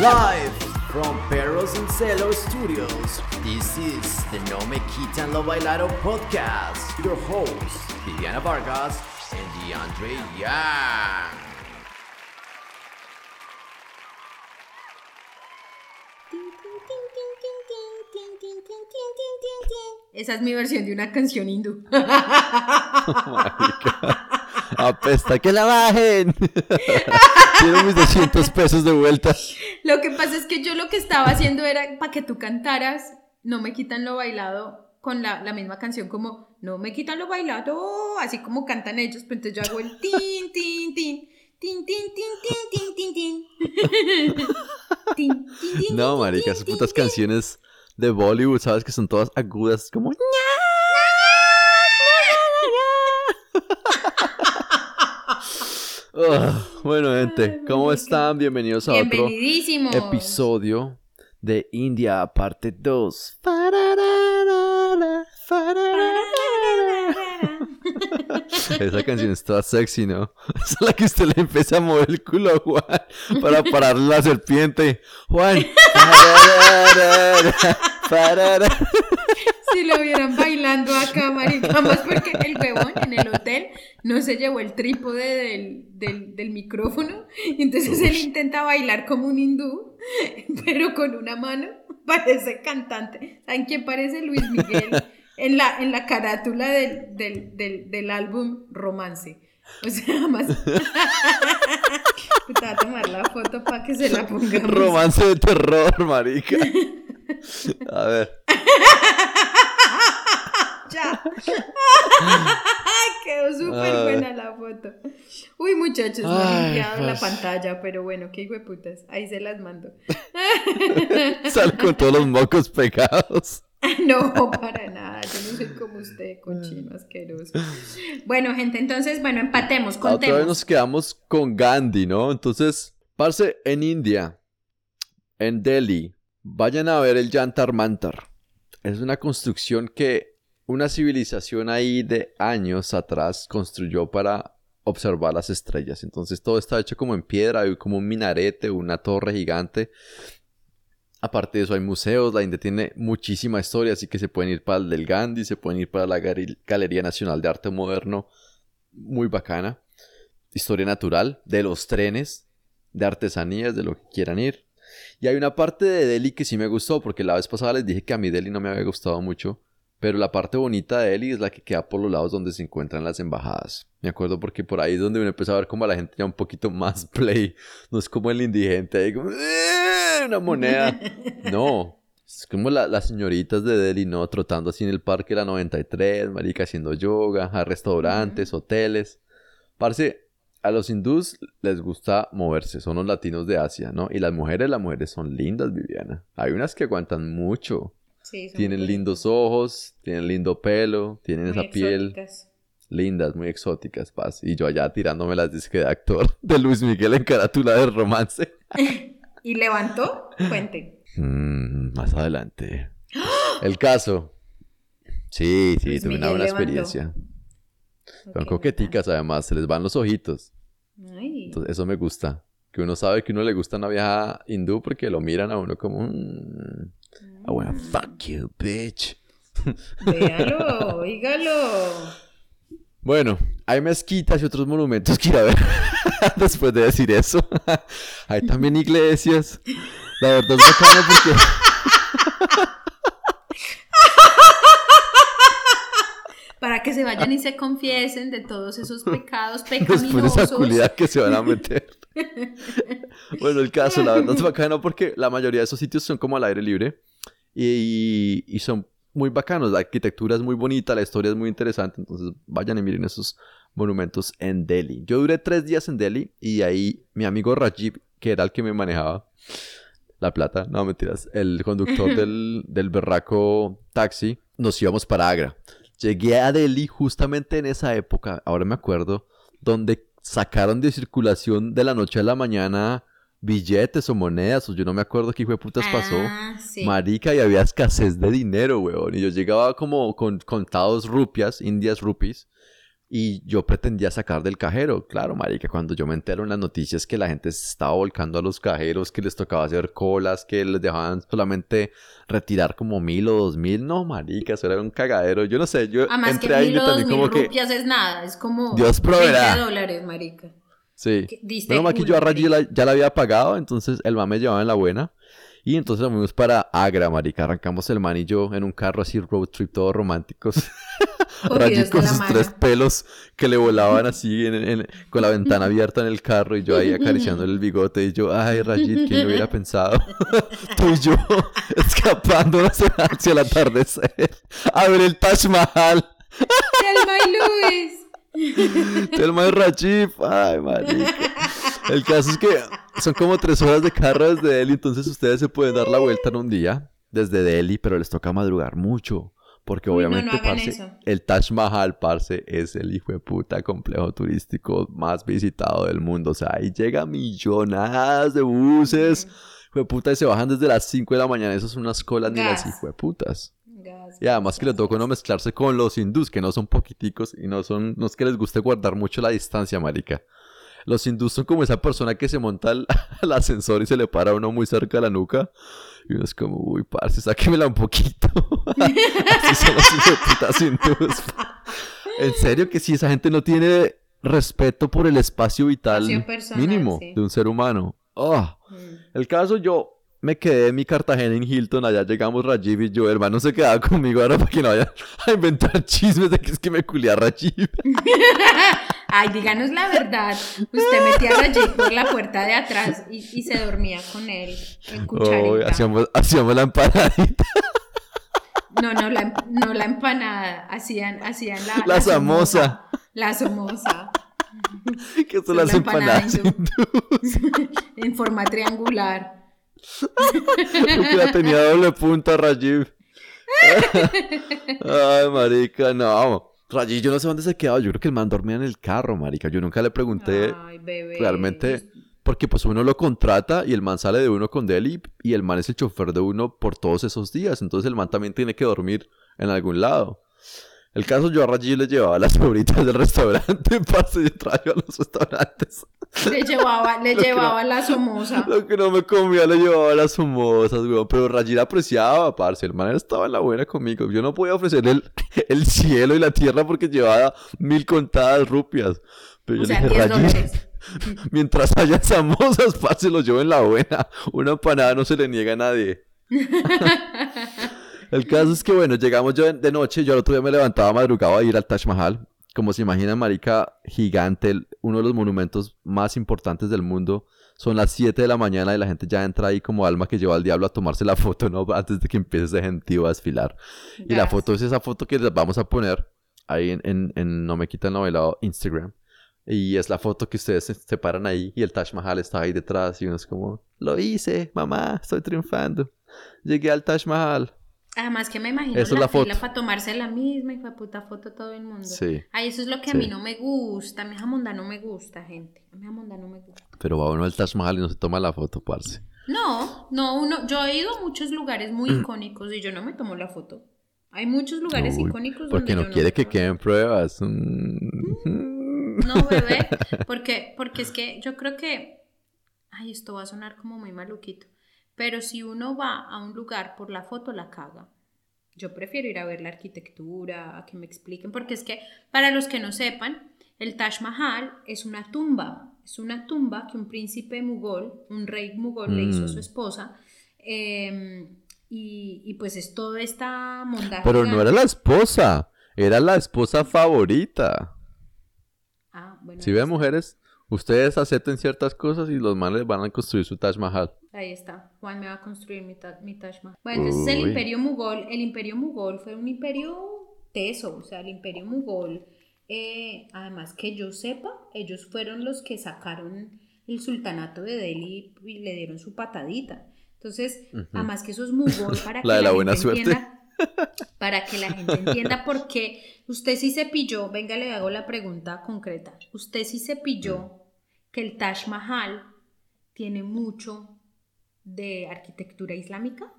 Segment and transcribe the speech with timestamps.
[0.00, 0.52] Live
[0.90, 7.04] from Perros and Celos Studios, this is the No Me Quitan Lo Bailado podcast.
[7.04, 8.98] Your hosts, Viviana Vargas
[9.32, 11.19] and DeAndre Young.
[20.20, 21.82] Esa es mi versión de una canción hindú.
[24.76, 26.34] Apesta, que la bajen.
[27.58, 29.34] Quiero mis 200 pesos de vuelta.
[29.82, 33.14] Lo que pasa es que yo lo que estaba haciendo era para que tú cantaras,
[33.42, 37.26] no me quitan lo bailado con la, la, misma canción como no me quitan lo
[37.26, 41.30] bailado, así como cantan ellos, pero entonces yo hago el tin, tin, tin.
[41.58, 42.58] Tin, tin, tin, tin,
[42.94, 43.14] tin, tin,
[45.16, 45.46] tin.
[45.96, 47.58] No, marica, esas putas canciones
[47.96, 50.12] de Bollywood, sabes que son todas agudas, como
[56.82, 58.38] bueno, gente, ¿cómo están?
[58.38, 60.98] Bienvenidos a otro episodio
[61.40, 63.38] de India, parte 2.
[68.80, 70.32] Esa canción está sexy, ¿no?
[70.64, 72.84] Es la que usted le empieza a mover el culo a Juan
[73.40, 75.00] para parar la serpiente.
[75.28, 75.66] Juan.
[79.72, 83.68] Si lo vieran bailando acá, marica, más porque el huevón en el hotel
[84.02, 89.38] no se llevó el trípode del, del, micrófono, y entonces él intenta bailar como un
[89.38, 89.96] hindú,
[90.64, 91.68] pero con una mano
[92.04, 93.42] parece cantante.
[93.46, 94.90] ¿Saben quién parece Luis Miguel?
[95.42, 99.40] En la, en la carátula del, del, del, del álbum Romance.
[99.86, 100.46] O sea, más.
[102.46, 104.70] Te voy a tomar la foto para que se la pongamos.
[104.70, 106.56] Romance de terror, marica.
[107.90, 108.42] A ver.
[110.90, 111.22] ya.
[113.24, 114.90] Quedó súper buena la foto.
[115.56, 119.06] Uy, muchachos, no he limpiado la pantalla, pero bueno, qué hijo de putas.
[119.08, 119.90] Ahí se las mando.
[121.48, 123.64] Sale con todos los mocos pegados.
[124.06, 125.20] No, para nada.
[125.22, 127.52] Yo no soy como usted, cochino asqueroso.
[128.26, 130.24] Bueno, gente, entonces, bueno, empatemos, contemos.
[130.24, 132.30] Otra vez nos quedamos con Gandhi, ¿no?
[132.30, 134.38] Entonces, parce, en India,
[135.38, 138.28] en Delhi, vayan a ver el Yantar Mantar.
[138.82, 146.04] Es una construcción que una civilización ahí de años atrás construyó para observar las estrellas.
[146.04, 149.90] Entonces todo está hecho como en piedra, hay como un minarete, una torre gigante.
[151.20, 154.64] Aparte de eso hay museos, la India tiene muchísima historia, así que se pueden ir
[154.64, 158.26] para el del Gandhi, se pueden ir para la Galería Nacional de Arte Moderno,
[158.92, 159.78] muy bacana.
[160.52, 162.46] Historia natural, de los trenes,
[162.92, 164.64] de artesanías, de lo que quieran ir.
[165.20, 167.86] Y hay una parte de Delhi que sí me gustó, porque la vez pasada les
[167.86, 169.60] dije que a mí Delhi no me había gustado mucho.
[170.00, 172.62] Pero la parte bonita de Delhi es la que queda por los lados donde se
[172.62, 173.86] encuentran las embajadas.
[174.00, 176.24] Me acuerdo porque por ahí es donde uno empezó a ver como la gente ya
[176.24, 177.54] un poquito más play.
[177.90, 179.30] No es como el indigente ahí como...
[180.26, 180.98] Una moneda.
[181.50, 181.96] No.
[182.26, 184.24] Es como las señoritas de Delhi, ¿no?
[184.28, 189.18] Trotando así en el parque la 93, marica, haciendo yoga, a restaurantes, hoteles.
[189.78, 190.28] Parece,
[190.62, 194.08] a los hindús les gusta moverse, son los latinos de Asia, ¿no?
[194.12, 196.22] Y las mujeres, las mujeres son lindas, Viviana.
[196.36, 197.94] Hay unas que aguantan mucho.
[198.22, 202.14] Sí, tienen lindos ojos, tienen lindo pelo, tienen esa piel.
[202.90, 204.40] Lindas, muy exóticas, paz.
[204.42, 208.54] Y yo allá tirándome las disques de actor de Luis Miguel en carátula de romance.
[209.42, 210.30] ¿Y levantó?
[210.48, 211.02] Cuente.
[211.16, 212.90] Mm, más adelante.
[213.62, 214.34] El caso.
[215.30, 217.14] Sí, sí, tuve una buena experiencia.
[218.32, 220.52] Son coqueticas además, se les van los ojitos.
[220.98, 222.44] Entonces, eso me gusta.
[222.72, 225.76] Que uno sabe que uno le gusta una vieja hindú porque lo miran a uno
[225.76, 226.02] como...
[226.02, 226.92] Mm,
[227.48, 229.16] I wanna fuck you, bitch.
[230.06, 231.50] Véalo, oígalo.
[233.02, 233.38] Bueno,
[233.70, 235.56] hay mezquitas y otros monumentos que ir a ver
[236.36, 237.38] después de decir eso.
[238.28, 239.60] hay también iglesias.
[240.20, 241.40] La verdad es bacano porque...
[246.58, 250.02] para que se vayan y se confiesen de todos esos pecados pecaminosos.
[250.12, 251.86] Después de esa cualidad que se van a meter.
[253.40, 256.36] bueno, el caso, la verdad es bacano porque la mayoría de esos sitios son como
[256.36, 257.00] al aire libre
[257.54, 259.70] y, y, son muy bacanos.
[259.70, 262.00] La arquitectura es muy bonita, la historia es muy interesante.
[262.00, 263.36] Entonces vayan y miren esos
[263.74, 265.04] monumentos en Delhi.
[265.06, 268.62] Yo duré tres días en Delhi y ahí mi amigo Rajiv, que era el que
[268.62, 269.26] me manejaba
[270.18, 275.56] la plata, no mentiras, el conductor del, del berraco taxi, nos íbamos para Agra.
[275.98, 279.26] Llegué a Delhi justamente en esa época, ahora me acuerdo,
[279.60, 283.04] donde sacaron de circulación de la noche a la mañana
[283.40, 286.16] billetes o monedas, o yo no me acuerdo qué hijo de putas pasó.
[286.18, 286.84] Ah, sí.
[286.84, 289.14] Marica, y había escasez de dinero, weón.
[289.14, 292.48] Y yo llegaba como con contados rupias, indias rupees,
[293.12, 295.08] y yo pretendía sacar del cajero.
[295.08, 298.38] Claro, marica, cuando yo me entero en las noticias que la gente se estaba volcando
[298.38, 301.90] a los cajeros, que les tocaba hacer colas, que les dejaban solamente
[302.28, 305.44] retirar como mil o dos mil, no, marica, eso era un cagadero.
[305.44, 307.30] Yo no sé, yo Además que entré ahí y mil o dos también mil como
[307.48, 307.58] que...
[307.74, 309.54] es nada, es como Dios proveerá.
[309.56, 310.48] 20 dólares, marica.
[310.94, 311.26] Sí.
[311.28, 311.40] Que
[311.92, 312.48] que culo, yo a marica.
[312.48, 315.10] la- ya la había pagado, entonces el man me llevaba en la buena.
[315.64, 317.44] Y entonces nos fuimos para Agra, marica.
[317.44, 320.56] Arrancamos el man y yo en un carro así road trip todos románticos.
[321.58, 322.32] De con sus mano.
[322.34, 323.04] tres pelos
[323.36, 326.76] que le volaban así en- en- con la ventana abierta en el carro y yo
[326.76, 329.98] ahí acariciándole el bigote y yo, ay Rayit, ¿quién lo hubiera pensado?
[330.76, 331.14] Tú y yo
[331.76, 332.92] escapando hacia,
[333.32, 334.12] el atardecer
[334.74, 336.06] a ver el Taj Mahal.
[336.38, 337.32] Telma y
[338.36, 339.08] Luis.
[339.10, 341.14] Telma de Rajib, ay, marica.
[341.90, 342.48] El caso es que
[343.00, 346.28] son como tres horas de carro desde Delhi, entonces ustedes se pueden dar la vuelta
[346.28, 349.32] en un día desde Delhi, pero les toca madrugar mucho.
[349.64, 350.90] Porque Uy, no, no obviamente, parce, eso.
[351.04, 356.30] el Taj Mahal, parce, es el hijo de puta complejo turístico más visitado del mundo.
[356.30, 359.28] O sea, ahí llega millonadas de buses,
[359.68, 361.54] hijo de puta, y se bajan desde las 5 de la mañana.
[361.54, 363.54] Esas son unas colas ni las hijo de putas.
[363.64, 367.34] Gas, Y además que le toca no mezclarse con los hindús, que no son poquiticos
[367.38, 370.20] y no son, no es que les guste guardar mucho la distancia, marica.
[370.84, 372.86] Los hindús son como esa persona que se monta al,
[373.22, 375.50] al ascensor y se le para a uno muy cerca de la nuca.
[376.08, 378.28] Y uno es como, uy, parce, sáquemela un poquito.
[379.42, 379.76] Así son
[380.40, 381.16] los hindús.
[382.18, 386.98] En serio que sí, esa gente no tiene respeto por el espacio vital personal, mínimo
[387.00, 387.14] sí.
[387.14, 387.96] de un ser humano.
[388.14, 388.74] Mm.
[389.14, 393.10] El caso, yo me quedé en mi Cartagena en Hilton, allá llegamos Rajiv y yo,
[393.10, 394.92] hermano, se quedaba conmigo ahora para que no vaya
[395.26, 397.68] a inventar chismes de que es que me culé a Rajiv.
[399.08, 400.36] Ay, díganos la verdad.
[400.58, 404.54] Usted metía a Rajiv por la puerta de atrás y, y se dormía con él
[404.88, 405.68] en Oh, cucharita.
[405.68, 407.44] hacíamos, hacíamos la empanadita,
[408.82, 410.66] No, no la, no la empanada.
[410.70, 412.86] Hacían, hacían la, La samosa.
[413.14, 414.10] La somoza.
[415.28, 417.70] que son las la empanada empanadas hindús.
[417.96, 419.39] En forma triangular.
[421.16, 422.92] La tenía doble punta Rajiv.
[424.84, 426.52] Ay, marica, no.
[426.68, 428.78] Rajiv, yo no sé dónde se quedaba, yo creo que el man dormía en el
[428.78, 429.48] carro, marica.
[429.48, 431.18] Yo nunca le pregunté Ay, bebé.
[431.18, 431.90] realmente...
[432.22, 435.42] Porque pues uno lo contrata y el man sale de uno con Deli y el
[435.42, 437.62] man es el chofer de uno por todos esos días.
[437.62, 440.20] Entonces el man también tiene que dormir en algún lado.
[440.92, 444.74] El caso yo a Rajiv le llevaba las sobritas del restaurante, parce, yo traía a
[444.74, 445.86] los restaurantes.
[446.28, 448.44] Le llevaba, le Lo llevaba la somoza.
[448.48, 451.06] Lo que no me comía le llevaba las famosas, weón.
[451.06, 452.66] Pero Rajiv apreciaba, parce.
[452.66, 454.10] El man estaba en la buena conmigo.
[454.10, 455.04] Yo no podía ofrecerle el,
[455.48, 459.00] el cielo y la tierra porque llevaba mil contadas rupias.
[459.44, 460.50] Pero O yo sea, le 10 dije,
[461.30, 464.08] mientras haya samosas, parce, los llevo en la buena.
[464.32, 466.04] Una empanada no se le niega a nadie.
[468.10, 470.04] El caso es que, bueno, llegamos yo de, noche.
[470.04, 472.26] Yo al otro día me levantaba madrugado a ir al Taj Mahal.
[472.54, 477.26] Como se imaginan, marica, gigante, uno de los monumentos más importantes del mundo.
[477.56, 480.18] Son las 7 de la mañana y la gente ya entra ahí como alma que
[480.18, 481.66] lleva al diablo a tomarse la foto, ¿no?
[481.74, 483.54] Antes de que empiece ese gentío a desfilar.
[483.98, 486.08] Y la foto es esa foto que les vamos a poner
[486.48, 488.92] ahí en, en- en No Me Quitan Lo Bailado Instagram.
[489.46, 492.40] Y es la foto que ustedes se, se paran ahí y el Taj Mahal está
[492.40, 495.90] ahí detrás y uno es como, lo hice, mamá, estoy triunfando.
[496.44, 497.52] Llegué al Taj Mahal.
[497.96, 499.40] Además que me imagino Esa es la, la fila foto.
[499.40, 501.84] para tomarse la misma y fue puta foto todo el mundo.
[501.84, 502.22] Sí.
[502.32, 502.96] Ay, eso es lo que Sí.
[502.96, 504.02] a mí no me gusta.
[504.02, 505.62] A mí Jamonda no me gusta, gente.
[505.72, 506.62] A mí Jamonda no me gusta.
[506.78, 509.02] Pero va uno al Taj Mahal y no se toma la foto, parce.
[509.26, 512.00] No, no, uno, yo he ido a muchos lugares muy Mm.
[512.00, 513.64] icónicos y yo no me tomo la foto.
[514.12, 517.20] Hay muchos lugares Uy, icónicos Porque donde no yo quiere que queden pruebas.
[517.20, 518.98] Mm.
[519.06, 519.68] No, bebé,
[520.06, 522.00] porque, porque es que yo creo que,
[522.70, 524.46] ay, esto va a sonar como muy maluquito,
[525.00, 527.88] pero si uno va a un lugar por la foto, la caga.
[528.54, 531.80] Yo prefiero ir a ver la arquitectura, a que me expliquen, porque es que,
[532.10, 536.76] para los que no sepan, el Taj Mahal es una tumba, es una tumba que
[536.76, 539.46] un príncipe mugol, un rey mugol le hizo a su Mm.
[539.46, 539.96] esposa,
[540.38, 541.28] eh,
[541.70, 544.02] y, y pues es toda esta montaje.
[544.04, 545.50] Pero no era la esposa.
[545.76, 547.74] Era la esposa favorita.
[548.92, 549.64] Ah, bueno, Si está.
[549.66, 550.18] mujeres,
[550.50, 553.94] ustedes acepten ciertas cosas y los manes van a construir su Taj Mahal.
[554.12, 554.72] Ahí está.
[554.80, 556.58] Juan me va a construir mi, ta- mi Taj Mahal.
[556.64, 559.76] Bueno, entonces el imperio mugol, el imperio mugol fue un imperio
[560.32, 562.04] teso, o sea, el imperio mugol,
[562.48, 568.38] eh, además que yo sepa, ellos fueron los que sacaron el sultanato de Delhi y
[568.40, 569.66] le dieron su patadita.
[569.94, 572.80] Entonces, además que eso es mugol para que La de la gente buena suerte.
[572.82, 573.16] entienda-
[573.98, 577.86] para que la gente entienda por qué usted sí se pilló, venga, le hago la
[577.86, 578.98] pregunta concreta.
[579.12, 580.40] Usted sí se pilló Mm.
[580.92, 582.02] que el Taj Mahal
[582.72, 583.79] tiene mucho
[584.54, 586.12] de arquitectura islámica.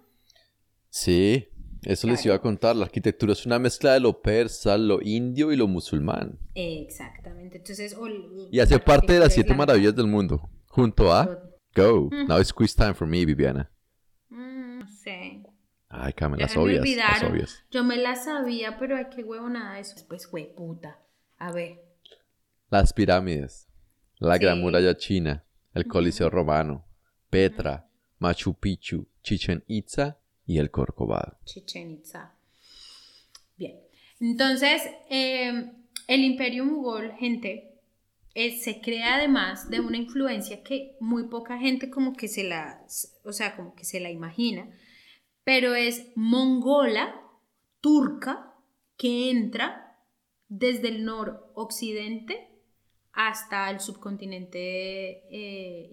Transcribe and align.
Sí, 0.89 1.47
eso 1.83 2.07
les 2.07 2.25
iba 2.25 2.35
a 2.35 2.41
contar. 2.41 2.75
La 2.75 2.85
arquitectura 2.85 3.33
es 3.33 3.45
una 3.45 3.59
mezcla 3.59 3.93
de 3.93 3.99
lo 3.99 4.21
persa, 4.21 4.77
lo 4.77 5.01
indio 5.01 5.51
y 5.51 5.55
lo 5.55 5.67
musulmán. 5.67 6.37
Exactamente. 6.53 7.57
Entonces, 7.57 7.95
Y 8.51 8.59
hace 8.59 8.79
parte 8.79 9.13
de 9.13 9.19
las 9.19 9.33
siete 9.33 9.47
islámica. 9.49 9.65
maravillas 9.67 9.95
del 9.95 10.07
mundo. 10.07 10.49
Junto 10.67 11.11
a 11.13 11.39
Go. 11.75 12.09
Now 12.27 12.39
it's 12.39 12.51
quiz 12.53 12.75
time 12.75 12.93
for 12.93 13.07
me, 13.07 13.25
Viviana. 13.25 13.71
Mm, 14.29 14.79
no 14.79 14.87
sé. 14.87 15.43
Ay, 15.87 16.13
Carmen, 16.13 16.39
las 16.39 16.55
obvias. 16.55 16.85
Las 16.97 17.23
obvias. 17.23 17.65
Yo 17.71 17.83
me 17.83 17.97
la 17.97 18.15
sabía, 18.15 18.77
pero 18.77 18.95
hay 18.97 19.09
que 19.09 19.23
huevonada 19.23 19.79
eso. 19.79 19.95
Pues, 20.07 20.29
güey, 20.29 20.53
puta. 20.55 20.99
A 21.37 21.51
ver. 21.51 21.81
Las 22.69 22.93
pirámides. 22.93 23.67
La 24.19 24.37
Gran. 24.37 24.59
Muralla 24.61 24.95
China. 24.95 25.43
El 25.73 25.87
Coliseo 25.87 26.29
Romano. 26.29 26.85
Petra. 27.29 27.89
Machu 28.21 28.53
Picchu. 28.53 29.05
Chichen 29.23 29.63
Itza. 29.67 30.17
Y 30.45 30.57
el 30.57 30.71
Corcovado. 30.71 31.37
Chichen 31.45 31.91
Itza. 31.91 32.33
Bien. 33.57 33.79
Entonces, 34.19 34.81
eh, 35.09 35.71
el 36.07 36.23
imperio 36.23 36.65
mugol, 36.65 37.13
gente, 37.13 37.79
eh, 38.33 38.59
se 38.59 38.79
crea 38.79 39.15
además 39.15 39.69
de 39.69 39.79
una 39.79 39.97
influencia 39.97 40.63
que 40.63 40.95
muy 40.99 41.27
poca 41.27 41.57
gente 41.57 41.89
como 41.89 42.13
que 42.13 42.27
se 42.27 42.43
la, 42.43 42.85
o 43.23 43.33
sea, 43.33 43.55
como 43.55 43.75
que 43.75 43.83
se 43.83 43.99
la 43.99 44.09
imagina, 44.09 44.69
pero 45.43 45.73
es 45.75 46.07
mongola, 46.15 47.21
turca, 47.81 48.53
que 48.97 49.31
entra 49.31 49.97
desde 50.47 50.89
el 50.89 51.03
noroccidente 51.03 52.47
hasta 53.13 53.69
el 53.71 53.79
subcontinente 53.79 55.23
eh, 55.31 55.89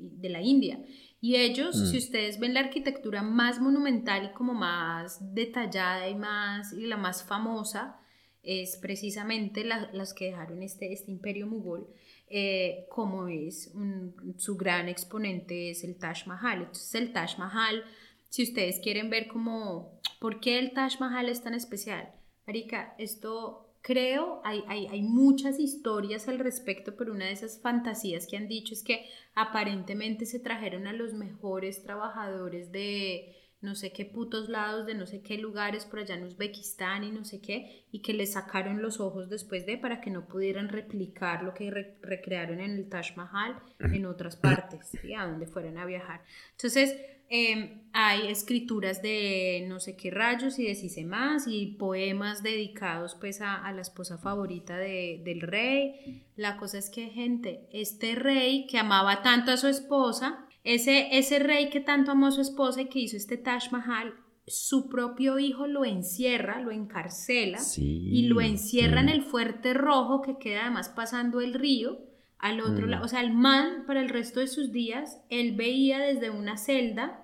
de 0.00 0.28
la 0.28 0.40
India. 0.42 0.82
Y 1.20 1.36
ellos, 1.36 1.76
Mm. 1.76 1.86
si 1.86 1.98
ustedes 1.98 2.38
ven 2.40 2.54
la 2.54 2.60
arquitectura 2.60 3.22
más 3.22 3.60
monumental 3.60 4.24
y 4.26 4.32
como 4.32 4.54
más 4.54 5.34
detallada 5.34 6.08
y 6.08 6.14
más 6.14 6.72
y 6.72 6.86
la 6.86 6.96
más 6.96 7.22
famosa, 7.24 7.98
es 8.42 8.76
precisamente 8.78 9.64
la- 9.64 9.90
las 9.92 10.14
que 10.14 10.26
dejaron 10.26 10.62
este, 10.62 10.92
este 10.94 11.10
imperio 11.10 11.46
mugol, 11.46 11.86
eh, 12.28 12.86
como 12.88 13.28
es 13.28 13.70
un- 13.74 14.34
su 14.38 14.56
gran 14.56 14.88
exponente 14.88 15.70
es 15.70 15.84
el 15.84 15.96
Taj 15.98 16.26
Mahal. 16.26 16.60
Entonces 16.60 16.94
el 16.94 17.12
Taj 17.12 17.36
Mahal, 17.38 17.84
si 18.30 18.42
ustedes 18.44 18.80
quieren 18.80 19.10
ver 19.10 19.28
como, 19.28 20.00
¿por 20.20 20.40
qué 20.40 20.58
el 20.58 20.72
Taj 20.72 21.00
Mahal 21.00 21.28
es 21.28 21.42
tan 21.42 21.52
especial? 21.52 22.14
Marica, 22.46 22.94
esto 22.98 23.69
creo, 23.82 24.40
hay, 24.44 24.62
hay, 24.68 24.86
hay 24.86 25.02
muchas 25.02 25.58
historias 25.58 26.28
al 26.28 26.38
respecto, 26.38 26.96
pero 26.96 27.12
una 27.12 27.26
de 27.26 27.32
esas 27.32 27.60
fantasías 27.60 28.26
que 28.26 28.36
han 28.36 28.48
dicho 28.48 28.74
es 28.74 28.82
que 28.82 29.06
aparentemente 29.34 30.26
se 30.26 30.38
trajeron 30.40 30.86
a 30.86 30.92
los 30.92 31.14
mejores 31.14 31.82
trabajadores 31.82 32.70
de 32.72 33.36
no 33.62 33.74
sé 33.74 33.92
qué 33.92 34.06
putos 34.06 34.48
lados, 34.48 34.86
de 34.86 34.94
no 34.94 35.04
sé 35.06 35.20
qué 35.20 35.36
lugares 35.36 35.84
por 35.84 35.98
allá 35.98 36.14
en 36.14 36.24
Uzbekistán 36.24 37.04
y 37.04 37.10
no 37.10 37.24
sé 37.26 37.42
qué, 37.42 37.84
y 37.92 38.00
que 38.00 38.14
le 38.14 38.26
sacaron 38.26 38.80
los 38.80 39.00
ojos 39.00 39.28
después 39.28 39.66
de 39.66 39.76
para 39.76 40.00
que 40.00 40.08
no 40.10 40.26
pudieran 40.26 40.70
replicar 40.70 41.42
lo 41.42 41.52
que 41.52 41.70
re- 41.70 41.98
recrearon 42.00 42.60
en 42.60 42.70
el 42.70 42.88
Taj 42.88 43.16
Mahal 43.16 43.58
en 43.78 44.06
otras 44.06 44.36
partes, 44.36 44.88
¿sí? 45.02 45.12
a 45.12 45.26
donde 45.26 45.46
fueran 45.46 45.76
a 45.76 45.84
viajar. 45.84 46.22
Entonces, 46.52 46.96
eh, 47.30 47.76
hay 47.92 48.28
escrituras 48.28 49.02
de 49.02 49.64
no 49.68 49.80
sé 49.80 49.96
qué 49.96 50.10
rayos 50.10 50.58
y 50.58 50.64
de 50.64 51.04
más 51.04 51.46
y 51.48 51.66
poemas 51.78 52.42
dedicados 52.42 53.16
pues 53.18 53.40
a, 53.40 53.54
a 53.64 53.72
la 53.72 53.80
esposa 53.82 54.18
favorita 54.18 54.76
de- 54.76 55.20
del 55.24 55.40
rey. 55.40 56.24
La 56.36 56.56
cosa 56.56 56.78
es 56.78 56.90
que 56.90 57.08
gente, 57.08 57.66
este 57.72 58.14
rey 58.14 58.66
que 58.66 58.78
amaba 58.78 59.22
tanto 59.22 59.50
a 59.52 59.56
su 59.56 59.66
esposa, 59.68 60.44
ese, 60.62 61.16
ese 61.18 61.38
rey 61.38 61.70
que 61.70 61.80
tanto 61.80 62.10
amó 62.12 62.26
a 62.26 62.32
su 62.32 62.40
esposa 62.42 62.82
y 62.82 62.88
que 62.88 62.98
hizo 63.00 63.16
este 63.16 63.36
Taj 63.36 63.72
Mahal, 63.72 64.14
su 64.46 64.88
propio 64.88 65.38
hijo 65.38 65.66
lo 65.66 65.84
encierra, 65.84 66.60
lo 66.60 66.70
encarcela 66.72 67.58
Sí. 67.58 68.08
y 68.12 68.22
lo 68.26 68.40
encierra 68.40 69.00
en 69.00 69.08
el 69.08 69.22
fuerte 69.22 69.74
rojo 69.74 70.22
que 70.22 70.38
queda 70.38 70.62
además 70.62 70.88
pasando 70.88 71.40
el 71.40 71.54
río 71.54 72.00
al 72.38 72.60
otro 72.60 72.86
Mm. 72.86 72.90
lado. 72.90 73.04
O 73.04 73.08
sea, 73.08 73.20
el 73.20 73.32
man 73.32 73.84
para 73.86 74.00
el 74.00 74.08
resto 74.08 74.40
de 74.40 74.46
sus 74.48 74.72
días, 74.72 75.20
él 75.28 75.54
veía 75.56 75.98
desde 75.98 76.30
una 76.30 76.56
celda 76.56 77.19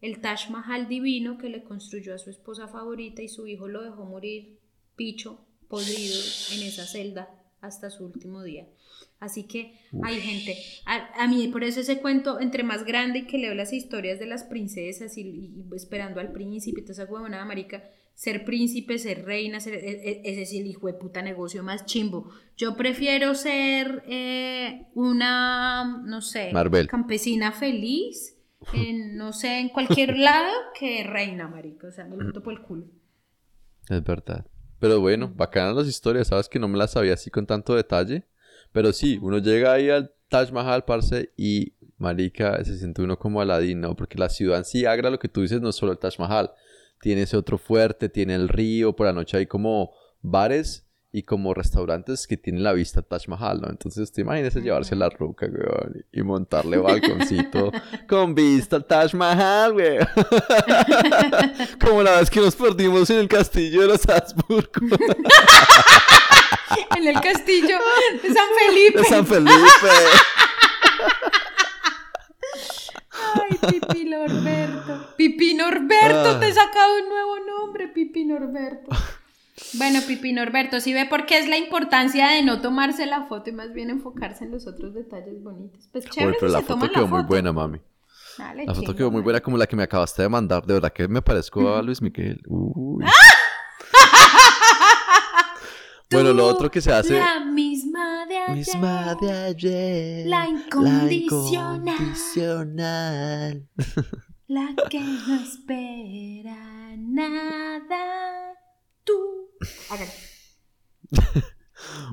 el 0.00 0.20
Taj 0.20 0.50
Mahal 0.50 0.88
divino 0.88 1.38
que 1.38 1.48
le 1.48 1.62
construyó 1.64 2.14
a 2.14 2.18
su 2.18 2.30
esposa 2.30 2.68
favorita 2.68 3.22
y 3.22 3.28
su 3.28 3.46
hijo 3.46 3.68
lo 3.68 3.82
dejó 3.82 4.04
morir 4.04 4.58
picho, 4.96 5.46
podrido 5.68 6.16
en 6.54 6.62
esa 6.62 6.86
celda 6.86 7.28
hasta 7.60 7.90
su 7.90 8.04
último 8.04 8.42
día. 8.44 8.68
Así 9.18 9.42
que 9.48 9.74
hay 10.04 10.20
gente, 10.20 10.56
a, 10.86 11.24
a 11.24 11.26
mí 11.26 11.48
por 11.48 11.64
eso 11.64 11.80
ese 11.80 12.00
cuento, 12.00 12.40
entre 12.40 12.62
más 12.62 12.84
grande 12.84 13.20
y 13.20 13.26
que 13.26 13.38
leo 13.38 13.54
las 13.54 13.72
historias 13.72 14.20
de 14.20 14.26
las 14.26 14.44
princesas 14.44 15.18
y, 15.18 15.22
y 15.22 15.64
esperando 15.74 16.20
al 16.20 16.30
príncipe 16.32 16.82
toda 16.82 16.92
esa 16.92 17.04
huevonada 17.12 17.44
marica, 17.44 17.82
ser 18.14 18.44
príncipe, 18.44 18.98
ser 18.98 19.24
reina, 19.24 19.58
ser, 19.60 19.74
e- 19.74 20.10
e- 20.10 20.22
ese 20.24 20.42
es 20.42 20.52
el 20.52 20.66
hijo 20.66 20.86
de 20.86 20.94
puta 20.94 21.20
negocio 21.22 21.62
más 21.64 21.84
chimbo. 21.84 22.30
Yo 22.56 22.76
prefiero 22.76 23.34
ser 23.34 24.04
eh, 24.08 24.86
una, 24.94 26.02
no 26.04 26.20
sé, 26.20 26.52
Marvel. 26.52 26.86
campesina 26.86 27.50
feliz, 27.52 28.36
en, 28.72 29.16
no 29.16 29.32
sé, 29.32 29.60
en 29.60 29.68
cualquier 29.68 30.16
lado 30.18 30.52
que 30.78 31.04
reina, 31.04 31.48
marica. 31.48 31.88
O 31.88 31.92
sea, 31.92 32.04
me 32.04 32.16
lo 32.16 32.24
meto 32.24 32.42
por 32.42 32.52
el 32.52 32.62
culo. 32.62 32.86
Es 33.88 34.02
verdad. 34.02 34.46
Pero 34.78 35.00
bueno, 35.00 35.32
bacanas 35.34 35.74
las 35.74 35.86
historias, 35.86 36.28
sabes 36.28 36.48
que 36.48 36.58
no 36.58 36.68
me 36.68 36.78
las 36.78 36.92
sabía 36.92 37.14
así 37.14 37.30
con 37.30 37.46
tanto 37.46 37.74
detalle. 37.74 38.26
Pero 38.72 38.92
sí, 38.92 39.18
uno 39.22 39.38
llega 39.38 39.72
ahí 39.72 39.90
al 39.90 40.12
Taj 40.28 40.52
Mahal, 40.52 40.84
parce, 40.84 41.32
y 41.36 41.72
marica, 41.96 42.62
se 42.64 42.76
siente 42.76 43.02
uno 43.02 43.18
como 43.18 43.40
Aladín, 43.40 43.80
¿no? 43.80 43.96
Porque 43.96 44.18
la 44.18 44.28
ciudad 44.28 44.58
en 44.58 44.64
sí, 44.64 44.84
Agra, 44.84 45.10
lo 45.10 45.18
que 45.18 45.28
tú 45.28 45.42
dices, 45.42 45.60
no 45.60 45.70
es 45.70 45.76
solo 45.76 45.92
el 45.92 45.98
Taj 45.98 46.18
Mahal. 46.18 46.52
Tiene 47.00 47.22
ese 47.22 47.36
otro 47.36 47.58
fuerte, 47.58 48.08
tiene 48.08 48.34
el 48.34 48.48
río, 48.48 48.94
por 48.94 49.06
la 49.06 49.12
noche 49.12 49.36
hay 49.36 49.46
como 49.46 49.92
bares 50.20 50.87
y 51.10 51.22
como 51.22 51.54
restaurantes 51.54 52.26
que 52.26 52.36
tienen 52.36 52.62
la 52.62 52.74
vista 52.74 53.00
Taj 53.02 53.28
Mahal, 53.28 53.62
¿no? 53.62 53.70
Entonces, 53.70 54.12
te 54.12 54.20
imaginas 54.20 54.54
llevarse 54.56 54.94
la 54.94 55.08
ruca, 55.08 55.46
weón, 55.46 56.04
y 56.12 56.22
montarle 56.22 56.76
balconcito 56.78 57.72
con 58.08 58.34
vista 58.34 58.76
al 58.76 58.84
Taj 58.84 59.14
Mahal, 59.14 59.72
weón. 59.74 60.06
como 61.80 62.02
la 62.02 62.20
vez 62.20 62.28
que 62.30 62.40
nos 62.40 62.54
perdimos 62.54 63.08
en 63.10 63.18
el 63.20 63.28
castillo 63.28 63.82
de 63.82 63.88
los 63.88 64.08
Habsburgo. 64.08 64.70
En 66.96 67.06
el 67.06 67.20
castillo 67.20 67.78
de 68.22 68.28
San 68.34 68.46
Felipe. 68.66 68.98
de 68.98 69.04
San 69.04 69.26
Felipe. 69.26 69.88
Ay, 73.34 73.58
Pipi 73.70 74.04
Norberto. 74.04 75.14
Pipi 75.16 75.54
Norberto, 75.54 76.30
Ah. 76.36 76.40
te 76.40 76.48
he 76.48 76.52
sacado 76.52 76.98
un 77.02 77.08
nuevo 77.08 77.38
nombre, 77.40 77.88
Pipi 77.88 78.24
Norberto. 78.24 78.90
Bueno, 79.74 80.00
Pipi 80.06 80.32
Norberto, 80.32 80.80
si 80.80 80.92
ve 80.92 81.06
por 81.06 81.26
qué 81.26 81.38
es 81.38 81.48
la 81.48 81.56
importancia 81.58 82.28
de 82.28 82.42
no 82.42 82.60
tomarse 82.60 83.06
la 83.06 83.26
foto 83.26 83.50
y 83.50 83.52
más 83.52 83.72
bien 83.72 83.90
enfocarse 83.90 84.44
en 84.44 84.50
los 84.52 84.66
otros 84.66 84.94
detalles 84.94 85.42
bonitos. 85.42 85.88
Pues 85.92 86.04
chévere, 86.06 86.36
pero 86.38 86.48
si 86.50 86.52
la 86.54 86.60
se 86.60 86.66
foto 86.66 86.80
quedó 86.88 87.02
la 87.02 87.06
muy 87.06 87.18
foto. 87.20 87.28
buena, 87.28 87.52
mami. 87.52 87.80
Dale, 88.38 88.66
La 88.66 88.74
foto 88.74 88.94
quedó 88.94 89.10
muy 89.10 89.22
buena 89.22 89.40
como 89.40 89.56
la 89.58 89.66
que 89.66 89.74
me 89.76 89.82
acabaste 89.82 90.22
de 90.22 90.28
mandar. 90.28 90.64
De 90.64 90.74
verdad 90.74 90.92
que 90.92 91.08
me 91.08 91.20
parezco 91.22 91.74
a 91.74 91.82
Luis 91.82 92.00
Miguel. 92.00 92.40
Uy. 92.46 93.04
Bueno, 96.10 96.32
lo 96.32 96.46
otro 96.46 96.70
que 96.70 96.80
se 96.80 96.90
hace... 96.90 97.18
La 97.18 97.44
misma 97.44 98.24
de 98.26 98.38
ayer. 98.38 98.56
Misma 98.56 99.14
de 99.20 99.30
ayer. 99.30 100.26
La 100.26 100.48
incondicional. 100.48 101.84
La 101.84 101.92
incondicional. 101.92 103.68
La 104.48 104.74
que 104.88 105.00
no 105.00 105.34
espera 105.42 106.56
nada. 106.96 108.54
Tú. 109.08 109.48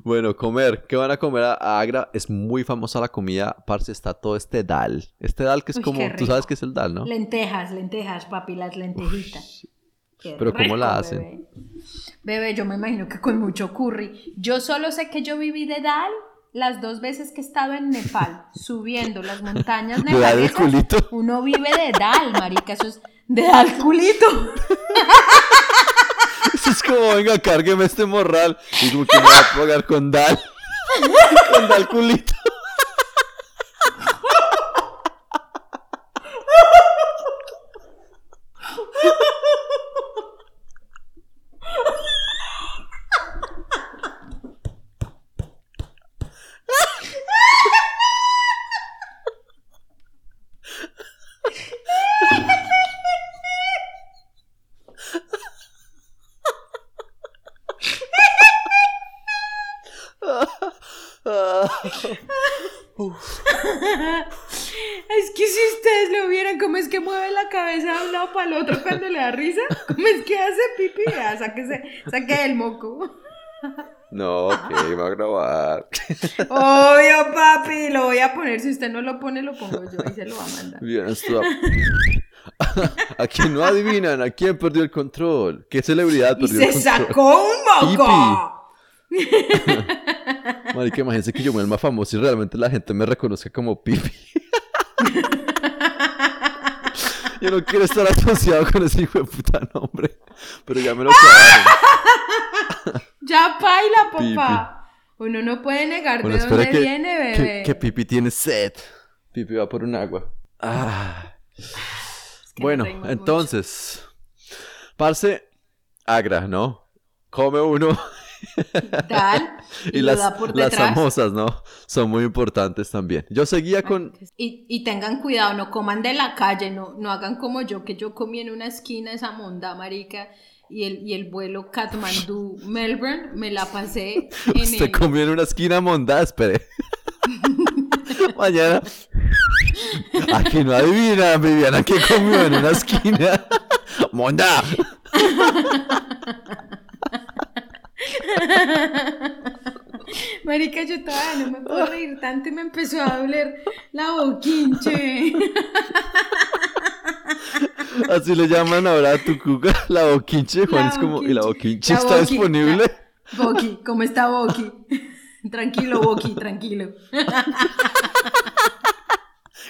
Bueno, 0.03 0.35
comer. 0.35 0.85
¿Qué 0.87 0.95
van 0.95 1.09
a 1.09 1.17
comer 1.17 1.43
a 1.43 1.79
Agra? 1.79 2.11
Es 2.13 2.29
muy 2.29 2.63
famosa 2.63 2.99
la 2.99 3.07
comida. 3.07 3.63
Parce, 3.65 3.91
está 3.91 4.13
todo 4.13 4.35
este 4.35 4.63
dal. 4.63 5.03
Este 5.19 5.43
dal 5.43 5.63
que 5.63 5.71
es 5.71 5.77
Uy, 5.79 5.83
como... 5.83 5.99
Tú 6.15 6.27
sabes 6.27 6.45
qué 6.45 6.53
es 6.53 6.61
el 6.61 6.73
dal, 6.73 6.93
¿no? 6.93 7.03
Lentejas, 7.03 7.71
lentejas, 7.71 8.25
papi, 8.25 8.55
las 8.55 8.77
lentejitas. 8.77 9.67
Qué 10.19 10.35
Pero 10.37 10.53
¿cómo 10.53 10.77
la 10.77 10.99
hacen? 10.99 11.19
Bebé. 11.19 11.49
Bebé, 12.23 12.53
yo 12.53 12.63
me 12.63 12.75
imagino 12.75 13.07
que 13.07 13.19
con 13.19 13.39
mucho 13.39 13.73
curry. 13.73 14.35
Yo 14.37 14.61
solo 14.61 14.91
sé 14.91 15.09
que 15.09 15.23
yo 15.23 15.37
viví 15.37 15.65
de 15.65 15.81
dal 15.81 16.11
las 16.53 16.79
dos 16.79 17.01
veces 17.01 17.31
que 17.31 17.41
he 17.41 17.43
estado 17.43 17.73
en 17.73 17.89
Nepal, 17.89 18.45
subiendo 18.53 19.23
las 19.23 19.41
montañas 19.41 20.03
¿De 20.03 20.11
dal 20.17 20.37
el 20.37 20.45
nepalesas. 20.45 20.55
culito? 20.55 21.07
Uno 21.11 21.41
vive 21.41 21.69
de 21.69 21.91
dal, 21.99 22.31
marica, 22.33 22.73
eso 22.73 22.87
es 22.87 23.01
de 23.27 23.41
dal 23.41 23.77
culito. 23.79 24.25
Es 26.67 26.81
como, 26.81 27.15
venga, 27.15 27.37
cárgueme 27.39 27.85
este 27.85 28.05
morral. 28.05 28.57
Y 28.81 28.91
como 28.91 29.05
que 29.05 29.17
me 29.17 29.23
va 29.23 29.39
a 29.39 29.57
pagar 29.57 29.85
con 29.85 30.11
dal. 30.11 30.39
con 31.53 31.67
dal 31.67 31.87
culito. 31.87 32.33
Es 65.17 65.31
que 65.31 65.47
si 65.47 65.59
ustedes 65.75 66.09
lo 66.11 66.27
vieran, 66.27 66.59
cómo 66.59 66.77
es 66.77 66.87
que 66.87 66.99
mueve 66.99 67.31
la 67.31 67.49
cabeza 67.49 67.99
de 67.99 68.05
un 68.07 68.11
lado 68.11 68.33
para 68.33 68.47
el 68.47 68.53
otro 68.61 68.81
cuando 68.83 69.07
le 69.09 69.19
da 69.19 69.31
risa, 69.31 69.61
cómo 69.87 70.07
es 70.07 70.23
que 70.25 70.37
hace 70.37 70.61
pipí, 70.77 71.03
ya, 71.07 71.34
sáquese, 71.45 71.83
saque 72.09 72.45
el 72.45 72.55
moco. 72.55 73.19
No, 74.11 74.47
ok, 74.47 74.71
va 74.97 75.07
a 75.07 75.09
grabar. 75.09 75.87
Obvio, 76.49 77.33
papi, 77.33 77.89
lo 77.89 78.05
voy 78.05 78.19
a 78.19 78.33
poner. 78.33 78.59
Si 78.59 78.71
usted 78.71 78.89
no 78.89 79.01
lo 79.01 79.19
pone, 79.19 79.41
lo 79.41 79.53
pongo 79.57 79.83
yo 79.91 79.99
y 80.09 80.13
se 80.13 80.25
lo 80.25 80.37
va 80.37 80.45
a 80.45 80.49
mandar. 80.49 80.81
Bien, 80.81 81.07
stop. 81.09 81.43
Aquí 83.17 83.41
no 83.49 83.63
adivinan 83.63 84.21
a 84.21 84.29
quién 84.29 84.57
perdió 84.57 84.83
el 84.83 84.91
control. 84.91 85.65
¿Qué 85.69 85.81
celebridad 85.81 86.37
perdió 86.37 86.59
se 86.59 86.65
el 86.65 86.73
control? 86.73 87.07
sacó 87.07 87.43
un 87.43 87.97
moco. 87.97 88.51
Marica, 90.75 91.01
imagínense 91.01 91.33
que 91.33 91.43
yo 91.43 91.53
me 91.53 91.61
el 91.61 91.67
más 91.67 91.81
famoso 91.81 92.17
y 92.17 92.21
realmente 92.21 92.57
la 92.57 92.69
gente 92.69 92.93
me 92.93 93.05
reconozca 93.05 93.49
como 93.49 93.81
Pipi. 93.83 94.11
yo 97.41 97.51
no 97.51 97.63
quiero 97.63 97.85
estar 97.85 98.05
asociado 98.07 98.65
con 98.71 98.83
ese 98.83 99.03
hijo 99.03 99.19
de 99.19 99.25
puta 99.25 99.59
nombre. 99.73 100.17
Pero 100.65 100.79
ya 100.79 100.95
me 100.95 101.03
lo 101.03 101.11
clavaron. 101.11 103.01
Ya 103.21 103.57
paila, 103.59 104.11
papá. 104.11 104.87
Uno 105.17 105.41
no 105.41 105.61
puede 105.63 105.87
negar 105.87 106.21
Bueno, 106.21 106.37
de 106.37 106.47
dónde 106.47 106.69
que, 106.69 106.79
viene, 106.79 107.17
bebé. 107.17 107.33
que, 107.35 107.63
que 107.65 107.75
Pipi 107.75 108.05
tiene 108.05 108.29
sed. 108.29 108.73
Pipi 109.31 109.55
va 109.55 109.67
por 109.67 109.83
un 109.83 109.95
agua. 109.95 110.31
Ah. 110.59 111.33
que 112.53 112.61
bueno, 112.61 112.85
entonces. 113.05 114.05
Parce, 114.95 115.49
Agra, 116.05 116.41
¿no? 116.41 116.87
Come 117.31 117.59
uno. 117.61 117.97
Dan, 119.09 119.57
y, 119.91 119.99
Y 119.99 120.01
las, 120.01 120.33
por 120.33 120.55
las 120.55 120.73
samosas, 120.73 121.31
¿no? 121.31 121.47
Son 121.87 122.09
muy 122.09 122.23
importantes 122.23 122.89
también. 122.89 123.25
Yo 123.29 123.45
seguía 123.45 123.83
con. 123.83 124.13
Y, 124.37 124.65
y 124.67 124.83
tengan 124.83 125.21
cuidado, 125.21 125.53
no 125.53 125.71
coman 125.71 126.01
de 126.01 126.13
la 126.13 126.35
calle, 126.35 126.71
no, 126.71 126.95
no 126.97 127.11
hagan 127.11 127.35
como 127.35 127.61
yo, 127.61 127.83
que 127.83 127.95
yo 127.95 128.13
comí 128.13 128.39
en 128.39 128.51
una 128.51 128.67
esquina 128.67 129.11
esa 129.11 129.31
monda, 129.31 129.75
marica, 129.75 130.29
y 130.69 130.83
el, 130.83 131.07
y 131.07 131.13
el 131.13 131.29
vuelo 131.29 131.71
Kathmandu-Melbourne 131.71 133.31
me 133.35 133.51
la 133.51 133.65
pasé 133.65 134.29
en 134.47 134.61
Usted 134.61 134.85
el... 134.85 134.91
comió 134.91 135.23
en 135.23 135.29
una 135.29 135.43
esquina 135.43 135.81
mondada, 135.81 136.23
espere. 136.23 136.67
Mañana. 138.37 138.81
Aquí 140.33 140.63
no 140.63 140.73
adivina, 140.73 141.37
Viviana, 141.37 141.83
que 141.83 141.95
comió 142.07 142.45
en 142.45 142.53
una 142.55 142.69
esquina. 142.69 143.45
Monda. 144.11 144.63
Marica, 150.43 150.83
yo 150.83 151.03
todavía 151.03 151.45
no 151.45 151.51
me 151.51 151.61
puedo 151.61 151.85
reír 151.87 152.19
tanto 152.19 152.49
y 152.49 152.51
me 152.51 152.61
empezó 152.61 153.01
a 153.01 153.17
doler 153.17 153.63
la 153.91 154.11
boquinche. 154.11 155.33
Así 158.09 158.35
le 158.35 158.47
llaman 158.47 158.85
ahora 158.87 159.13
a 159.13 159.17
tu 159.17 159.37
cuca, 159.39 159.73
la 159.87 160.03
boquinche. 160.05 160.67
Juan 160.67 160.85
La 160.85 160.89
es 160.91 160.97
como, 160.97 161.23
¿y 161.23 161.33
la 161.33 161.41
boquinche 161.41 161.93
La 161.93 161.99
está 161.99 162.15
boqui, 162.17 162.29
disponible? 162.31 162.77
la- 162.85 163.43
Boqui, 163.43 163.79
¿cómo 163.83 164.03
está 164.03 164.27
Boqui? 164.27 164.71
Tranquilo, 165.51 166.01
Boqui, 166.01 166.35
tranquilo. 166.35 166.93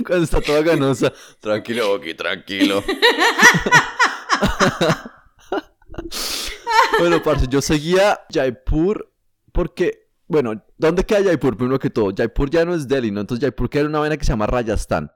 Cuando 0.05 0.25
está 0.25 0.41
toda 0.41 0.61
ganosa. 0.61 1.13
Tranquilo, 1.39 1.87
Boqui, 1.89 2.13
tranquilo. 2.15 2.83
Bueno, 6.99 7.21
parce, 7.23 7.47
yo 7.49 7.61
seguía 7.61 8.19
Jaipur 8.31 9.11
porque, 9.51 10.09
bueno, 10.27 10.63
¿dónde 10.77 11.03
queda 11.03 11.23
Jaipur? 11.23 11.55
Primero 11.57 11.79
que 11.79 11.89
todo, 11.89 12.13
Jaipur 12.15 12.49
ya 12.49 12.65
no 12.65 12.73
es 12.73 12.87
Delhi, 12.87 13.11
¿no? 13.11 13.21
Entonces 13.21 13.41
Jaipur 13.43 13.69
queda 13.69 13.81
en 13.83 13.87
una 13.89 13.99
vaina 13.99 14.17
que 14.17 14.25
se 14.25 14.31
llama 14.31 14.47
Rajasthan. 14.47 15.11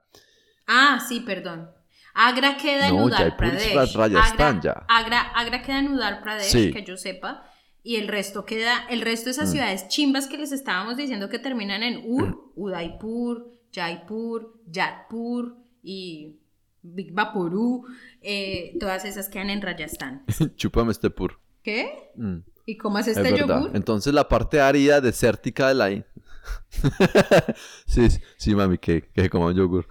Ah, 0.66 1.04
sí, 1.08 1.20
perdón. 1.20 1.70
Agra 2.14 2.56
queda 2.56 2.88
en 2.88 2.96
No, 2.96 3.04
Udar 3.04 3.18
Jaipur 3.36 3.44
es 3.46 3.68
Pradesh. 3.68 3.94
Ra- 3.94 4.08
Rajasthan 4.08 4.56
Agra, 4.58 4.62
ya. 4.62 4.86
Agra, 4.88 5.20
Agra 5.34 5.62
queda 5.62 5.78
en 5.78 5.88
Udar 5.92 6.22
Pradesh, 6.22 6.50
Sí. 6.50 6.72
que 6.72 6.84
yo 6.84 6.96
sepa. 6.96 7.44
Y 7.82 7.96
el 7.96 8.08
resto 8.08 8.44
queda, 8.44 8.84
el 8.90 9.00
resto 9.00 9.26
de 9.26 9.30
esas 9.30 9.48
Mm. 9.48 9.52
ciudades 9.52 9.88
chimbas 9.88 10.26
que 10.26 10.36
les 10.36 10.52
estábamos 10.52 10.96
diciendo 10.98 11.28
que 11.30 11.38
terminan 11.38 11.82
en 11.82 12.02
Ur, 12.04 12.52
Udaipur, 12.56 13.50
Jaipur, 13.72 14.60
Jatpur 14.70 15.56
y 15.82 16.36
Big 16.82 17.12
Vaporú, 17.12 17.86
eh, 18.20 18.76
todas 18.80 19.04
esas 19.04 19.28
quedan 19.28 19.48
en 19.50 19.62
Rajasthan. 19.62 20.24
Chúpame 20.56 20.90
este 20.92 21.08
pur. 21.10 21.38
¿Qué? 21.62 22.10
Mm, 22.16 22.38
¿Y 22.66 22.76
cómo 22.76 22.98
es 22.98 23.08
es 23.08 23.16
este 23.16 23.32
verdad. 23.32 23.60
yogur? 23.60 23.76
Entonces 23.76 24.12
la 24.14 24.28
parte 24.28 24.60
árida, 24.60 25.00
desértica 25.00 25.68
de 25.68 25.74
la... 25.74 25.90
sí, 27.86 28.08
sí, 28.36 28.54
mami, 28.54 28.78
que, 28.78 29.02
que 29.02 29.28
coma 29.28 29.52
yogur. 29.52 29.86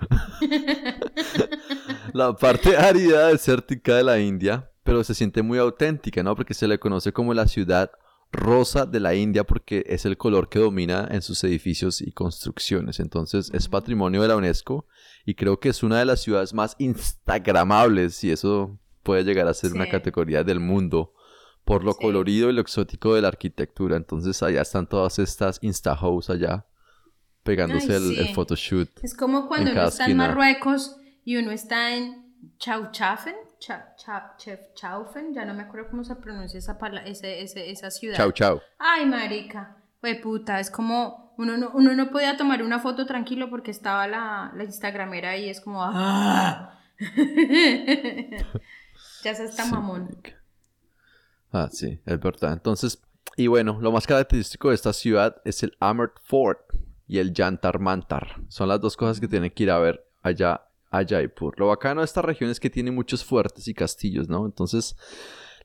la 2.14 2.36
parte 2.36 2.76
árida, 2.76 3.28
desértica 3.28 3.96
de 3.96 4.04
la 4.04 4.20
India, 4.20 4.70
pero 4.84 5.04
se 5.04 5.14
siente 5.14 5.42
muy 5.42 5.58
auténtica, 5.60 6.24
¿no? 6.24 6.36
Porque 6.36 6.54
se 6.54 6.68
le 6.68 6.80
conoce 6.80 7.14
como 7.14 7.34
la 7.34 7.48
ciudad 7.48 7.92
rosa 8.32 8.86
de 8.86 9.00
la 9.00 9.16
India 9.16 9.44
porque 9.44 9.84
es 9.88 10.06
el 10.06 10.18
color 10.18 10.50
que 10.50 10.60
domina 10.60 11.08
en 11.12 11.22
sus 11.22 11.44
edificios 11.44 12.02
y 12.02 12.12
construcciones. 12.12 13.00
Entonces 13.00 13.50
es 13.54 13.68
patrimonio 13.68 14.22
de 14.22 14.28
la 14.28 14.36
UNESCO 14.36 14.88
y 15.26 15.36
creo 15.36 15.60
que 15.60 15.70
es 15.70 15.84
una 15.84 16.00
de 16.00 16.06
las 16.06 16.22
ciudades 16.22 16.54
más 16.54 16.76
instagramables 16.80 18.24
y 18.24 18.32
eso 18.32 18.78
puede 19.04 19.24
llegar 19.24 19.48
a 19.48 19.54
ser 19.54 19.74
una 19.74 19.90
categoría 19.90 20.44
del 20.44 20.60
mundo 20.60 21.14
por 21.70 21.84
lo 21.86 21.94
Sí. 21.94 22.00
colorido 22.02 22.50
y 22.50 22.54
lo 22.54 22.62
exótico 22.62 23.14
de 23.16 23.22
la 23.22 23.28
arquitectura. 23.30 23.96
Entonces 23.96 24.42
allá 24.44 24.62
están 24.62 24.88
todas 24.88 25.20
estas 25.20 25.60
insta 25.62 25.96
house 25.96 26.30
allá 26.30 26.66
pegándose 27.44 27.94
Ay, 27.96 27.98
el, 27.98 28.20
el 28.20 28.28
sí. 28.28 28.34
photoshoot. 28.34 28.90
Es 29.04 29.16
como 29.16 29.48
cuando 29.48 29.70
en 29.72 29.78
uno 29.78 29.88
está 29.88 30.04
en 30.06 30.10
esquina. 30.12 30.28
Marruecos 30.28 30.98
y 31.24 31.38
uno 31.38 31.52
está 31.52 31.96
en 31.96 32.28
Chauchafen, 32.58 33.36
Cha- 33.60 33.94
Cha- 33.98 34.36
Chefchaouen, 34.38 35.34
ya 35.34 35.46
no 35.46 35.54
me 35.54 35.64
acuerdo 35.64 35.90
cómo 35.92 36.04
se 36.04 36.16
pronuncia 36.16 36.58
esa, 36.58 36.78
ese- 37.06 37.42
ese- 37.42 37.70
esa 37.72 37.92
ciudad. 37.92 38.18
Chau, 38.18 38.32
chau. 38.32 38.62
Ay, 38.78 39.06
marica, 39.06 39.78
fue 40.02 40.16
puta, 40.16 40.60
es 40.60 40.72
como 40.72 41.34
uno 41.38 41.56
no, 41.58 41.72
uno 41.74 41.94
no 41.96 42.10
podía 42.12 42.36
tomar 42.38 42.64
una 42.64 42.80
foto 42.80 43.06
tranquilo 43.06 43.50
porque 43.50 43.72
estaba 43.72 44.08
la, 44.08 44.52
la 44.56 44.64
instagramera 44.64 45.32
ahí, 45.32 45.50
es 45.50 45.62
como 45.62 45.82
¡ah! 45.84 46.80
ya 49.24 49.36
se 49.36 49.46
está 49.46 49.64
Sí, 49.66 49.72
mamón. 49.72 50.10
Ah, 51.52 51.70
sí, 51.72 52.00
es 52.06 52.20
verdad. 52.20 52.54
Entonces, 52.54 53.02
y 53.38 53.48
bueno, 53.48 53.80
lo 53.82 53.92
más 53.92 54.06
característico 54.06 54.70
de 54.70 54.76
esta 54.76 54.94
ciudad 54.94 55.38
es 55.46 55.64
el 55.64 55.76
Amert 55.80 56.14
Fort 56.24 56.60
y 57.08 57.18
el 57.20 57.34
Yantar 57.34 57.80
Mantar. 57.80 58.36
Son 58.50 58.68
las 58.68 58.80
dos 58.82 58.96
cosas 58.96 59.20
que 59.20 59.28
tienen 59.28 59.50
que 59.52 59.64
ir 59.64 59.72
a 59.72 59.80
ver 59.80 60.06
allá 60.22 60.62
a 60.92 61.04
Jaipur. 61.06 61.58
Lo 61.60 61.68
bacano 61.68 62.02
de 62.02 62.06
esta 62.06 62.22
región 62.22 62.50
es 62.50 62.60
que 62.60 62.70
tiene 62.70 62.92
muchos 62.92 63.24
fuertes 63.24 63.68
y 63.68 63.74
castillos, 63.74 64.28
¿no? 64.28 64.46
Entonces, 64.46 64.96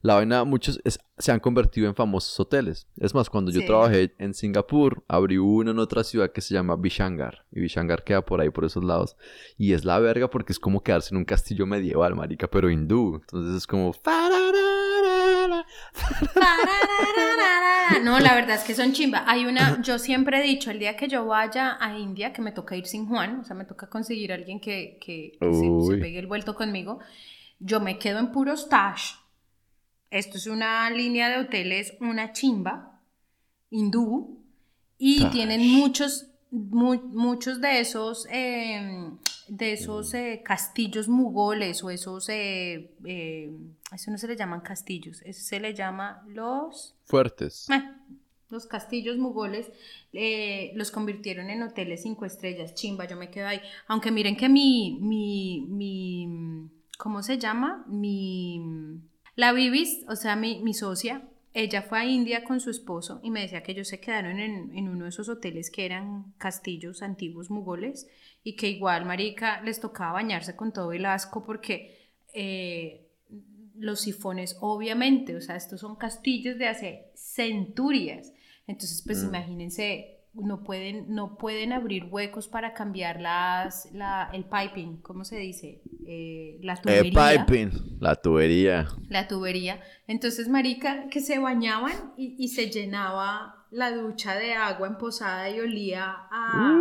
la 0.03 0.15
vaina, 0.17 0.45
muchos 0.45 0.81
es- 0.85 0.99
se 1.19 1.33
han 1.33 1.41
convertido 1.41 1.87
en 1.89 1.95
famosos 1.95 2.39
hoteles. 2.39 2.87
Es 2.99 3.15
más, 3.15 3.31
cuando 3.31 3.51
yo 3.51 3.61
trabajé 3.67 4.15
en 4.19 4.35
Singapur, 4.35 5.03
abrí 5.09 5.39
uno 5.39 5.71
en 5.71 5.79
otra 5.79 6.05
ciudad 6.05 6.31
que 6.31 6.41
se 6.43 6.53
llama 6.55 6.77
Bishangar. 6.77 7.47
Y 7.53 7.61
Bishangar 7.61 8.05
queda 8.05 8.23
por 8.23 8.41
ahí, 8.41 8.51
por 8.51 8.65
esos 8.67 8.85
lados. 8.85 9.17
Y 9.57 9.73
es 9.73 9.85
la 9.87 9.99
verga 9.99 10.29
porque 10.29 10.53
es 10.53 10.59
como 10.59 10.83
quedarse 10.83 11.15
en 11.15 11.19
un 11.19 11.25
castillo 11.25 11.67
medieval, 11.67 12.15
marica, 12.15 12.49
pero 12.49 12.71
hindú. 12.71 13.17
Entonces 13.23 13.55
es 13.57 13.67
como... 13.67 13.93
No, 18.03 18.19
la 18.21 18.35
verdad 18.35 18.57
es 18.57 18.65
que 18.65 18.75
son 18.75 18.93
chimba. 18.93 19.25
Hay 19.27 19.47
una, 19.47 19.81
yo 19.83 19.99
siempre 19.99 20.39
he 20.39 20.43
dicho, 20.43 20.71
el 20.71 20.79
día 20.79 20.97
que 20.97 21.09
yo 21.09 21.25
vaya 21.27 21.77
a 21.81 21.97
India, 21.99 22.33
que 22.33 22.43
me 22.43 22.53
toca 22.53 22.77
ir 22.77 22.87
sin 22.87 23.07
Juan, 23.07 23.41
o 23.41 23.45
sea, 23.45 23.55
me 23.57 23.65
toca 23.65 23.89
conseguir 23.89 24.33
a 24.33 24.35
alguien 24.37 24.61
que, 24.61 24.99
que- 25.01 25.37
que 25.39 25.47
se, 25.87 25.97
pegue 26.01 26.19
el 26.19 26.27
vuelto 26.27 26.55
conmigo, 26.55 26.99
yo 27.61 27.81
me 27.81 27.99
quedo 27.99 28.19
en 28.19 28.33
puros 28.33 28.69
Taj. 28.69 29.01
Esto 30.11 30.37
es 30.39 30.47
una 30.47 30.89
línea 30.91 31.29
de 31.29 31.39
hoteles, 31.39 31.95
una 32.01 32.33
chimba, 32.33 33.01
hindú, 33.71 34.43
y 34.99 35.25
tienen 35.31 35.69
muchos, 35.73 36.27
mu- 36.51 37.03
muchos 37.13 37.61
de 37.61 37.81
esos, 37.81 38.27
eh, 38.31 39.11
de 39.49 39.73
esos 39.73 40.15
eh, 40.15 40.43
castillos 40.45 41.09
mugoles 41.09 41.83
o 41.85 41.91
esos, 41.91 42.29
eh, 42.29 42.91
eh, 43.05 43.51
eso 43.93 44.11
no 44.11 44.19
se 44.19 44.29
le 44.29 44.37
llaman 44.37 44.61
castillos, 44.61 45.21
eso 45.25 45.43
se 45.43 45.61
le 45.61 45.75
llama 45.75 46.23
los... 46.29 46.95
Fuertes. 47.05 47.69
Eh, 47.71 47.83
los 48.51 48.67
castillos 48.67 49.19
mugoles 49.19 49.71
eh, 50.13 50.73
los 50.75 50.91
convirtieron 50.91 51.51
en 51.51 51.63
hoteles 51.63 52.03
cinco 52.03 52.25
estrellas, 52.25 52.75
chimba, 52.75 53.07
yo 53.07 53.17
me 53.17 53.31
quedo 53.31 53.49
ahí. 53.49 53.61
Aunque 53.89 54.11
miren 54.11 54.37
que 54.37 54.49
mi, 54.49 54.99
mi, 55.01 55.67
mi, 55.69 56.71
¿cómo 56.97 57.23
se 57.23 57.39
llama? 57.39 57.85
Mi, 57.89 58.61
la 59.35 59.53
Bibis, 59.53 60.05
o 60.09 60.15
sea, 60.15 60.37
mi, 60.37 60.63
mi 60.63 60.73
socia, 60.73 61.29
ella 61.55 61.83
fue 61.83 62.01
a 62.01 62.05
India 62.05 62.45
con 62.45 62.61
su 62.61 62.69
esposo 62.71 63.21
y 63.23 63.31
me 63.31 63.41
decía 63.41 63.63
que 63.63 63.73
ellos 63.73 63.89
se 63.89 64.01
quedaron 64.01 64.39
en, 64.41 64.77
en 64.77 64.89
uno 64.89 65.05
de 65.05 65.11
esos 65.11 65.29
hoteles 65.31 65.71
que 65.71 65.87
eran 65.87 66.35
castillos 66.37 67.03
antiguos 67.03 67.51
mugoles 67.51 68.07
y 68.43 68.57
que 68.57 68.69
igual, 68.69 69.07
marica, 69.07 69.63
les 69.63 69.81
tocaba 69.81 70.13
bañarse 70.15 70.57
con 70.57 70.73
todo 70.73 70.93
el 70.93 71.07
asco 71.07 71.45
porque... 71.45 72.13
eh, 72.35 73.01
los 73.77 74.03
sifones, 74.03 74.57
obviamente, 74.61 75.35
o 75.35 75.41
sea, 75.41 75.57
estos 75.57 75.81
son 75.81 75.97
castillos 75.97 76.59
de 76.59 76.69
hace 76.69 77.11
centurias. 77.17 78.33
Entonces, 78.69 79.03
pues 79.05 79.25
Mm. 79.25 79.27
imagínense 79.27 80.14
no 80.35 80.65
pueden, 80.65 81.15
no 81.15 81.37
pueden 81.39 81.73
abrir 81.73 82.07
huecos 82.11 82.49
para 82.49 82.75
cambiar 82.75 83.21
las, 83.21 83.93
la, 83.93 84.31
el 84.33 84.45
piping, 84.45 84.99
¿cómo 85.03 85.25
se 85.25 85.37
dice? 85.37 85.81
Eh, 86.07 86.59
la 86.63 86.75
El 86.85 87.13
tubería. 87.13 87.47
piping, 87.47 87.71
la 88.01 88.15
tubería. 88.17 88.89
La 89.09 89.29
tubería. 89.29 89.81
Entonces, 90.07 90.49
marica, 90.49 91.09
que 91.09 91.21
se 91.21 91.39
bañaban 91.39 92.13
y, 92.17 92.35
y 92.39 92.49
se 92.49 92.71
llenaba 92.71 93.67
la 93.71 93.91
ducha 93.93 94.35
de 94.37 94.55
agua 94.55 94.89
emposada 94.89 95.49
y 95.51 95.61
olía 95.61 96.05
a, 96.31 96.81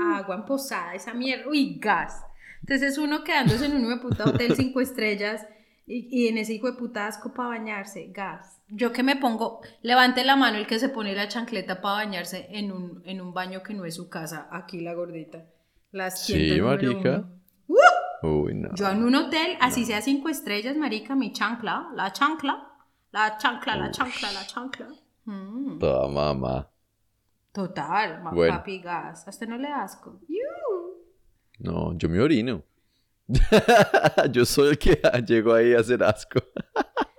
a 0.00 0.16
agua 0.18 0.36
emposada, 0.36 0.94
esa 0.94 1.14
mierda. 1.14 1.48
Uy, 1.48 1.78
gas. 1.78 2.24
Entonces 2.60 2.98
uno 2.98 3.24
quedándose 3.24 3.66
en 3.66 3.72
un 3.72 3.80
hijo 3.82 3.90
de 3.90 3.96
puta 3.98 4.24
hotel 4.26 4.54
cinco 4.54 4.80
estrellas 4.80 5.46
y, 5.86 6.08
y 6.10 6.28
en 6.28 6.36
ese 6.38 6.54
hijo 6.54 6.70
de 6.70 6.78
puta 6.78 7.06
asco 7.06 7.32
para 7.32 7.48
bañarse, 7.50 8.08
gas. 8.12 8.59
Yo 8.72 8.92
que 8.92 9.02
me 9.02 9.16
pongo, 9.16 9.60
levante 9.82 10.24
la 10.24 10.36
mano 10.36 10.58
el 10.58 10.66
que 10.66 10.78
se 10.78 10.88
pone 10.88 11.14
la 11.14 11.28
chancleta 11.28 11.80
para 11.80 11.94
bañarse 12.04 12.46
en 12.50 12.70
un, 12.72 13.02
en 13.04 13.20
un 13.20 13.32
baño 13.34 13.62
que 13.62 13.74
no 13.74 13.84
es 13.84 13.96
su 13.96 14.08
casa, 14.08 14.48
aquí 14.50 14.80
la 14.80 14.94
gordita. 14.94 15.44
La 15.92 16.10
Sí, 16.10 16.60
marica. 16.60 17.24
uno. 17.66 17.82
Uy, 18.22 18.54
no. 18.54 18.74
Yo 18.74 18.88
en 18.90 19.02
un 19.02 19.14
hotel, 19.14 19.56
así 19.60 19.84
sea 19.84 20.00
cinco 20.02 20.28
estrellas, 20.28 20.76
marica, 20.76 21.16
mi 21.16 21.32
chancla, 21.32 21.88
la 21.94 22.12
chancla, 22.12 22.68
la 23.12 23.38
chancla, 23.38 23.76
la 23.76 23.90
chancla, 23.90 24.30
la 24.32 24.46
chancla. 24.46 24.88
Mm, 25.24 25.78
Toda 25.78 26.06
mamá. 26.08 26.68
Total, 27.52 28.22
Bueno. 28.32 28.56
papi 28.58 28.80
gas. 28.80 29.26
¿A 29.26 29.30
usted 29.30 29.48
no 29.48 29.56
le 29.56 29.68
asco? 29.68 30.20
No, 31.58 31.96
yo 31.98 32.08
me 32.08 32.20
orino. 32.20 32.62
yo 34.32 34.44
soy 34.44 34.70
el 34.70 34.78
que 34.78 35.00
llegó 35.26 35.54
ahí 35.54 35.74
a 35.74 35.80
hacer 35.80 36.02
asco. 36.02 36.40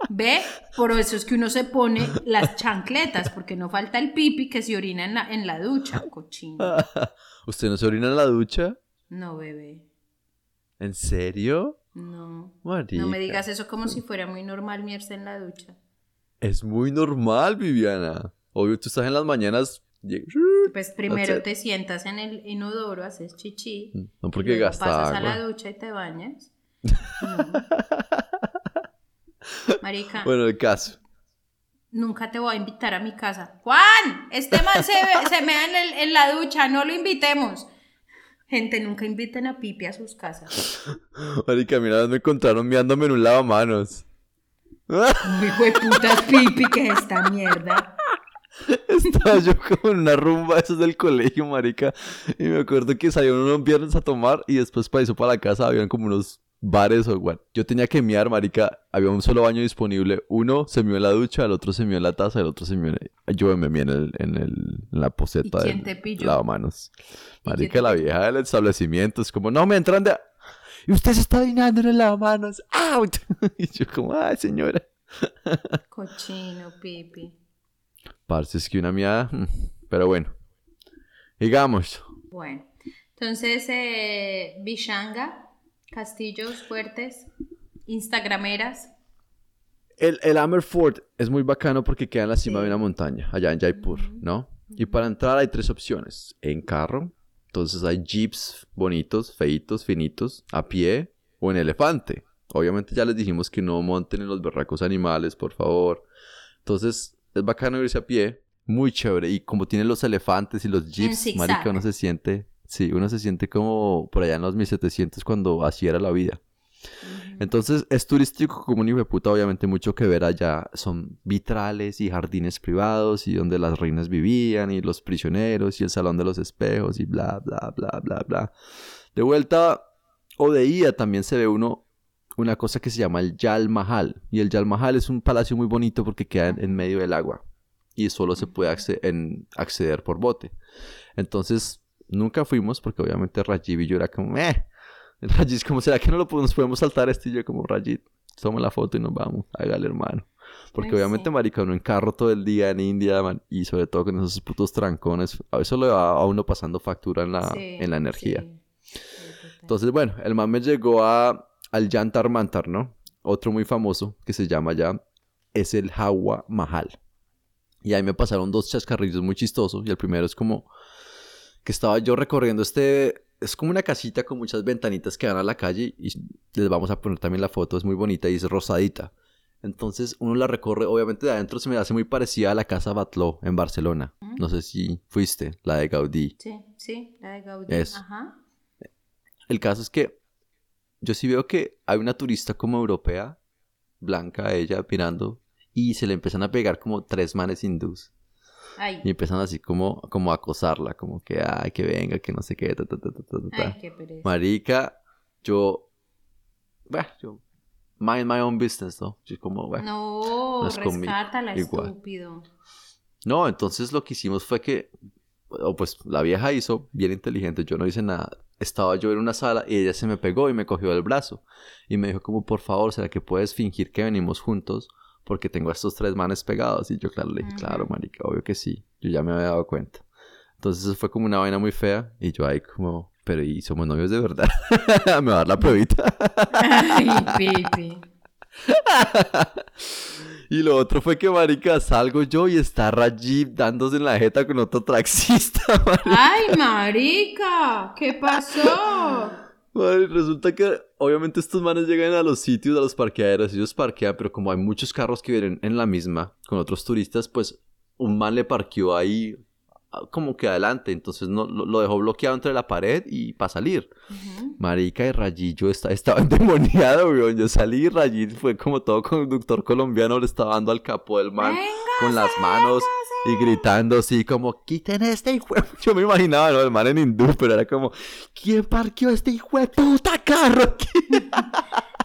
Ve, 0.10 0.42
por 0.76 0.92
eso 0.92 1.16
es 1.16 1.24
que 1.24 1.36
uno 1.36 1.50
se 1.50 1.64
pone 1.64 2.08
las 2.26 2.56
chancletas, 2.58 3.30
porque 3.30 3.56
no 3.56 3.70
falta 3.70 3.98
el 3.98 4.14
pipi 4.14 4.50
que 4.50 4.62
se 4.62 4.76
orina 4.76 5.06
en 5.06 5.14
la, 5.14 5.32
en 5.32 5.48
la 5.48 5.60
ducha, 5.60 6.04
cochino. 6.10 6.76
¿Usted 7.48 7.70
no 7.70 7.78
se 7.78 7.86
orina 7.86 8.08
en 8.08 8.16
la 8.18 8.26
ducha? 8.26 8.78
No, 9.10 9.38
bebé, 9.38 9.84
¿En 10.80 10.94
serio? 10.94 11.78
no. 11.94 12.54
Marica. 12.64 13.02
No 13.02 13.08
me 13.08 13.20
digas 13.20 13.48
eso 13.48 13.68
como 13.68 13.88
si 13.88 14.02
fuera 14.02 14.26
muy 14.28 14.44
normal 14.44 14.84
mierda 14.84 15.14
en 15.16 15.26
la 15.26 15.40
ducha. 15.40 15.76
Es 16.40 16.64
muy 16.64 16.92
normal, 16.92 17.56
Viviana. 17.56 18.34
Obvio, 18.54 18.80
tú 18.80 18.90
estás 18.90 19.06
en 19.06 19.14
las 19.14 19.24
mañanas. 19.26 19.84
Pues 20.74 20.92
primero 20.92 21.42
te 21.44 21.56
sientas 21.56 22.06
en 22.06 22.18
el 22.20 22.42
inodoro, 22.46 23.04
haces 23.04 23.36
chichi. 23.36 23.92
No 24.22 24.32
porque 24.32 24.50
luego 24.52 24.66
gasta 24.66 24.86
pasas 24.86 25.18
a 25.18 25.22
la 25.22 25.34
agua. 25.34 25.46
ducha 25.48 25.70
y 25.70 25.78
te 25.78 25.92
bañas. 25.92 26.52
No. 26.82 26.92
Marica, 29.82 30.24
Bueno, 30.24 30.46
el 30.46 30.58
caso. 30.58 31.00
nunca 31.92 32.32
te 32.32 32.40
voy 32.40 32.54
a 32.56 32.58
invitar 32.58 32.94
a 32.94 33.00
mi 33.00 33.16
casa. 33.16 33.60
Juan, 33.64 34.28
este 34.32 34.58
man 34.64 34.84
se, 34.84 34.94
se 35.30 35.42
mea 35.44 35.66
en, 35.66 35.76
el- 35.76 35.94
en 36.00 36.14
la 36.14 36.32
ducha, 36.34 36.68
no 36.68 36.86
lo 36.86 36.94
invitemos. 36.94 37.68
Gente, 38.48 38.80
nunca 38.82 39.06
inviten 39.06 39.48
a 39.48 39.60
Pipi 39.60 39.86
a 39.86 39.94
sus 39.94 40.16
casas. 40.16 40.84
Marica, 41.48 41.80
mira, 41.80 42.06
me 42.08 42.18
encontraron 42.18 42.68
mirándome 42.68 43.06
en 43.06 43.12
un 43.14 43.24
lavamanos. 43.24 44.06
Hijo 44.90 45.64
de 45.64 45.72
putas 45.72 46.22
Pipi, 46.24 46.66
que 46.66 46.88
es 46.88 47.00
esta 47.00 47.30
mierda. 47.30 47.96
Estaba 48.88 49.40
yo 49.40 49.54
como 49.58 49.94
en 49.94 50.00
una 50.02 50.16
rumba 50.16 50.56
de 50.56 50.62
esos 50.62 50.78
del 50.78 50.98
colegio, 50.98 51.46
marica. 51.46 51.94
Y 52.38 52.44
me 52.44 52.60
acuerdo 52.60 52.98
que 52.98 53.12
salieron 53.12 53.40
unos 53.40 53.64
viernes 53.64 53.96
a 53.96 54.02
tomar 54.02 54.44
y 54.48 54.56
después 54.56 54.90
para 54.90 55.04
eso 55.04 55.16
para 55.16 55.34
la 55.34 55.40
casa 55.40 55.68
habían 55.68 55.88
como 55.88 56.06
unos 56.08 56.40
bares 56.62 57.08
o 57.08 57.14
igual. 57.14 57.42
Yo 57.54 57.66
tenía 57.66 57.88
que 57.88 58.02
miar, 58.02 58.30
marica. 58.30 58.80
Había 58.92 59.10
un 59.10 59.22
solo 59.22 59.42
baño 59.42 59.62
disponible. 59.62 60.24
Uno 60.30 60.68
se 60.68 60.84
mió 60.84 60.96
en 60.96 61.04
la 61.04 61.12
ducha, 61.12 61.46
el 61.46 61.52
otro 61.52 61.74
se 61.74 61.86
mió 61.86 61.98
en 61.98 62.04
la 62.04 62.14
taza, 62.14 62.40
el 62.40 62.46
otro 62.46 62.66
se 62.66 62.76
mió 62.76 62.92
en... 62.92 63.36
Yo 63.36 63.56
me 63.58 63.70
mié 63.70 63.82
en, 63.82 63.90
el, 63.90 64.12
en, 64.20 64.36
el, 64.38 64.88
en 64.92 65.02
la 65.02 65.10
poseta 65.10 65.60
¿Y 65.60 65.64
quién 65.64 65.84
del 65.84 65.96
te 65.96 66.02
pilló? 66.02 66.28
lavamanos. 66.28 66.92
Marica, 67.44 67.74
te 67.74 67.82
la 67.82 67.94
vieja 67.94 68.26
del 68.26 68.38
establecimiento 68.38 69.22
es 69.22 69.32
como, 69.32 69.50
no, 69.50 69.66
me 69.66 69.76
entran 69.76 70.04
de... 70.04 70.16
Y 70.88 70.92
usted 70.94 71.14
se 71.14 71.22
está 71.22 71.40
orinando 71.40 71.82
en 71.82 71.88
el 71.88 71.98
lavamanos. 71.98 72.62
¡Out! 72.72 73.18
Y 73.58 73.68
yo 73.68 73.86
como, 73.88 74.14
ay, 74.14 74.38
señora. 74.38 74.82
Cochino, 75.90 76.72
Pipi. 76.82 77.34
Parce, 78.32 78.58
es 78.58 78.70
que 78.70 78.80
una 78.80 78.94
mía... 78.94 79.28
mm, 79.30 79.44
Pero 79.90 80.08
bueno. 80.08 80.34
Digamos. 81.38 82.02
Bueno, 82.30 82.66
entonces, 83.10 83.68
eh, 83.68 84.56
castillos 85.92 86.64
fuertes, 86.64 87.28
instagrameras. 87.88 88.90
El, 89.98 90.18
el 90.24 90.38
Amerford 90.38 91.00
es 91.18 91.30
muy 91.30 91.44
bacano 91.44 91.84
porque 91.84 92.08
queda 92.08 92.24
en 92.24 92.30
la 92.30 92.38
cima 92.38 92.60
Sí. 92.60 92.64
de 92.64 92.68
una 92.70 92.78
montaña, 92.78 93.30
allá 93.34 93.52
en 93.52 93.60
Jaipur, 93.60 94.00
¿no? 94.22 94.48
Y 94.70 94.86
para 94.86 95.08
entrar 95.08 95.38
hay 95.38 95.50
tres 95.50 95.70
opciones. 95.70 96.38
En 96.42 96.62
carro, 96.62 97.12
entonces 97.48 97.84
hay 97.84 98.02
jeeps 98.02 98.66
bonitos, 98.74 99.36
feitos, 99.36 99.84
finitos, 99.84 100.46
a 100.54 100.70
pie 100.70 101.12
o 101.40 101.52
en 101.52 101.58
elefante. 101.58 102.24
Obviamente 102.54 102.96
ya 102.96 103.04
les 103.04 103.18
dijimos 103.18 103.50
que 103.50 103.62
no 103.62 103.82
monten 103.82 104.22
en 104.22 104.28
los 104.28 104.42
berracos 104.42 104.82
animales, 104.82 105.36
por 105.36 105.52
favor. 105.52 106.06
Entonces 106.60 107.18
es 107.34 107.44
bacano 107.44 107.82
irse 107.82 107.98
a 107.98 108.06
pie, 108.06 108.44
muy 108.66 108.92
chévere. 108.92 109.30
Y 109.30 109.42
como 109.42 109.68
tienen 109.68 109.88
los 109.88 110.04
elefantes 110.04 110.66
y 110.66 110.68
los 110.68 110.92
jeeps, 110.92 111.36
marica, 111.36 111.70
uno 111.70 111.82
se 111.82 111.94
siente, 111.94 112.48
sí, 112.66 112.92
uno 112.92 113.10
se 113.10 113.20
siente 113.20 113.50
como 113.50 114.10
por 114.12 114.24
allá 114.24 114.36
en 114.36 114.42
los 114.42 114.56
1700 114.56 115.24
cuando 115.24 115.64
así 115.66 115.88
era 115.88 116.00
la 116.00 116.12
vida. 116.12 116.42
Entonces 117.40 117.86
es 117.90 118.06
turístico 118.06 118.64
como 118.64 118.82
un 118.82 118.90
hijo 118.90 119.00
de 119.00 119.06
puta, 119.06 119.32
obviamente 119.32 119.66
mucho 119.66 119.96
que 119.96 120.06
ver 120.06 120.24
allá. 120.24 120.70
Son 120.74 121.18
vitrales 121.24 122.00
y 122.02 122.10
jardines 122.10 122.60
privados 122.60 123.28
y 123.28 123.34
donde 123.34 123.58
las 123.58 123.80
reinas 123.80 124.10
vivían 124.10 124.72
y 124.72 124.82
los 124.82 125.02
prisioneros 125.02 125.82
y 125.82 125.84
el 125.84 125.90
salón 125.90 126.18
de 126.18 126.24
los 126.24 126.38
espejos 126.38 127.00
y 127.00 127.06
bla, 127.06 127.42
bla, 127.44 127.74
bla, 127.76 128.00
bla, 128.04 128.26
bla. 128.28 128.52
De 129.16 129.24
vuelta 129.24 129.82
o 130.38 130.52
de 130.52 130.66
ida 130.66 130.94
también 130.94 131.24
se 131.24 131.38
ve 131.38 131.48
uno 131.48 131.88
una 132.38 132.56
cosa 132.56 132.80
que 132.80 132.90
se 132.90 133.00
llama 133.00 133.20
el 133.20 133.36
Yal 133.38 133.70
Mahal. 133.70 134.22
Y 134.32 134.40
el 134.40 134.50
Yal 134.50 134.66
Mahal 134.66 134.96
es 134.96 135.10
un 135.10 135.22
palacio 135.22 135.56
muy 135.58 135.68
bonito 135.68 136.04
porque 136.04 136.28
queda 136.28 136.50
en, 136.50 136.64
en 136.64 136.76
medio 136.76 137.00
del 137.00 137.14
agua 137.14 137.44
y 137.96 138.10
solo 138.10 138.36
se 138.36 138.48
puede 138.48 138.76
en- 139.04 139.48
acceder 139.58 140.04
por 140.04 140.18
bote. 140.18 140.52
Entonces 141.16 141.82
nunca 142.08 142.46
fuimos 142.46 142.80
porque 142.82 143.02
obviamente 143.02 143.44
Rajiv 143.44 143.82
y 143.82 143.88
yo 143.88 143.96
era 143.98 144.08
como, 144.08 144.38
eh. 144.38 144.66
Rajit 145.22 145.52
es 145.58 145.64
como, 145.64 145.82
¿será 145.82 146.00
que 146.00 146.10
no 146.10 146.18
lo 146.18 146.28
podemos, 146.28 146.54
podemos 146.54 146.80
saltar 146.80 147.10
esto? 147.10 147.30
Y 147.30 147.34
yo 147.34 147.46
como, 147.46 147.64
Rajit, 147.64 148.02
toma 148.42 148.60
la 148.60 148.72
foto 148.72 148.98
y 148.98 149.00
nos 149.00 149.14
vamos, 149.14 149.46
hágale 149.54 149.86
hermano. 149.86 150.26
Porque 150.74 150.96
obviamente, 150.96 151.30
sí. 151.30 151.34
marica, 151.34 151.62
uno 151.62 151.74
en 151.74 151.80
carro 151.80 152.12
todo 152.12 152.32
el 152.32 152.44
día 152.44 152.72
en 152.72 152.80
India, 152.80 153.22
man, 153.22 153.42
y 153.50 153.66
sobre 153.66 153.88
todo 153.88 154.04
con 154.06 154.18
esos 154.18 154.42
putos 154.42 154.74
trancones, 154.74 155.38
a 155.52 155.60
eso 155.60 155.78
le 155.78 155.88
va 155.88 156.10
a 156.12 156.26
uno 156.26 156.46
pasando 156.46 156.80
factura 156.80 157.24
en 157.24 157.32
la, 157.34 157.50
Sí, 157.50 157.78
en 157.80 157.92
la 157.92 157.98
energía. 157.98 158.46
Entonces, 159.62 159.92
bueno, 159.92 160.14
el 160.24 160.34
man 160.36 160.50
me 160.50 160.60
llegó 160.60 161.04
a, 161.04 161.48
al 161.72 161.90
Yantar 161.90 162.30
Mantar, 162.30 162.68
¿no? 162.68 162.96
Otro 163.22 163.52
muy 163.52 163.66
famoso 163.66 164.18
que 164.26 164.34
se 164.34 164.48
llama 164.48 164.74
ya, 164.74 165.02
es 165.54 165.74
el 165.74 165.92
Hawa 165.96 166.46
Mahal. 166.48 167.00
Y 167.84 167.94
ahí 167.94 168.04
me 168.04 168.14
pasaron 168.14 168.52
dos 168.52 168.70
chascarrillos 168.70 169.22
muy 169.22 169.36
chistosos. 169.36 169.84
Y 169.86 169.90
el 169.90 169.98
primero 169.98 170.26
es 170.26 170.36
como 170.36 170.66
que 171.64 171.72
estaba 171.72 171.98
yo 172.00 172.16
recorriendo 172.16 172.62
este... 172.62 173.26
Es 173.40 173.56
como 173.56 173.72
una 173.72 173.82
casita 173.82 174.22
con 174.24 174.38
muchas 174.38 174.64
ventanitas 174.64 175.18
que 175.18 175.26
dan 175.26 175.38
a 175.38 175.44
la 175.44 175.56
calle 175.56 175.96
y 175.98 176.12
les 176.54 176.70
vamos 176.70 176.92
a 176.92 177.02
poner 177.02 177.18
también 177.18 177.42
la 177.42 177.50
foto, 177.50 177.76
es 177.76 177.84
muy 177.84 177.96
bonita 177.96 178.30
y 178.30 178.36
es 178.36 178.44
rosadita. 178.44 179.14
Entonces 179.64 180.16
uno 180.20 180.36
la 180.36 180.46
recorre, 180.46 180.86
obviamente 180.86 181.26
de 181.26 181.32
adentro 181.32 181.58
se 181.58 181.68
me 181.68 181.78
hace 181.78 181.92
muy 181.92 182.04
parecida 182.04 182.52
a 182.52 182.56
la 182.56 182.66
casa 182.66 182.94
Batló 182.94 183.40
en 183.42 183.56
Barcelona. 183.56 184.14
No 184.38 184.48
sé 184.48 184.62
si 184.62 185.02
fuiste, 185.08 185.58
la 185.64 185.78
de 185.78 185.88
Gaudí. 185.88 186.36
Sí, 186.38 186.60
sí, 186.78 187.18
la 187.20 187.32
de 187.32 187.42
Gaudí. 187.42 187.74
Eso. 187.74 187.98
Ajá. 187.98 188.38
El 189.48 189.60
caso 189.60 189.82
es 189.82 189.90
que 189.90 190.21
yo 191.02 191.14
sí 191.14 191.28
veo 191.28 191.48
que 191.48 191.80
hay 191.86 191.98
una 191.98 192.14
turista 192.14 192.54
como 192.54 192.78
europea, 192.78 193.38
blanca 194.00 194.54
ella, 194.54 194.86
mirando, 194.90 195.42
y 195.74 195.96
se 195.96 196.08
le 196.08 196.14
empiezan 196.14 196.44
a 196.44 196.52
pegar 196.52 196.80
como 196.80 197.04
tres 197.04 197.36
manes 197.36 197.64
hindús. 197.64 198.12
Ay, 198.78 199.02
Y 199.04 199.10
empiezan 199.10 199.40
así 199.40 199.60
como, 199.60 200.02
como 200.02 200.32
a 200.32 200.36
acosarla, 200.36 200.94
como 200.94 201.24
que, 201.24 201.42
ay, 201.46 201.72
que 201.72 201.84
venga, 201.84 202.20
que 202.20 202.32
no 202.32 202.42
sé 202.42 202.56
qué, 202.56 202.74
ta, 202.74 202.86
ta, 202.86 202.98
ta, 202.98 203.12
ta, 203.12 203.24
ta, 203.24 203.38
ta, 203.40 203.50
ta. 203.50 203.68
ay, 203.68 203.78
qué 203.82 203.92
pereza. 203.92 204.22
Marica, 204.24 205.02
yo, 205.44 205.90
bueno, 206.88 207.08
yo, 207.20 207.40
mind 208.00 208.26
my 208.26 208.40
own 208.40 208.58
business, 208.58 209.02
¿no? 209.02 209.18
Yo 209.26 209.40
como, 209.40 209.68
bueno. 209.68 209.86
No, 209.86 210.62
no 210.62 210.68
es 210.68 210.78
conmigo, 210.78 211.14
rescátala, 211.14 211.58
igual. 211.58 211.88
estúpido. 211.88 212.44
No, 213.26 213.48
entonces 213.48 213.92
lo 213.92 214.04
que 214.04 214.14
hicimos 214.14 214.44
fue 214.44 214.62
que, 214.62 214.92
o 215.50 215.76
pues 215.76 215.98
la 216.06 216.22
vieja 216.22 216.52
hizo, 216.54 216.90
bien 216.92 217.12
inteligente, 217.12 217.66
yo 217.66 217.78
no 217.78 217.86
hice 217.86 218.02
nada. 218.02 218.38
Estaba 218.62 218.96
yo 218.96 219.12
en 219.12 219.18
una 219.18 219.34
sala 219.34 219.66
y 219.68 219.76
ella 219.76 219.94
se 219.94 220.06
me 220.06 220.18
pegó 220.18 220.48
y 220.48 220.54
me 220.54 220.68
cogió 220.68 220.92
del 220.92 221.02
brazo. 221.02 221.44
Y 221.90 221.98
me 221.98 222.08
dijo 222.08 222.22
como, 222.22 222.46
por 222.46 222.60
favor, 222.60 222.94
¿será 222.94 223.10
que 223.10 223.20
puedes 223.20 223.56
fingir 223.56 223.92
que 223.92 224.04
venimos 224.04 224.40
juntos? 224.40 224.88
Porque 225.24 225.50
tengo 225.50 225.70
a 225.70 225.74
estos 225.74 225.96
tres 225.96 226.16
manes 226.16 226.44
pegados. 226.44 226.92
Y 226.92 227.00
yo, 227.00 227.10
claro, 227.10 227.32
le 227.32 227.42
dije, 227.42 227.56
claro, 227.58 227.88
marica, 227.90 228.24
obvio 228.24 228.44
que 228.44 228.54
sí. 228.54 228.86
Yo 229.02 229.10
ya 229.10 229.24
me 229.24 229.32
había 229.32 229.48
dado 229.48 229.66
cuenta. 229.66 230.06
Entonces 230.56 230.96
fue 230.96 231.10
como 231.10 231.26
una 231.26 231.40
vaina 231.40 231.58
muy 231.58 231.72
fea. 231.72 232.14
Y 232.20 232.32
yo 232.32 232.46
ahí 232.46 232.62
como, 232.62 233.12
pero 233.26 233.42
¿y 233.42 233.62
somos 233.62 233.88
novios 233.88 234.12
de 234.12 234.20
verdad? 234.20 234.48
me 235.22 235.32
va 235.32 235.34
a 235.34 235.38
dar 235.38 235.48
la 235.48 235.60
pruebita. 235.60 236.16
Ay. 236.54 238.00
y 240.52 240.64
lo 240.64 240.76
otro 240.76 241.02
fue 241.02 241.18
que, 241.18 241.30
marica, 241.30 241.80
salgo 241.80 242.24
yo 242.24 242.46
y 242.50 242.58
está 242.58 242.92
Rajiv 242.92 243.56
dándose 243.56 243.96
en 243.96 244.04
la 244.04 244.20
jeta 244.20 244.46
con 244.46 244.60
otro 244.60 244.84
taxista, 244.84 245.62
marica. 245.86 246.04
¡Ay, 246.04 246.58
marica! 246.58 247.94
¿Qué 247.96 248.16
pasó? 248.16 249.32
Madre, 249.72 250.08
resulta 250.08 250.54
que 250.54 250.78
obviamente 250.98 251.40
estos 251.40 251.62
manes 251.62 251.88
llegan 251.88 252.12
a 252.12 252.22
los 252.22 252.42
sitios, 252.42 252.78
a 252.78 252.82
los 252.82 252.94
parqueaderos, 252.94 253.54
ellos 253.54 253.74
parquean, 253.74 254.18
pero 254.18 254.30
como 254.30 254.52
hay 254.52 254.58
muchos 254.58 254.92
carros 254.92 255.22
que 255.22 255.32
vienen 255.32 255.58
en 255.62 255.78
la 255.78 255.86
misma 255.86 256.34
con 256.46 256.60
otros 256.60 256.84
turistas, 256.84 257.30
pues 257.30 257.64
un 257.96 258.18
man 258.18 258.36
le 258.36 258.44
parqueó 258.44 258.94
ahí 258.94 259.38
ah, 259.38 259.44
como 260.10 260.38
que 260.38 260.48
adelante, 260.48 260.92
entonces 260.92 261.28
no, 261.28 261.46
lo, 261.46 261.66
lo 261.66 261.82
dejó 261.82 261.98
bloqueado 261.98 262.36
entre 262.36 262.54
la 262.54 262.68
pared 262.68 263.04
y 263.08 263.34
para 263.34 263.50
salir. 263.50 263.90
Marica 264.58 265.06
y 265.06 265.12
Rayillo 265.12 265.70
está, 265.70 265.92
estaba 265.92 266.20
endemoniado, 266.22 267.10
weón. 267.10 267.38
Yo 267.38 267.48
salí 267.48 267.86
y 267.86 267.90
Rayillo 267.90 268.36
fue 268.38 268.56
como 268.56 268.82
todo 268.82 269.02
conductor 269.02 269.64
colombiano, 269.64 270.20
le 270.20 270.26
estaba 270.26 270.54
dando 270.56 270.72
al 270.72 270.82
capó 270.82 271.18
del 271.18 271.32
man 271.32 271.56
con 272.00 272.16
las 272.16 272.32
manos 272.42 272.84
y 273.26 273.36
gritando 273.36 274.00
así 274.00 274.24
como, 274.24 274.64
quiten 274.64 275.04
este 275.04 275.34
hijo. 275.34 275.56
de-". 275.56 275.64
Yo 275.82 275.94
me 275.94 276.02
imaginaba, 276.04 276.52
¿no? 276.52 276.62
El 276.62 276.72
man 276.72 276.88
en 276.88 276.98
hindú, 276.98 277.36
pero 277.38 277.54
era 277.54 277.66
como, 277.66 277.92
¿quién 278.34 278.64
parqueó 278.64 279.10
este 279.10 279.32
hijo 279.32 279.60
de 279.60 279.68
puta 279.68 280.18
carro 280.24 280.64
aquí? 280.64 280.88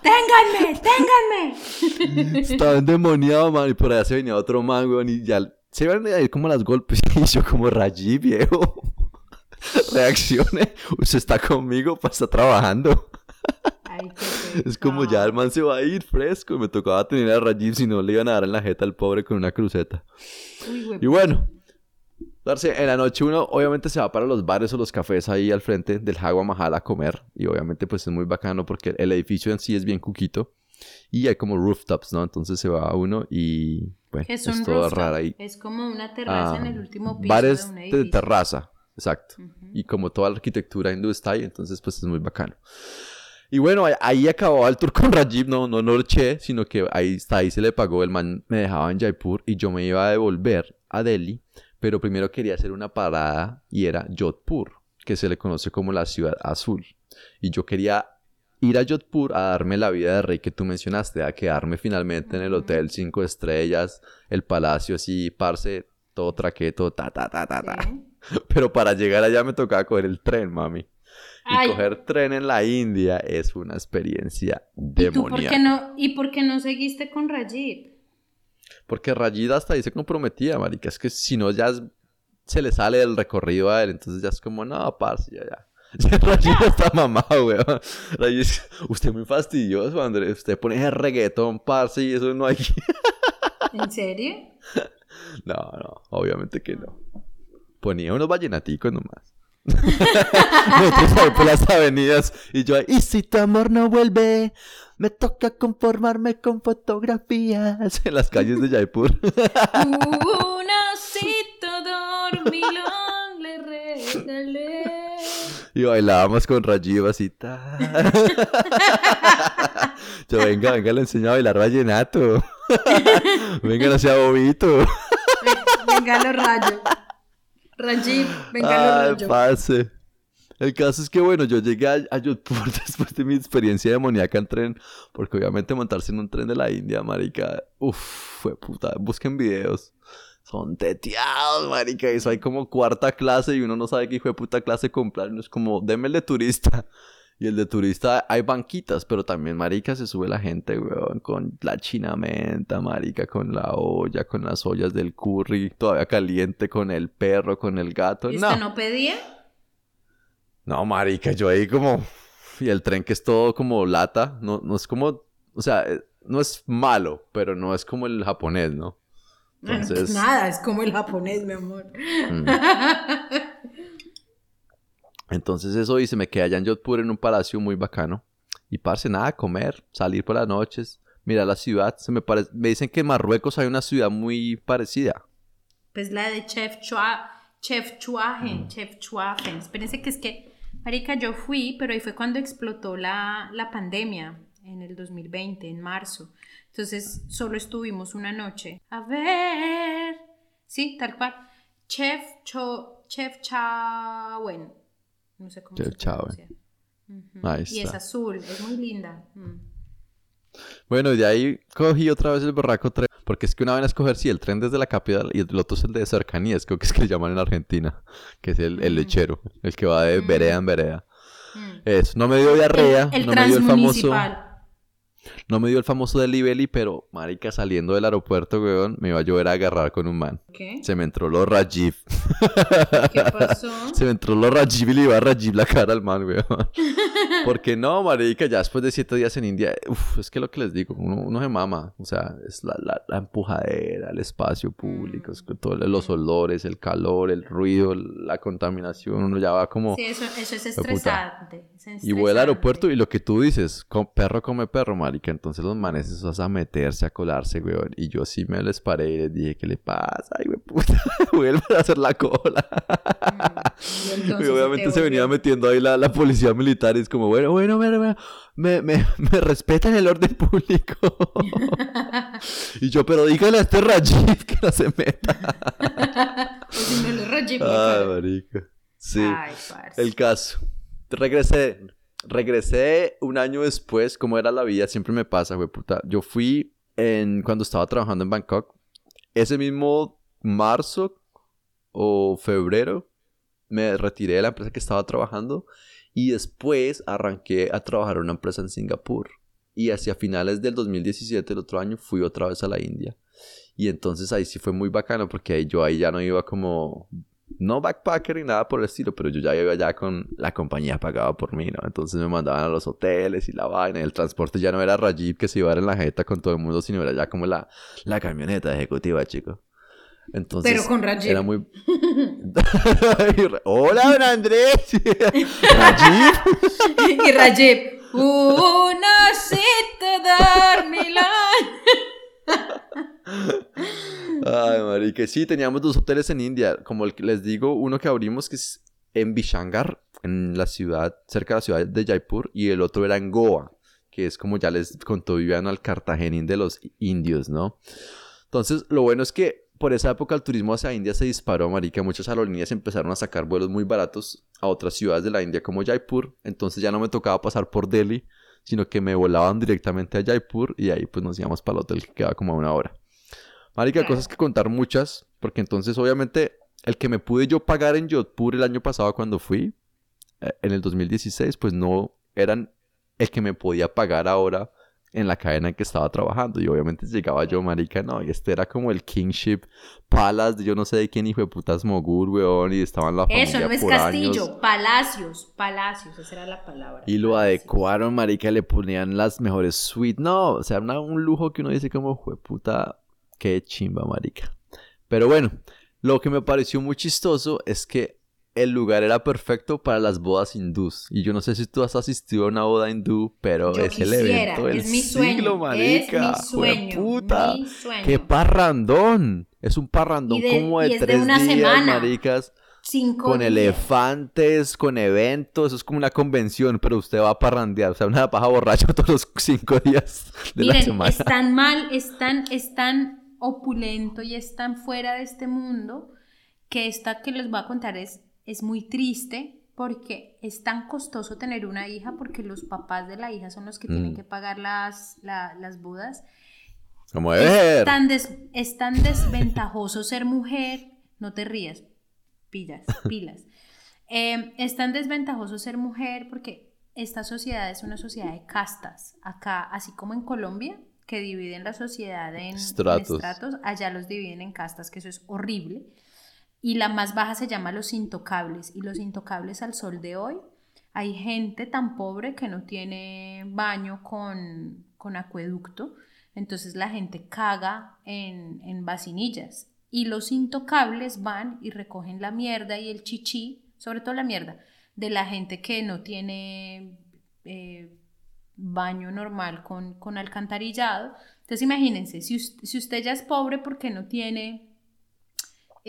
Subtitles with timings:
[0.03, 0.81] ¡Ténganme!
[0.81, 2.41] ¡Ténganme!
[2.41, 3.71] Estaba endemoniado, man.
[3.71, 5.09] Y por allá se venía otro man, weón.
[5.09, 5.41] Y ya
[5.77, 7.01] se iban a ir como las golpes.
[7.15, 8.83] Y yo como Rayi, viejo.
[9.93, 10.73] Reaccione.
[10.99, 13.11] Usted está conmigo, pues está trabajando.
[13.85, 14.09] Ay,
[14.65, 16.55] Es como ya el man se va a ir fresco.
[16.55, 18.87] Y me tocaba tener a Rajiv si no le iban a dar en la jeta
[18.87, 20.03] al pobre con una cruceta.
[20.67, 20.99] Uy.
[20.99, 21.47] Y bueno,
[22.43, 25.51] darse en la noche uno obviamente se va para los bares o los cafés ahí
[25.51, 27.23] al frente del Jagua Mahal a comer.
[27.35, 30.55] Y obviamente pues es muy bacano porque el edificio en sí es bien cuquito.
[31.11, 32.23] Y hay como rooftops, ¿no?
[32.23, 35.35] Entonces se va uno y bueno, ¿Qué es todo raro ahí.
[35.39, 39.37] Es como una terraza en el último piso bares de terraza, exacto.
[39.73, 42.57] Y como toda la arquitectura hindú está ahí, entonces pues es muy bacano.
[43.51, 47.15] Y bueno, ahí, acababa el tour con Rajiv, no, no, no eché, sino que ahí
[47.15, 50.07] está, ahí se le pagó, el man me dejaba en Jaipur y yo me iba
[50.07, 51.43] a devolver a Delhi,
[51.79, 54.73] pero primero quería hacer una parada y era Jodhpur,
[55.05, 56.85] que se le conoce como la ciudad azul.
[57.41, 58.07] Y yo quería
[58.61, 62.37] ir a Jodhpur a darme la vida de rey que tú mencionaste, a quedarme finalmente
[62.37, 67.63] en el hotel cinco estrellas, el palacio así, parce, todo traqueto, ta, ta, ta, ta,
[67.63, 67.77] ta.
[67.83, 68.03] Sí.
[68.49, 70.81] Pero para llegar allá me tocaba coger el tren, mami.
[70.81, 71.69] Y Ay.
[71.69, 75.59] coger tren en la India es una experiencia ¿Y tú por qué demoníaca.
[75.59, 77.95] no, y por qué no seguiste con Rajit?
[78.87, 80.89] Porque Rayida hasta ahí se comprometía, marica.
[80.89, 81.83] Es que si no, ya es-
[82.47, 83.91] se le sale del recorrido a él.
[83.91, 85.67] Entonces ya es como, no, parce, ya, ya.
[86.11, 87.65] Ya Rayida está mamado, weón.
[88.19, 90.39] Rayida es- usted es muy fastidioso, Andrés.
[90.39, 92.57] Usted pone ese reggaetón, parce, y eso no hay...
[93.73, 94.35] ¿En serio?
[95.45, 96.99] No, no, obviamente que no.
[97.81, 99.35] Ponía unos vallenaticos nomás.
[99.65, 104.53] Nosotros ahí por las avenidas y yo ahí, y si tu amor no vuelve,
[104.97, 109.11] me toca conformarme con fotografías en las calles de Jaipur.
[109.23, 114.86] Un osito dormilón le regalé.
[115.77, 117.29] Y bailábamos con Rajiv así.
[117.29, 117.77] ta.
[120.27, 122.43] yo, venga, venga, le enseño a bailar vallenato.
[123.63, 124.87] venga, no sea bobito.
[125.87, 126.81] Venga los rayos.
[127.77, 129.29] Rajit, venga los Ay, rayos.
[129.29, 129.91] parce.
[130.59, 134.39] El caso es que, bueno, yo llegué a, a Jodhpur después de mi experiencia demoníaca
[134.39, 134.81] en tren,
[135.13, 137.99] porque obviamente montarse en un tren de la India, marica, uff,
[138.41, 139.93] fue puta, busquen videos.
[140.57, 144.35] Son teteados, marica, eso hay como cuarta clase y uno no sabe qué hijo de
[144.35, 146.87] puta clase comprar, uno es como, deme el de turista.
[147.39, 151.59] Y el de turista hay banquitas, pero también, marica, se sube la gente, weón, con
[151.61, 157.11] la chinamenta, marica, con la olla, con las ollas del curry, todavía caliente, con el
[157.11, 158.33] perro, con el gato.
[158.33, 158.49] ¿Y no.
[158.49, 159.17] usted no pedía?
[160.65, 162.03] No, marica, yo ahí como...
[162.59, 165.23] Y el tren que es todo como lata, no, no es como...
[165.53, 168.97] O sea, eh, no es malo, pero no es como el japonés, ¿no?
[169.63, 170.11] Entonces...
[170.15, 171.87] Nada, es como el japonés, mi amor.
[172.31, 172.47] mm.
[175.31, 178.23] Entonces eso hice, me quedé allá en Jodhpur en un palacio muy bacano.
[178.71, 181.97] Y parce, nada, comer, salir por las noches, mirar la ciudad.
[181.99, 185.25] Se me, pare- me dicen que en Marruecos hay una ciudad muy parecida.
[185.93, 187.99] Pues la de Chef Chua, Chef Mm.
[187.99, 189.57] Chuagen, Chef Chuagen.
[189.57, 190.53] Espérense que es que,
[190.85, 195.81] marica, yo fui, pero ahí fue cuando explotó la, la pandemia, en el 2020, en
[195.81, 196.33] marzo.
[196.77, 198.83] Entonces, solo estuvimos una noche.
[198.91, 200.15] A ver,
[200.67, 201.35] sí, tal cual.
[201.89, 204.75] Chef Cho, Chef Chawen.
[205.39, 206.49] No sé cómo Chef se.
[207.43, 207.97] Ahí Y es está.
[207.97, 209.25] azul, es muy linda.
[209.35, 209.55] Mm.
[210.91, 213.07] Bueno, y de ahí cogí otra vez el berraco tren.
[213.25, 215.79] Porque es que una vez escoger si el tren desde la capital y el otro
[215.79, 218.03] es el de cercanías, creo que es que le llaman en Argentina,
[218.43, 218.97] que es el, el Mm.
[218.97, 220.27] lechero, el que va de Mm.
[220.27, 221.05] vereda en vereda.
[221.55, 221.77] Mm.
[221.87, 224.13] Eso, no me dio diarrea, El, el no me dio el famoso.
[225.49, 229.23] No me dio el famoso delivery, pero marica saliendo del aeropuerto, weón, me iba a
[229.23, 230.41] llover a agarrar con un man.
[230.53, 230.81] ¿Qué?
[230.83, 231.95] Se me entró los Rajiv.
[233.13, 233.71] ¿Qué pasó?
[233.95, 236.45] Se me entró los Rajiv y le iba a Rajiv la cara al man, weón.
[237.45, 240.61] Porque no, marica, ya después de siete días en India, uf, es que lo que
[240.61, 241.95] les digo, uno, uno se mama.
[241.99, 246.65] O sea, es la, la, la empujadera, el espacio público, es que todo, los olores,
[246.65, 249.97] el calor, el ruido, la contaminación, uno ya va como...
[249.97, 251.65] Sí, eso, eso es estresante.
[251.85, 255.31] es Y voy al aeropuerto y lo que tú dices, perro come perro, marica.
[255.31, 257.91] entonces los manes esos a meterse, a colarse, weón.
[257.97, 260.29] Y yo sí me les paré y les dije, ¿qué le pasa?
[260.39, 261.01] Ay, güey, puta,
[261.33, 262.67] vuelven a hacer la cola.
[264.27, 267.26] Mm, y obviamente te se venía metiendo ahí la, la policía militar y es como,
[267.29, 268.17] bueno, bueno, me, me,
[268.83, 269.07] me, me,
[269.41, 270.95] respetan el orden público.
[272.81, 276.69] y yo, pero dígale a este Rajiv que no se meta.
[277.03, 278.69] Mi Ay, marica.
[278.99, 279.21] Sí.
[279.21, 279.55] Ay.
[279.97, 280.61] El caso.
[281.11, 281.87] Regresé.
[282.29, 286.01] Regresé un año después, como era la vida, siempre me pasa, güey, puta.
[286.05, 288.75] Yo fui en, cuando estaba trabajando en Bangkok.
[289.35, 291.23] Ese mismo marzo
[291.93, 293.09] o febrero
[293.69, 295.67] me retiré de la empresa que estaba trabajando
[296.19, 299.29] y después arranqué a trabajar en una empresa en Singapur.
[299.75, 303.15] Y hacia finales del 2017, el otro año, fui otra vez a la India.
[303.77, 307.11] Y entonces ahí sí fue muy bacano porque yo ahí ya no iba como
[307.59, 310.99] no backpacker ni nada por el estilo, pero yo ya iba ya con la compañía
[310.99, 311.87] pagada por mí, ¿no?
[311.87, 315.37] Entonces me mandaban a los hoteles y la vaina, el transporte ya no era Rajib
[315.37, 317.29] que se iba a dar en la jeta con todo el mundo, sino era ya
[317.29, 317.69] como la,
[318.07, 319.61] la camioneta ejecutiva, chico.
[320.33, 321.31] Entonces, Pero con Rajiv.
[321.31, 321.57] Era muy...
[323.65, 324.93] Hola, don Andrés.
[325.03, 326.35] Rajib.
[327.09, 331.27] y Rajib, una cita dar Milán.
[334.45, 338.57] Ay, marica, sí, teníamos dos hoteles en India, como les digo, uno que abrimos que
[338.57, 338.85] es
[339.15, 343.17] en Bishangar, en la ciudad, cerca de la ciudad de Jaipur, y el otro era
[343.17, 343.73] en Goa,
[344.11, 347.79] que es como ya les contó Viviano al Cartagenín de los indios, ¿no?
[348.45, 352.03] Entonces, lo bueno es que por esa época el turismo hacia India se disparó, marica,
[352.03, 355.85] muchas aerolíneas empezaron a sacar vuelos muy baratos a otras ciudades de la India como
[355.85, 358.25] Jaipur, entonces ya no me tocaba pasar por Delhi,
[358.65, 362.07] sino que me volaban directamente a Jaipur y ahí pues nos íbamos para el hotel
[362.07, 362.95] que quedaba como a una hora.
[363.77, 368.09] Marica, cosas que contar muchas, porque entonces obviamente el que me pude yo pagar en
[368.09, 369.75] Jodhpur el año pasado cuando fui,
[370.41, 372.73] eh, en el 2016, pues no eran
[373.19, 374.71] el que me podía pagar ahora
[375.17, 376.61] en la cadena en que estaba trabajando.
[376.61, 379.61] Y obviamente llegaba yo, marica, no, y este era como el Kingship
[380.09, 383.25] Palace, de yo no sé de quién hijo de putas Mogul, weón, y estaban la
[383.25, 384.59] familia Eso no es por castillo, años.
[384.61, 387.03] palacios, palacios, esa era la palabra.
[387.07, 387.61] Y lo palacios.
[387.63, 390.23] adecuaron, marica, le ponían las mejores suites.
[390.23, 393.01] No, o sea, una- un lujo que uno dice como, puta,
[393.39, 394.53] qué chimba, marica.
[395.09, 395.51] Pero bueno,
[396.03, 398.16] lo que me pareció muy chistoso es que
[398.57, 401.07] el lugar era perfecto para las bodas hindús.
[401.11, 403.99] Y yo no sé si tú has asistido a una boda hindú, pero Yo es
[404.01, 406.33] el evento del es mi sueño, siglo, marica.
[406.33, 407.55] es mi sueño, puta.
[407.55, 408.03] mi sueño.
[408.05, 409.49] Qué parrandón.
[409.63, 411.95] Es un parrandón de- como de tres una días, semana.
[412.01, 413.51] maricas Cinco con días.
[413.51, 418.07] elefantes, con eventos, eso es como una convención, pero usted va a parrandear, o sea,
[418.07, 421.11] una paja borracha todos los cinco días de la semana.
[421.11, 426.11] es tan mal, es tan, es tan opulento y es tan fuera de este mundo
[426.69, 431.37] que esta que les voy a contar es, es muy triste porque es tan costoso
[431.37, 434.17] tener una hija porque los papás de la hija son los que tienen Mm.
[434.17, 436.25] que pagar las, la- las bodas.
[437.13, 440.81] Como Es tan, des- es tan desventajoso ser mujer,
[441.19, 441.83] no te rías,
[442.51, 443.43] pilas, pilas.
[444.09, 449.17] Eh, es tan desventajoso ser mujer porque esta sociedad es una sociedad de castas.
[449.23, 453.11] Acá, así como en Colombia, que dividen la sociedad en en Estratos.
[453.11, 455.83] estratos, allá los dividen en castas, que eso es horrible.
[456.63, 458.75] Y la más baja se llama los intocables.
[458.75, 460.37] Y los intocables al sol de hoy,
[460.93, 465.95] hay gente tan pobre que no tiene baño con, con acueducto.
[466.35, 469.69] Entonces la gente caga en, en vacinillas.
[469.91, 474.59] Y los intocables van y recogen la mierda y el chichi, sobre todo la mierda,
[474.97, 476.97] de la gente que no tiene
[477.45, 477.91] eh,
[478.57, 481.13] baño normal con, con alcantarillado.
[481.43, 484.66] Entonces imagínense, si, us- si usted ya es pobre porque no tiene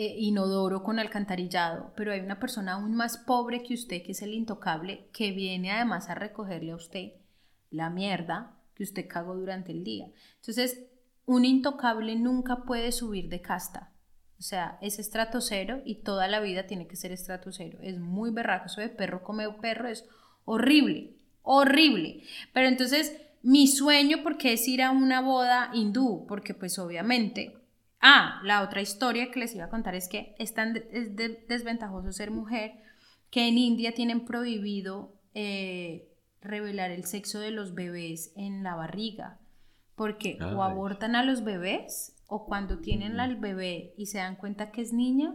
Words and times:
eh, 0.00 0.14
inodoro 0.16 0.84
con 0.84 1.00
alcantarillado, 1.00 1.92
pero 1.96 2.12
hay 2.12 2.20
una 2.20 2.38
persona 2.38 2.74
aún 2.74 2.94
más 2.94 3.18
pobre 3.18 3.64
que 3.64 3.74
usted, 3.74 4.04
que 4.04 4.12
es 4.12 4.22
el 4.22 4.32
intocable, 4.32 5.08
que 5.12 5.32
viene 5.32 5.72
además 5.72 6.08
a 6.08 6.14
recogerle 6.14 6.70
a 6.70 6.76
usted 6.76 7.14
la 7.70 7.90
mierda 7.90 8.56
que 8.76 8.84
usted 8.84 9.08
cagó 9.08 9.34
durante 9.34 9.72
el 9.72 9.82
día. 9.82 10.06
Entonces, 10.36 10.86
un 11.26 11.44
intocable 11.44 12.14
nunca 12.14 12.62
puede 12.62 12.92
subir 12.92 13.28
de 13.28 13.42
casta. 13.42 13.92
O 14.38 14.42
sea, 14.42 14.78
es 14.82 15.00
estrato 15.00 15.40
cero 15.40 15.82
y 15.84 15.96
toda 16.04 16.28
la 16.28 16.38
vida 16.38 16.68
tiene 16.68 16.86
que 16.86 16.94
ser 16.94 17.10
estrato 17.10 17.50
cero. 17.50 17.80
Es 17.82 17.98
muy 17.98 18.30
berraco. 18.30 18.66
Eso 18.66 18.80
de 18.80 18.90
perro 18.90 19.24
come 19.24 19.50
perro 19.60 19.88
es 19.88 20.06
horrible, 20.44 21.16
horrible. 21.42 22.22
Pero 22.52 22.68
entonces, 22.68 23.20
mi 23.42 23.66
sueño, 23.66 24.18
porque 24.22 24.52
es 24.52 24.68
ir 24.68 24.80
a 24.80 24.92
una 24.92 25.20
boda 25.22 25.72
hindú? 25.74 26.24
Porque 26.28 26.54
pues 26.54 26.78
obviamente... 26.78 27.57
Ah, 28.00 28.40
la 28.44 28.62
otra 28.62 28.80
historia 28.80 29.30
que 29.30 29.40
les 29.40 29.54
iba 29.54 29.64
a 29.64 29.70
contar 29.70 29.94
es 29.94 30.08
que 30.08 30.34
es 30.38 30.54
tan 30.54 30.72
de- 30.74 30.88
es 30.92 31.16
de- 31.16 31.44
desventajoso 31.48 32.12
ser 32.12 32.30
mujer 32.30 32.72
que 33.30 33.48
en 33.48 33.58
India 33.58 33.92
tienen 33.94 34.24
prohibido 34.24 35.14
eh, 35.34 36.08
revelar 36.40 36.90
el 36.90 37.04
sexo 37.04 37.38
de 37.40 37.50
los 37.50 37.74
bebés 37.74 38.32
en 38.36 38.62
la 38.62 38.74
barriga. 38.74 39.38
Porque 39.94 40.38
o 40.56 40.62
abortan 40.62 41.14
a 41.16 41.22
los 41.24 41.44
bebés 41.44 42.14
o 42.28 42.46
cuando 42.46 42.78
tienen 42.78 43.18
al 43.20 43.36
bebé 43.36 43.94
y 43.96 44.06
se 44.06 44.18
dan 44.18 44.36
cuenta 44.36 44.70
que 44.70 44.80
es 44.80 44.92
niña, 44.92 45.34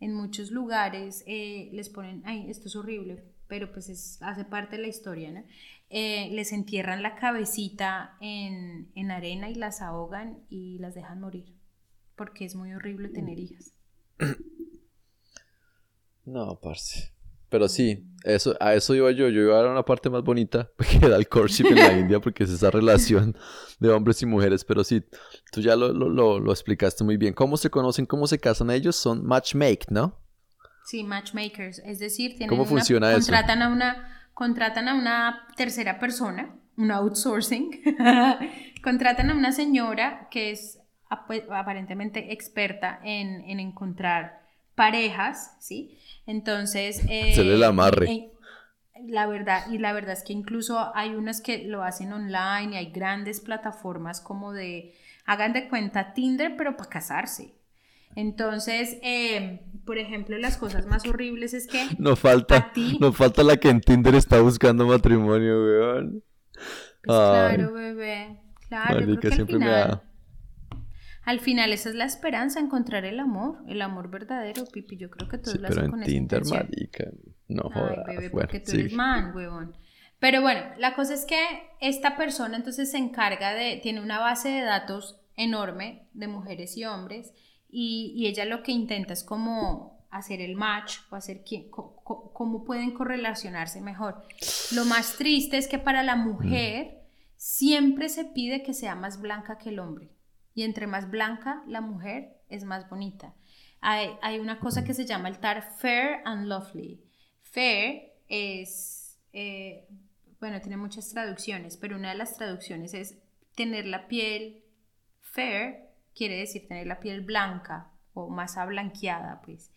en 0.00 0.14
muchos 0.14 0.50
lugares 0.50 1.22
eh, 1.26 1.70
les 1.72 1.88
ponen, 1.88 2.22
ay, 2.26 2.50
esto 2.50 2.68
es 2.68 2.76
horrible, 2.76 3.24
pero 3.48 3.72
pues 3.72 3.88
es, 3.88 4.20
hace 4.22 4.44
parte 4.44 4.76
de 4.76 4.82
la 4.82 4.88
historia, 4.88 5.30
¿no? 5.32 5.44
Eh, 5.90 6.28
les 6.32 6.52
entierran 6.52 7.02
la 7.02 7.14
cabecita 7.16 8.16
en, 8.20 8.90
en 8.94 9.10
arena 9.10 9.48
y 9.50 9.54
las 9.54 9.80
ahogan 9.82 10.38
y 10.50 10.78
las 10.78 10.94
dejan 10.94 11.20
morir, 11.20 11.52
porque 12.16 12.44
es 12.44 12.54
muy 12.54 12.72
horrible 12.72 13.08
tener 13.08 13.38
hijas. 13.38 13.72
No, 16.24 16.58
parce. 16.60 17.12
Pero 17.48 17.68
sí, 17.68 18.06
eso, 18.24 18.56
a 18.60 18.72
eso 18.74 18.94
iba 18.94 19.10
yo. 19.10 19.28
Yo 19.28 19.42
iba 19.42 19.60
a 19.60 19.70
una 19.70 19.84
parte 19.84 20.08
más 20.08 20.22
bonita, 20.22 20.70
que 21.00 21.04
era 21.04 21.16
el 21.16 21.28
courtship 21.28 21.66
en 21.66 21.76
la 21.76 21.92
India, 21.98 22.20
porque 22.20 22.44
es 22.44 22.50
esa 22.50 22.70
relación 22.70 23.36
de 23.78 23.90
hombres 23.90 24.22
y 24.22 24.26
mujeres. 24.26 24.64
Pero 24.64 24.84
sí, 24.84 25.02
tú 25.50 25.60
ya 25.60 25.76
lo, 25.76 25.92
lo, 25.92 26.08
lo, 26.08 26.38
lo 26.40 26.50
explicaste 26.52 27.04
muy 27.04 27.16
bien. 27.18 27.34
¿Cómo 27.34 27.56
se 27.56 27.68
conocen, 27.70 28.06
cómo 28.06 28.26
se 28.26 28.38
casan 28.38 28.70
ellos? 28.70 28.96
Son 28.96 29.24
matchmake, 29.26 29.90
¿no? 29.90 30.18
Sí, 30.86 31.04
matchmakers. 31.04 31.80
Es 31.84 31.98
decir, 31.98 32.30
tienen 32.32 32.48
¿Cómo 32.48 32.62
una- 32.62 32.70
funciona 32.70 33.10
eso? 33.10 33.18
contratan 33.20 33.62
a 33.62 33.68
una 33.68 34.08
contratan 34.34 34.88
a 34.88 34.94
una 34.94 35.46
tercera 35.56 35.98
persona, 36.00 36.56
un 36.78 36.90
outsourcing. 36.90 37.82
contratan 38.82 39.30
a 39.30 39.34
una 39.34 39.52
señora 39.52 40.26
que 40.30 40.50
es 40.52 40.78
aparentemente 41.50 42.32
experta 42.32 43.00
en, 43.04 43.42
en 43.48 43.60
encontrar 43.60 44.40
parejas, 44.74 45.56
¿sí? 45.60 45.98
Entonces... 46.26 47.02
eh, 47.08 47.32
Hacerle 47.32 47.54
el 47.54 47.64
amarre. 47.64 48.06
eh, 48.06 48.32
la 49.06 49.26
verdad, 49.26 49.70
y 49.70 49.78
la 49.78 49.92
verdad 49.92 50.12
es 50.12 50.22
que 50.22 50.32
incluso 50.32 50.94
hay 50.94 51.14
unas 51.14 51.40
que 51.40 51.64
lo 51.66 51.82
hacen 51.82 52.12
online 52.12 52.74
y 52.74 52.76
hay 52.76 52.92
grandes 52.92 53.40
plataformas 53.40 54.20
como 54.20 54.52
de, 54.52 54.94
hagan 55.26 55.52
de 55.52 55.68
cuenta 55.68 56.12
Tinder, 56.14 56.56
pero 56.56 56.76
para 56.76 56.88
casarse. 56.90 57.54
Entonces, 58.14 58.98
eh, 59.02 59.60
por 59.86 59.96
ejemplo, 59.98 60.36
las 60.38 60.58
cosas 60.58 60.86
más 60.86 61.06
horribles 61.06 61.54
es 61.54 61.66
que 61.66 61.82
No 61.98 62.14
falta, 62.14 62.72
ti. 62.74 62.98
no 63.00 63.12
falta 63.12 63.42
la 63.42 63.56
que 63.56 63.70
en 63.70 63.80
Tinder 63.80 64.14
está 64.14 64.40
buscando 64.40 64.86
matrimonio, 64.86 65.64
weón. 65.64 66.22
Pues 67.02 67.16
claro, 67.28 67.72
bebé. 67.72 68.36
Claro, 68.68 69.00
yo 69.00 69.06
creo 69.06 69.06
marica, 69.06 69.20
que 69.20 69.26
al 69.28 69.32
siempre 69.34 69.58
me 69.58 69.64
final, 69.64 69.88
da- 69.88 70.02
al 71.24 71.40
final 71.40 71.72
esa 71.72 71.88
es 71.88 71.94
la 71.94 72.04
esperanza, 72.04 72.58
encontrar 72.60 73.04
el 73.04 73.20
amor, 73.20 73.58
el 73.68 73.80
amor 73.82 74.10
verdadero, 74.10 74.64
Pipi. 74.66 74.96
Yo 74.96 75.10
creo 75.10 75.28
que 75.28 75.38
todos 75.38 75.52
Sí, 75.52 75.58
lo 75.58 75.68
pero 75.68 75.80
hacen 75.80 75.84
en 75.86 75.90
con 75.90 76.02
esa 76.02 76.10
Tinder, 76.10 76.44
marica. 76.46 77.04
No 77.48 77.62
Ay, 77.66 77.70
jodas. 77.72 78.06
bebé, 78.06 78.28
bueno, 78.30 78.48
porque 78.48 78.60
tú 78.60 78.72
eres 78.72 78.92
man, 78.92 79.34
huevón. 79.34 79.76
Pero 80.18 80.40
bueno, 80.42 80.60
la 80.78 80.94
cosa 80.94 81.14
es 81.14 81.24
que 81.24 81.36
esta 81.80 82.16
persona 82.16 82.56
entonces 82.56 82.90
se 82.90 82.98
encarga 82.98 83.52
de, 83.54 83.76
tiene 83.82 84.00
una 84.00 84.18
base 84.20 84.48
de 84.50 84.60
datos 84.62 85.18
enorme 85.36 86.06
de 86.12 86.28
mujeres 86.28 86.76
y 86.76 86.84
hombres 86.84 87.32
y, 87.70 88.12
y 88.16 88.26
ella 88.26 88.44
lo 88.44 88.62
que 88.62 88.70
intenta 88.72 89.12
es 89.12 89.24
como 89.24 90.06
hacer 90.10 90.40
el 90.40 90.56
match 90.56 90.98
o 91.10 91.16
hacer 91.16 91.42
quién- 91.44 91.70
cómo 91.70 92.64
pueden 92.64 92.92
correlacionarse 92.92 93.80
mejor. 93.80 94.22
Lo 94.74 94.84
más 94.84 95.16
triste 95.16 95.56
es 95.56 95.66
que 95.68 95.78
para 95.78 96.02
la 96.02 96.16
mujer 96.16 97.00
siempre 97.36 98.08
se 98.08 98.24
pide 98.26 98.62
que 98.62 98.74
sea 98.74 98.94
más 98.94 99.20
blanca 99.20 99.58
que 99.58 99.70
el 99.70 99.78
hombre 99.78 100.10
y 100.54 100.62
entre 100.62 100.86
más 100.86 101.10
blanca 101.10 101.62
la 101.66 101.80
mujer 101.80 102.36
es 102.48 102.64
más 102.64 102.88
bonita. 102.88 103.34
Hay, 103.80 104.38
una 104.38 104.60
cosa 104.60 104.84
que 104.84 104.94
se 104.94 105.06
llama 105.06 105.28
el 105.28 105.38
TAR 105.38 105.62
Fair 105.78 106.20
and 106.24 106.46
Lovely. 106.46 107.02
Fair 107.40 108.12
es, 108.28 109.18
eh, 109.32 109.88
bueno, 110.38 110.60
tiene 110.60 110.76
muchas 110.76 111.10
traducciones, 111.10 111.76
pero 111.76 111.96
una 111.96 112.10
de 112.10 112.14
las 112.16 112.36
traducciones 112.36 112.94
es 112.94 113.18
tener 113.56 113.86
la 113.86 114.06
piel 114.06 114.62
fair, 115.20 115.88
quiere 116.14 116.36
decir 116.36 116.68
tener 116.68 116.86
la 116.86 117.00
piel 117.00 117.22
blanca 117.22 117.90
o 118.14 118.28
más 118.28 118.56
ablanqueada, 118.56 119.40
pues. 119.42 119.72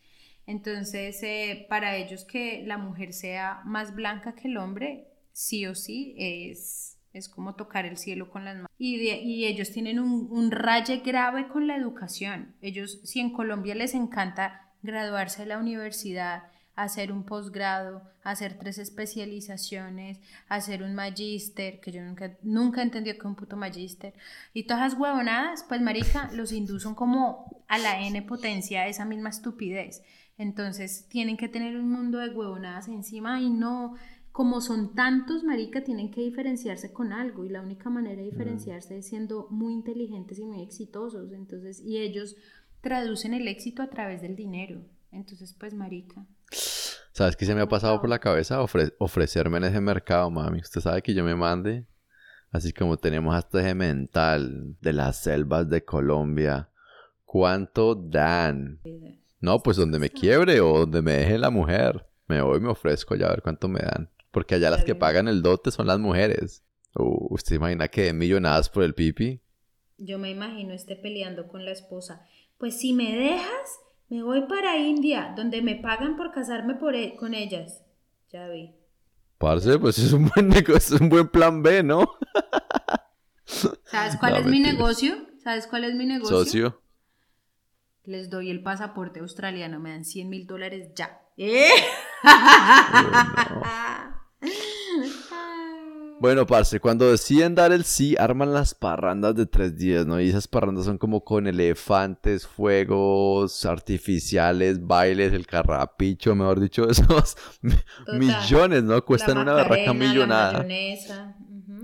Entonces, 0.46 1.24
eh, 1.24 1.66
para 1.70 1.96
ellos 1.96 2.26
que 2.26 2.64
la 2.66 2.78
mujer 2.78 3.14
sea 3.14 3.62
más 3.66 3.96
blanca 3.96 4.36
que 4.36 4.48
el 4.50 4.58
hombre, 4.58 5.08
sí 5.32 5.66
o 5.66 5.74
sí, 5.74 6.14
es, 6.18 6.95
es 7.18 7.30
como 7.30 7.56
tocar 7.56 7.86
el 7.86 7.98
cielo 7.98 8.30
con 8.30 8.46
las 8.46 8.56
manos. 8.56 8.70
Y, 8.78 8.98
de- 8.98 9.22
y 9.22 9.46
ellos 9.46 9.72
tienen 9.72 10.00
un, 10.00 10.28
un 10.32 10.52
raye 10.52 10.98
grave 10.98 11.48
con 11.48 11.68
la 11.68 11.76
educación. 11.76 12.54
Ellos, 12.62 13.00
si 13.04 13.20
en 13.20 13.32
Colombia 13.32 13.74
les 13.76 13.94
encanta 13.94 14.70
graduarse 14.84 15.44
de 15.44 15.48
la 15.48 15.58
universidad, 15.58 16.44
hacer 16.76 17.12
un 17.12 17.24
posgrado, 17.24 18.04
hacer 18.24 18.58
tres 18.60 18.78
especializaciones, 18.78 20.20
hacer 20.50 20.84
un 20.84 20.94
magíster, 20.94 21.80
que 21.80 21.92
yo 21.92 22.02
nunca, 22.02 22.38
nunca 22.44 22.82
entendí 22.82 23.14
que 23.18 23.28
un 23.28 23.36
puto 23.36 23.56
magíster, 23.56 24.14
y 24.54 24.64
todas 24.64 24.88
esas 24.88 25.00
huevonadas, 25.00 25.64
pues 25.68 25.82
marica, 25.82 26.30
los 26.34 26.50
son 26.80 26.96
como 26.96 27.64
a 27.68 27.78
la 27.78 28.02
n 28.02 28.22
potencia 28.24 28.88
esa 28.88 29.06
misma 29.06 29.30
estupidez. 29.30 30.04
Entonces 30.38 31.08
tienen 31.08 31.38
que 31.38 31.48
tener 31.48 31.78
un 31.78 31.90
mundo 31.90 32.18
de 32.20 32.30
huevonadas 32.30 32.90
encima 32.90 33.40
y 33.40 33.50
no, 33.50 33.96
como 34.36 34.60
son 34.60 34.96
tantos, 34.96 35.46
marica, 35.46 35.82
tienen 35.86 36.12
que 36.12 36.20
diferenciarse 36.20 36.92
con 36.92 37.14
algo 37.14 37.46
y 37.46 37.50
la 37.50 37.62
única 37.62 37.90
manera 37.90 38.18
de 38.18 38.26
diferenciarse 38.32 38.98
es 38.98 39.08
siendo 39.08 39.48
muy 39.50 39.72
inteligentes 39.72 40.40
y 40.40 40.44
muy 40.44 40.62
exitosos. 40.62 41.32
Entonces, 41.32 41.80
y 41.80 42.00
ellos 42.00 42.36
traducen 42.82 43.34
el 43.34 43.48
éxito 43.48 43.82
a 43.82 43.90
través 43.90 44.22
del 44.22 44.36
dinero. 44.36 44.82
Entonces, 45.14 45.56
pues, 45.58 45.74
marica. 45.74 46.26
¿Sabes 47.14 47.38
qué 47.38 47.46
se 47.46 47.56
me 47.56 47.62
ha 47.62 47.70
pasado 47.70 48.02
por 48.02 48.10
la 48.10 48.20
cabeza? 48.20 48.62
Ofre- 48.62 48.94
ofrecerme 49.00 49.56
en 49.60 49.64
ese 49.64 49.80
mercado, 49.80 50.30
mami. 50.30 50.60
Usted 50.60 50.82
sabe 50.82 51.02
que 51.02 51.14
yo 51.14 51.24
me 51.24 51.36
mande. 51.36 51.86
Así 52.52 52.74
como 52.74 52.98
tenemos 52.98 53.34
hasta 53.34 53.62
ese 53.62 53.74
mental 53.74 54.76
de 54.82 54.92
las 54.92 55.16
selvas 55.24 55.70
de 55.70 55.86
Colombia. 55.86 56.68
¿Cuánto 57.24 57.96
dan? 57.96 58.82
No, 59.40 59.64
pues 59.64 59.78
donde 59.78 59.98
me 59.98 60.10
quiebre 60.10 60.60
o 60.60 60.80
donde 60.80 61.02
me 61.02 61.14
deje 61.14 61.38
la 61.38 61.52
mujer. 61.52 62.06
Me 62.28 62.42
voy 62.42 62.58
y 62.58 62.62
me 62.62 62.70
ofrezco 62.70 63.16
ya 63.16 63.28
a 63.28 63.30
ver 63.30 63.42
cuánto 63.42 63.70
me 63.70 63.80
dan. 63.80 64.10
Porque 64.36 64.56
allá 64.56 64.70
las 64.70 64.84
que 64.84 64.96
pagan 64.96 65.30
el 65.30 65.42
dote 65.42 65.72
son 65.72 65.88
las 65.88 65.98
mujeres. 65.98 66.62
Uh, 66.94 67.34
¿Usted 67.34 67.56
imagina 67.56 67.88
que 67.88 68.12
millonadas 68.12 68.70
por 68.70 68.84
el 68.84 68.94
pipi? 68.94 69.40
Yo 69.98 70.20
me 70.20 70.30
imagino 70.30 70.74
esté 70.74 70.98
peleando 70.98 71.48
con 71.48 71.64
la 71.64 71.72
esposa. 71.72 72.28
Pues 72.58 72.78
si 72.78 72.92
me 72.92 73.16
dejas, 73.16 73.80
me 74.10 74.24
voy 74.24 74.42
para 74.42 74.76
India, 74.76 75.34
donde 75.38 75.62
me 75.62 75.76
pagan 75.76 76.18
por 76.18 76.34
casarme 76.34 76.76
por 76.76 76.96
e- 76.96 77.16
con 77.16 77.34
ellas. 77.34 77.82
Ya 78.30 78.50
vi. 78.50 78.76
Parce, 79.38 79.80
pues 79.80 80.00
es 80.00 80.12
un 80.12 80.28
buen 80.28 80.50
negocio, 80.50 80.98
es 80.98 81.02
un 81.02 81.08
buen 81.08 81.30
plan 81.30 81.64
B, 81.64 81.82
¿no? 81.82 82.06
¿Sabes 83.86 84.18
cuál 84.18 84.34
No, 84.34 84.40
es 84.40 84.46
mi 84.48 84.60
negocio? 84.60 85.16
¿Sabes 85.42 85.66
cuál 85.66 85.86
es 85.86 85.96
mi 85.96 86.06
negocio? 86.06 86.40
Socio. 86.40 86.82
Les 88.04 88.30
doy 88.30 88.52
el 88.52 88.62
pasaporte 88.62 89.22
australiano, 89.22 89.80
me 89.80 89.92
dan 89.92 90.04
100 90.04 90.30
mil 90.30 90.46
dólares 90.46 90.92
ya. 90.94 91.22
¿Eh? 91.38 91.70
Bueno, 96.26 96.48
parce, 96.48 96.80
cuando 96.80 97.12
deciden 97.12 97.54
dar 97.54 97.72
el 97.72 97.84
sí, 97.84 98.16
arman 98.18 98.52
las 98.52 98.74
parrandas 98.74 99.36
de 99.36 99.46
tres 99.46 99.78
días, 99.78 100.08
¿no? 100.08 100.20
Y 100.20 100.30
esas 100.30 100.48
parrandas 100.48 100.86
son 100.86 100.98
como 100.98 101.24
con 101.24 101.46
elefantes, 101.46 102.48
fuegos 102.48 103.64
artificiales, 103.64 104.84
bailes, 104.84 105.34
el 105.34 105.46
carrapicho, 105.46 106.34
mejor 106.34 106.60
dicho, 106.60 106.90
esos 106.90 107.36
Total. 107.62 108.20
millones, 108.20 108.82
¿no? 108.82 109.06
Cuestan 109.06 109.38
una 109.38 109.54
La 109.54 109.94
millonada. 109.94 110.66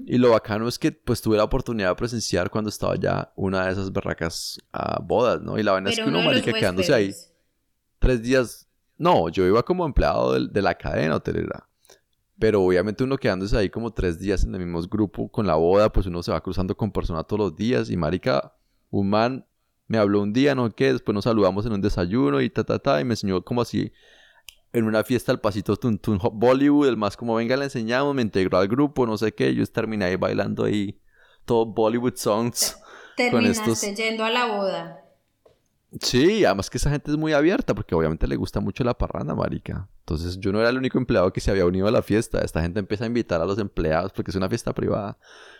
Y 0.07 0.17
lo 0.17 0.31
bacano 0.31 0.67
es 0.67 0.79
que 0.79 0.91
pues 0.91 1.21
tuve 1.21 1.37
la 1.37 1.43
oportunidad 1.43 1.89
de 1.89 1.95
presenciar 1.95 2.49
cuando 2.49 2.71
estaba 2.71 2.95
ya 2.95 3.31
una 3.35 3.67
de 3.67 3.73
esas 3.73 3.93
berracas 3.93 4.59
ah, 4.73 4.99
bodas, 5.03 5.39
¿no? 5.39 5.59
Y 5.59 5.61
la 5.61 5.73
vaina 5.73 5.91
es 5.91 5.97
Pero 5.97 6.05
que 6.05 6.09
uno, 6.09 6.19
uno 6.21 6.29
de 6.31 6.35
marica, 6.37 6.51
quedándose 6.51 6.91
ahí 6.91 7.13
tres 7.99 8.23
días. 8.23 8.67
No, 8.97 9.29
yo 9.29 9.45
iba 9.45 9.61
como 9.61 9.85
empleado 9.85 10.33
del- 10.33 10.51
de, 10.51 10.63
la 10.63 10.73
cadena 10.73 11.17
hotelera. 11.17 11.67
Pero 12.41 12.61
obviamente 12.63 13.03
uno 13.03 13.17
quedándose 13.17 13.55
ahí 13.55 13.69
como 13.69 13.91
tres 13.93 14.19
días 14.19 14.43
en 14.43 14.53
el 14.55 14.65
mismo 14.65 14.81
grupo 14.89 15.29
con 15.29 15.45
la 15.47 15.55
boda, 15.55 15.91
pues 15.91 16.07
uno 16.07 16.21
se 16.23 16.31
va 16.31 16.41
cruzando 16.41 16.75
con 16.75 16.91
personas 16.91 17.25
todos 17.27 17.39
los 17.39 17.55
días. 17.55 17.89
Y 17.91 17.95
marica, 17.95 18.53
un 18.89 19.09
man 19.11 19.45
me 19.87 19.97
habló 19.99 20.21
un 20.21 20.33
día, 20.33 20.55
no 20.55 20.67
sé 20.67 20.73
qué, 20.75 20.91
después 20.91 21.13
nos 21.13 21.23
saludamos 21.25 21.65
en 21.67 21.73
un 21.73 21.81
desayuno 21.81 22.41
y 22.41 22.49
ta, 22.49 22.63
ta, 22.63 22.79
ta, 22.79 22.99
y 22.99 23.05
me 23.05 23.13
enseñó 23.13 23.41
como 23.43 23.61
así 23.61 23.91
en 24.73 24.85
una 24.85 25.03
fiesta 25.03 25.31
al 25.33 25.39
pasito 25.41 25.75
tun, 25.75 25.99
tun, 25.99 26.17
ho- 26.21 26.31
Bollywood, 26.31 26.87
el 26.87 26.97
más 26.97 27.15
como 27.17 27.35
venga 27.35 27.57
le 27.57 27.65
enseñamos, 27.65 28.15
me 28.15 28.21
integró 28.21 28.57
al 28.57 28.67
grupo, 28.69 29.05
no 29.05 29.17
sé 29.17 29.33
qué, 29.33 29.53
yo 29.53 29.65
terminé 29.67 30.05
ahí 30.05 30.15
bailando 30.15 30.63
ahí 30.63 30.97
todo 31.45 31.65
Bollywood 31.65 32.15
songs. 32.15 32.75
con 32.75 32.83
Terminaste 33.43 33.71
estos- 33.71 33.95
yendo 33.97 34.23
a 34.23 34.29
la 34.29 34.45
boda. 34.47 35.00
Sí, 35.99 36.45
además 36.45 36.69
que 36.69 36.77
esa 36.77 36.89
gente 36.89 37.11
es 37.11 37.17
muy 37.17 37.33
abierta 37.33 37.75
porque 37.75 37.93
obviamente 37.95 38.25
le 38.27 38.37
gusta 38.37 38.59
mucho 38.61 38.83
la 38.83 38.97
parranda, 38.97 39.35
marica. 39.35 39.89
Entonces 39.99 40.39
yo 40.39 40.51
no 40.53 40.59
era 40.61 40.69
el 40.69 40.77
único 40.77 40.97
empleado 40.97 41.33
que 41.33 41.41
se 41.41 41.51
había 41.51 41.65
unido 41.65 41.87
a 41.87 41.91
la 41.91 42.01
fiesta. 42.01 42.39
Esta 42.39 42.61
gente 42.61 42.79
empieza 42.79 43.03
a 43.03 43.07
invitar 43.07 43.41
a 43.41 43.45
los 43.45 43.59
empleados 43.59 44.13
porque 44.13 44.31
es 44.31 44.35
una 44.37 44.47
fiesta 44.47 44.73
privada. 44.73 45.17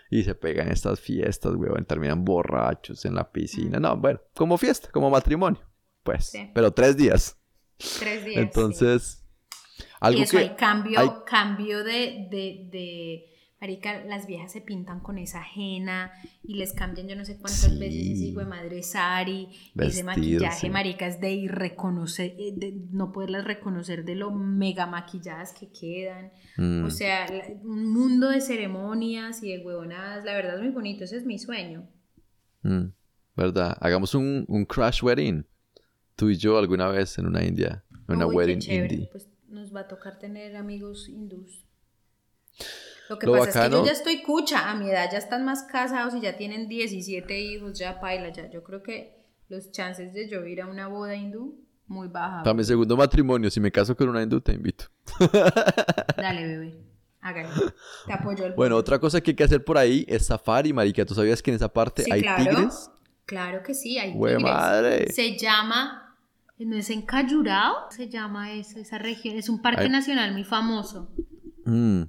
Y 0.10 0.24
se 0.24 0.34
pegan 0.36 0.70
estas 0.70 1.00
fiestas, 1.00 1.54
weón. 1.56 1.84
Terminan 1.86 2.24
borrachos 2.24 3.04
en 3.06 3.16
la 3.16 3.30
piscina. 3.32 3.80
No, 3.80 3.98
bueno, 3.98 4.20
como 4.34 4.58
fiesta, 4.58 4.90
como 4.92 5.10
matrimonio. 5.10 5.62
Pues, 6.04 6.26
Sí. 6.28 6.50
pero 6.54 6.72
tres 6.72 6.96
días. 6.98 7.38
Tres 8.00 8.24
días. 8.26 8.36
sí. 8.36 8.40
Entonces, 8.40 9.24
y 9.80 9.84
algo 10.00 10.22
eso 10.24 10.32
que... 10.38 10.44
hay 10.44 10.56
cambio, 10.56 11.00
hay- 11.00 11.12
cambio 11.26 11.84
de, 11.84 12.28
de, 12.30 12.68
de, 12.72 13.26
marica, 13.62 14.04
las 14.06 14.26
viejas 14.26 14.52
se 14.52 14.60
pintan 14.60 15.00
con 15.02 15.20
esa 15.20 15.44
henna 15.56 16.12
y 16.44 16.56
les 16.56 16.74
cambian 16.74 17.08
yo 17.08 17.16
no 17.16 17.24
sé 17.24 17.34
cuántas 17.36 17.70
Sí. 17.72 17.80
veces 17.80 18.02
ese 18.08 18.26
hijo 18.26 18.40
de 18.40 18.48
madre 18.48 18.82
sari, 18.82 19.48
ese 19.76 20.04
maquillaje, 20.04 20.70
marica, 20.72 21.06
es 21.08 21.22
de 21.22 21.32
irreconocer, 21.34 22.34
eh, 22.40 22.54
de 22.58 22.74
no 22.92 23.12
poderlas 23.12 23.46
reconocer 23.46 24.04
de 24.04 24.16
lo 24.16 24.32
mega 24.32 24.88
maquilladas 24.88 25.54
que 25.54 25.70
quedan. 25.72 26.32
Mm, 26.58 26.86
O 26.86 26.90
sea, 26.90 27.28
un 27.64 27.92
mundo 27.94 28.30
de 28.30 28.42
ceremonias 28.42 29.44
y 29.44 29.52
de 29.56 29.64
huevonadas, 29.64 30.26
la 30.26 30.34
verdad 30.34 30.56
es 30.56 30.62
muy 30.64 30.72
bonito, 30.72 31.04
ese 31.04 31.18
es 31.18 31.26
mi 31.26 31.38
sueño. 31.38 31.88
mm, 32.64 32.86
¿Verdad? 33.36 33.78
Hagamos 33.80 34.14
un, 34.16 34.44
un 34.48 34.66
crash 34.66 35.04
wedding. 35.04 35.46
Tú 36.16 36.30
y 36.30 36.36
yo 36.36 36.58
alguna 36.58 36.88
vez 36.90 37.18
en 37.18 37.28
una 37.28 37.44
India. 37.44 37.84
En 38.10 38.16
una 38.18 38.28
Uy, 38.28 38.36
wedding 38.36 38.62
indie. 38.70 39.08
Pues, 39.12 39.30
nos 39.48 39.74
va 39.74 39.82
a 39.82 39.88
tocar 39.88 40.18
tener 40.20 40.56
amigos 40.56 41.08
hindús. 41.10 41.64
Lo 43.12 43.20
que 43.20 43.28
Lo 43.28 43.34
pasa 43.34 43.50
es 43.50 43.70
que 43.70 43.76
yo 43.76 43.86
ya 43.86 43.92
estoy 43.92 44.22
cucha, 44.22 44.72
a 44.72 44.76
mi 44.76 44.90
edad 44.90 45.10
ya 45.12 45.18
están 45.18 45.44
más 45.44 45.64
casados 45.64 46.16
y 46.16 46.22
ya 46.22 46.38
tienen 46.38 46.70
17 46.70 47.42
hijos, 47.42 47.78
ya 47.78 48.00
paila, 48.00 48.30
ya. 48.30 48.50
Yo 48.50 48.64
creo 48.64 48.82
que 48.82 49.20
los 49.50 49.70
chances 49.74 50.14
de 50.14 50.30
yo 50.30 50.46
ir 50.46 50.62
a 50.62 50.68
una 50.68 50.88
boda 50.88 51.14
hindú, 51.14 51.60
muy 51.88 52.08
baja. 52.08 52.42
Para 52.42 52.54
mi 52.54 52.64
segundo 52.64 52.96
matrimonio, 52.96 53.52
si 53.52 53.60
me 53.60 53.70
caso 53.70 53.98
con 53.98 54.08
una 54.08 54.22
hindú, 54.24 54.40
te 54.40 54.54
invito. 54.54 54.86
Dale, 56.16 56.48
bebé, 56.48 56.78
hágale. 57.20 57.50
Te 58.08 58.14
apoyo 58.14 58.46
el 58.46 58.54
Bueno, 58.54 58.78
otra 58.78 58.98
cosa 58.98 59.20
que 59.20 59.32
hay 59.32 59.36
que 59.36 59.44
hacer 59.44 59.64
por 59.66 59.78
ahí 59.78 60.06
es 60.08 60.28
safari, 60.28 60.72
marica. 60.72 61.06
¿Tú 61.06 61.14
sabías 61.14 61.42
que 61.42 61.52
en 61.52 61.56
esa 61.56 61.68
parte 61.68 62.04
Sí, 62.04 62.12
hay 62.14 62.22
claro. 62.22 62.44
tigres? 62.56 62.90
Claro 63.26 63.62
que 63.62 63.74
sí, 63.74 63.98
hay 63.98 64.14
¡Hue 64.16 64.30
tigres. 64.38 64.44
madre! 64.44 65.12
Se 65.12 65.38
llama, 65.38 66.16
¿no 66.60 66.76
es 66.78 66.90
en 66.90 67.02
Cayurao? 67.02 67.92
Se 67.92 68.08
llama 68.08 68.54
esa, 68.54 68.80
esa 68.80 68.98
región, 68.98 69.36
es 69.38 69.50
un 69.50 69.62
parque 69.62 69.90
nacional 69.90 70.32
muy 70.32 70.46
famoso. 70.46 71.10
Mm, 71.66 72.04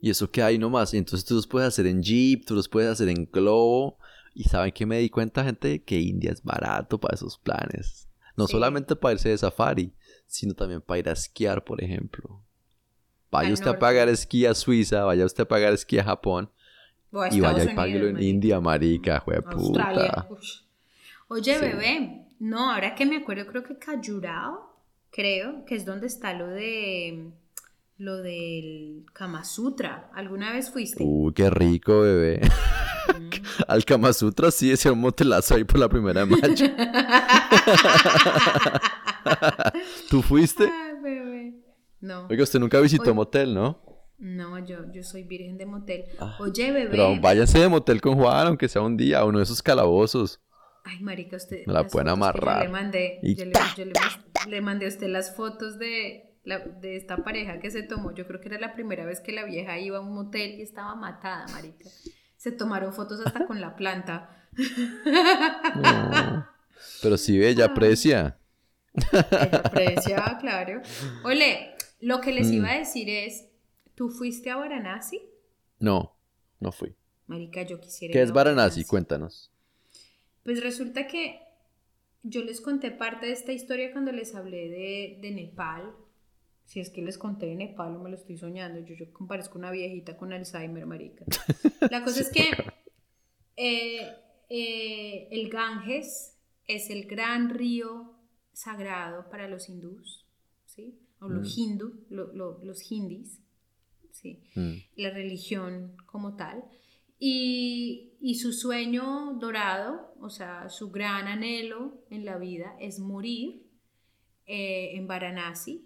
Y 0.00 0.10
eso 0.10 0.30
que 0.30 0.42
hay 0.42 0.58
nomás. 0.58 0.92
Y 0.94 0.98
entonces 0.98 1.24
tú 1.26 1.34
los 1.34 1.46
puedes 1.46 1.68
hacer 1.68 1.86
en 1.86 2.02
jeep, 2.02 2.44
tú 2.44 2.54
los 2.54 2.68
puedes 2.68 2.90
hacer 2.90 3.08
en 3.08 3.28
globo. 3.30 3.98
Y 4.34 4.44
¿saben 4.44 4.72
qué 4.72 4.84
me 4.86 4.98
di 4.98 5.08
cuenta, 5.08 5.42
gente? 5.44 5.82
Que 5.82 5.98
India 5.98 6.30
es 6.32 6.42
barato 6.42 6.98
para 7.00 7.14
esos 7.14 7.38
planes. 7.38 8.06
No 8.36 8.46
Sí. 8.46 8.52
solamente 8.52 8.94
para 8.94 9.14
irse 9.14 9.30
de 9.30 9.38
safari, 9.38 9.92
sino 10.26 10.52
también 10.54 10.82
para 10.82 10.98
ir 10.98 11.08
a 11.08 11.12
esquiar, 11.12 11.64
por 11.64 11.82
ejemplo. 11.82 12.42
Vaya 13.30 13.48
Al 13.48 13.54
usted 13.54 13.70
a 13.70 13.78
pagar 13.78 14.08
esquí 14.10 14.44
a 14.46 14.54
Suiza, 14.54 15.04
vaya 15.04 15.24
usted 15.24 15.44
a 15.44 15.48
pagar 15.48 15.72
esquí 15.72 15.98
a 15.98 16.04
Japón. 16.04 16.50
O 17.12 17.22
a 17.22 17.32
y 17.32 17.40
vaya 17.40 17.64
y 17.64 17.74
páguelo 17.74 18.06
en 18.08 18.14
marica. 18.14 18.28
India, 18.30 18.60
marica, 18.60 19.20
jue 19.20 19.36
Australia. 19.36 20.12
puta. 20.12 20.28
ush. 20.30 20.60
Oye, 21.28 21.54
Sí. 21.54 21.60
bebé, 21.64 22.26
no, 22.38 22.70
ahora 22.72 22.94
que 22.94 23.06
me 23.06 23.16
acuerdo, 23.16 23.46
creo 23.46 23.62
que 23.64 23.78
Cayurao, 23.78 24.76
creo 25.10 25.64
que 25.64 25.74
es 25.76 25.86
donde 25.86 26.06
está 26.08 26.34
lo 26.34 26.48
de 26.48 27.30
lo 27.98 28.18
del 28.18 29.04
Kama 29.12 29.44
Sutra. 29.44 30.10
¿Alguna 30.14 30.52
vez 30.52 30.70
fuiste? 30.70 31.02
Uy, 31.04 31.32
qué 31.32 31.50
rico, 31.50 32.00
bebé. 32.00 32.40
Mm. 32.40 33.30
Al 33.68 33.84
Kama 33.84 34.12
Sutra 34.12 34.50
sí, 34.50 34.70
ese 34.70 34.90
un 34.90 35.00
motelazo 35.00 35.54
ahí 35.54 35.64
por 35.64 35.78
la 35.78 35.88
primera 35.88 36.24
de 36.24 36.26
mayo. 36.26 36.66
¿Tú 40.10 40.22
fuiste? 40.22 40.64
Ay, 40.64 40.94
bebé. 41.02 41.54
No, 42.00 42.26
Oiga, 42.28 42.42
usted 42.42 42.58
nunca 42.58 42.80
visitó 42.80 43.04
Oye. 43.04 43.14
motel, 43.14 43.54
¿no? 43.54 43.82
no, 44.18 44.58
yo, 44.64 44.78
yo 44.92 45.02
soy 45.02 45.24
virgen 45.24 45.58
de 45.58 45.66
motel. 45.66 46.04
Ah, 46.18 46.36
Oye, 46.40 46.72
bebé. 46.72 46.90
Pero 46.90 47.20
váyase 47.20 47.58
de 47.58 47.68
motel 47.68 48.00
con 48.00 48.16
Juan, 48.16 48.46
aunque 48.46 48.68
sea 48.68 48.82
un 48.82 48.96
día, 48.96 49.24
uno 49.24 49.38
de 49.38 49.44
esos 49.44 49.62
calabozos. 49.62 50.40
Ay, 50.84 51.00
marica, 51.00 51.36
usted. 51.36 51.66
Me 51.66 51.72
la 51.72 51.86
pueden 51.86 52.08
amarrar. 52.08 52.58
Yo 52.58 52.64
le 52.64 52.72
mandé, 52.72 53.18
Y 53.22 53.34
yo 53.34 53.44
le, 53.44 53.52
le 54.48 54.60
mandé 54.60 54.86
a 54.86 54.88
usted 54.88 55.08
las 55.08 55.34
fotos 55.34 55.78
de, 55.78 56.25
la- 56.46 56.60
de 56.60 56.96
esta 56.96 57.18
pareja 57.18 57.58
que 57.60 57.70
se 57.70 57.82
tomó. 57.82 58.12
Yo 58.14 58.26
creo 58.26 58.40
que 58.40 58.48
era 58.48 58.58
la 58.58 58.72
primera 58.72 59.04
vez 59.04 59.20
que 59.20 59.32
la 59.32 59.44
vieja 59.44 59.78
iba 59.78 59.98
a 59.98 60.00
un 60.00 60.14
motel 60.14 60.52
y 60.58 60.62
estaba 60.62 60.94
matada, 60.94 61.46
marica. 61.48 61.90
Se 62.38 62.52
tomaron 62.52 62.94
fotos 62.94 63.20
hasta 63.26 63.46
con 63.46 63.60
la 63.60 63.76
planta. 63.76 64.30
No. 65.74 66.46
Pero 67.02 67.16
si 67.16 67.42
ella 67.44 67.66
aprecia. 67.66 68.38
Ella 68.94 69.60
aprecia, 69.64 70.36
claro. 70.40 70.80
Ole, 71.24 71.74
lo 72.00 72.20
que 72.20 72.32
les 72.32 72.48
Mm. 72.48 72.52
iba 72.54 72.70
a 72.72 72.78
decir 72.78 73.08
es, 73.08 73.46
¿tú 73.94 74.08
fuiste 74.08 74.50
a 74.50 74.56
Varanasi? 74.56 75.20
No, 75.78 76.16
no 76.60 76.72
fui. 76.72 76.94
Marica, 77.26 77.62
yo 77.62 77.80
quisiera 77.80 78.12
¿Qué 78.12 78.18
ir 78.18 78.24
es 78.24 78.30
a 78.30 78.34
Varanasi? 78.34 78.84
Cuéntanos. 78.84 79.50
Pues 80.44 80.62
resulta 80.62 81.06
que 81.08 81.40
yo 82.22 82.42
les 82.42 82.60
conté 82.60 82.90
parte 82.92 83.26
de 83.26 83.32
esta 83.32 83.52
historia 83.52 83.90
cuando 83.92 84.12
les 84.12 84.34
hablé 84.34 84.68
de, 84.68 85.18
de 85.20 85.30
Nepal. 85.32 85.92
Si 86.66 86.80
es 86.80 86.90
que 86.90 87.00
les 87.00 87.16
conté 87.16 87.46
de 87.46 87.54
Nepal 87.54 87.96
o 87.96 88.00
me 88.00 88.10
lo 88.10 88.16
estoy 88.16 88.36
soñando, 88.36 88.80
yo, 88.80 88.94
yo 88.96 89.10
comparezco 89.12 89.58
una 89.58 89.70
viejita 89.70 90.16
con 90.16 90.32
Alzheimer, 90.32 90.84
marica. 90.84 91.24
La 91.90 92.02
cosa 92.04 92.20
es 92.20 92.30
que 92.30 92.44
eh, 93.56 94.12
eh, 94.48 95.28
el 95.30 95.48
Ganges 95.48 96.36
es 96.66 96.90
el 96.90 97.06
gran 97.06 97.50
río 97.50 98.14
sagrado 98.52 99.28
para 99.30 99.48
los 99.48 99.68
hindús, 99.68 100.26
¿sí? 100.64 100.98
O 101.20 101.28
los 101.28 101.56
Mm. 101.56 101.60
hindú, 101.60 102.04
lo- 102.10 102.32
lo- 102.32 102.58
los 102.64 102.90
hindis, 102.90 103.40
¿sí? 104.12 104.42
Mm. 104.54 104.74
la 104.96 105.10
religión 105.10 105.96
como 106.06 106.36
tal. 106.36 106.64
Y, 107.18 108.12
y 108.20 108.34
su 108.34 108.52
sueño 108.52 109.34
dorado, 109.40 110.12
o 110.20 110.28
sea, 110.28 110.68
su 110.68 110.90
gran 110.90 111.28
anhelo 111.28 112.04
en 112.10 112.24
la 112.26 112.36
vida 112.38 112.76
es 112.80 112.98
morir 112.98 113.62
eh, 114.46 114.96
en 114.96 115.06
Varanasi 115.06 115.85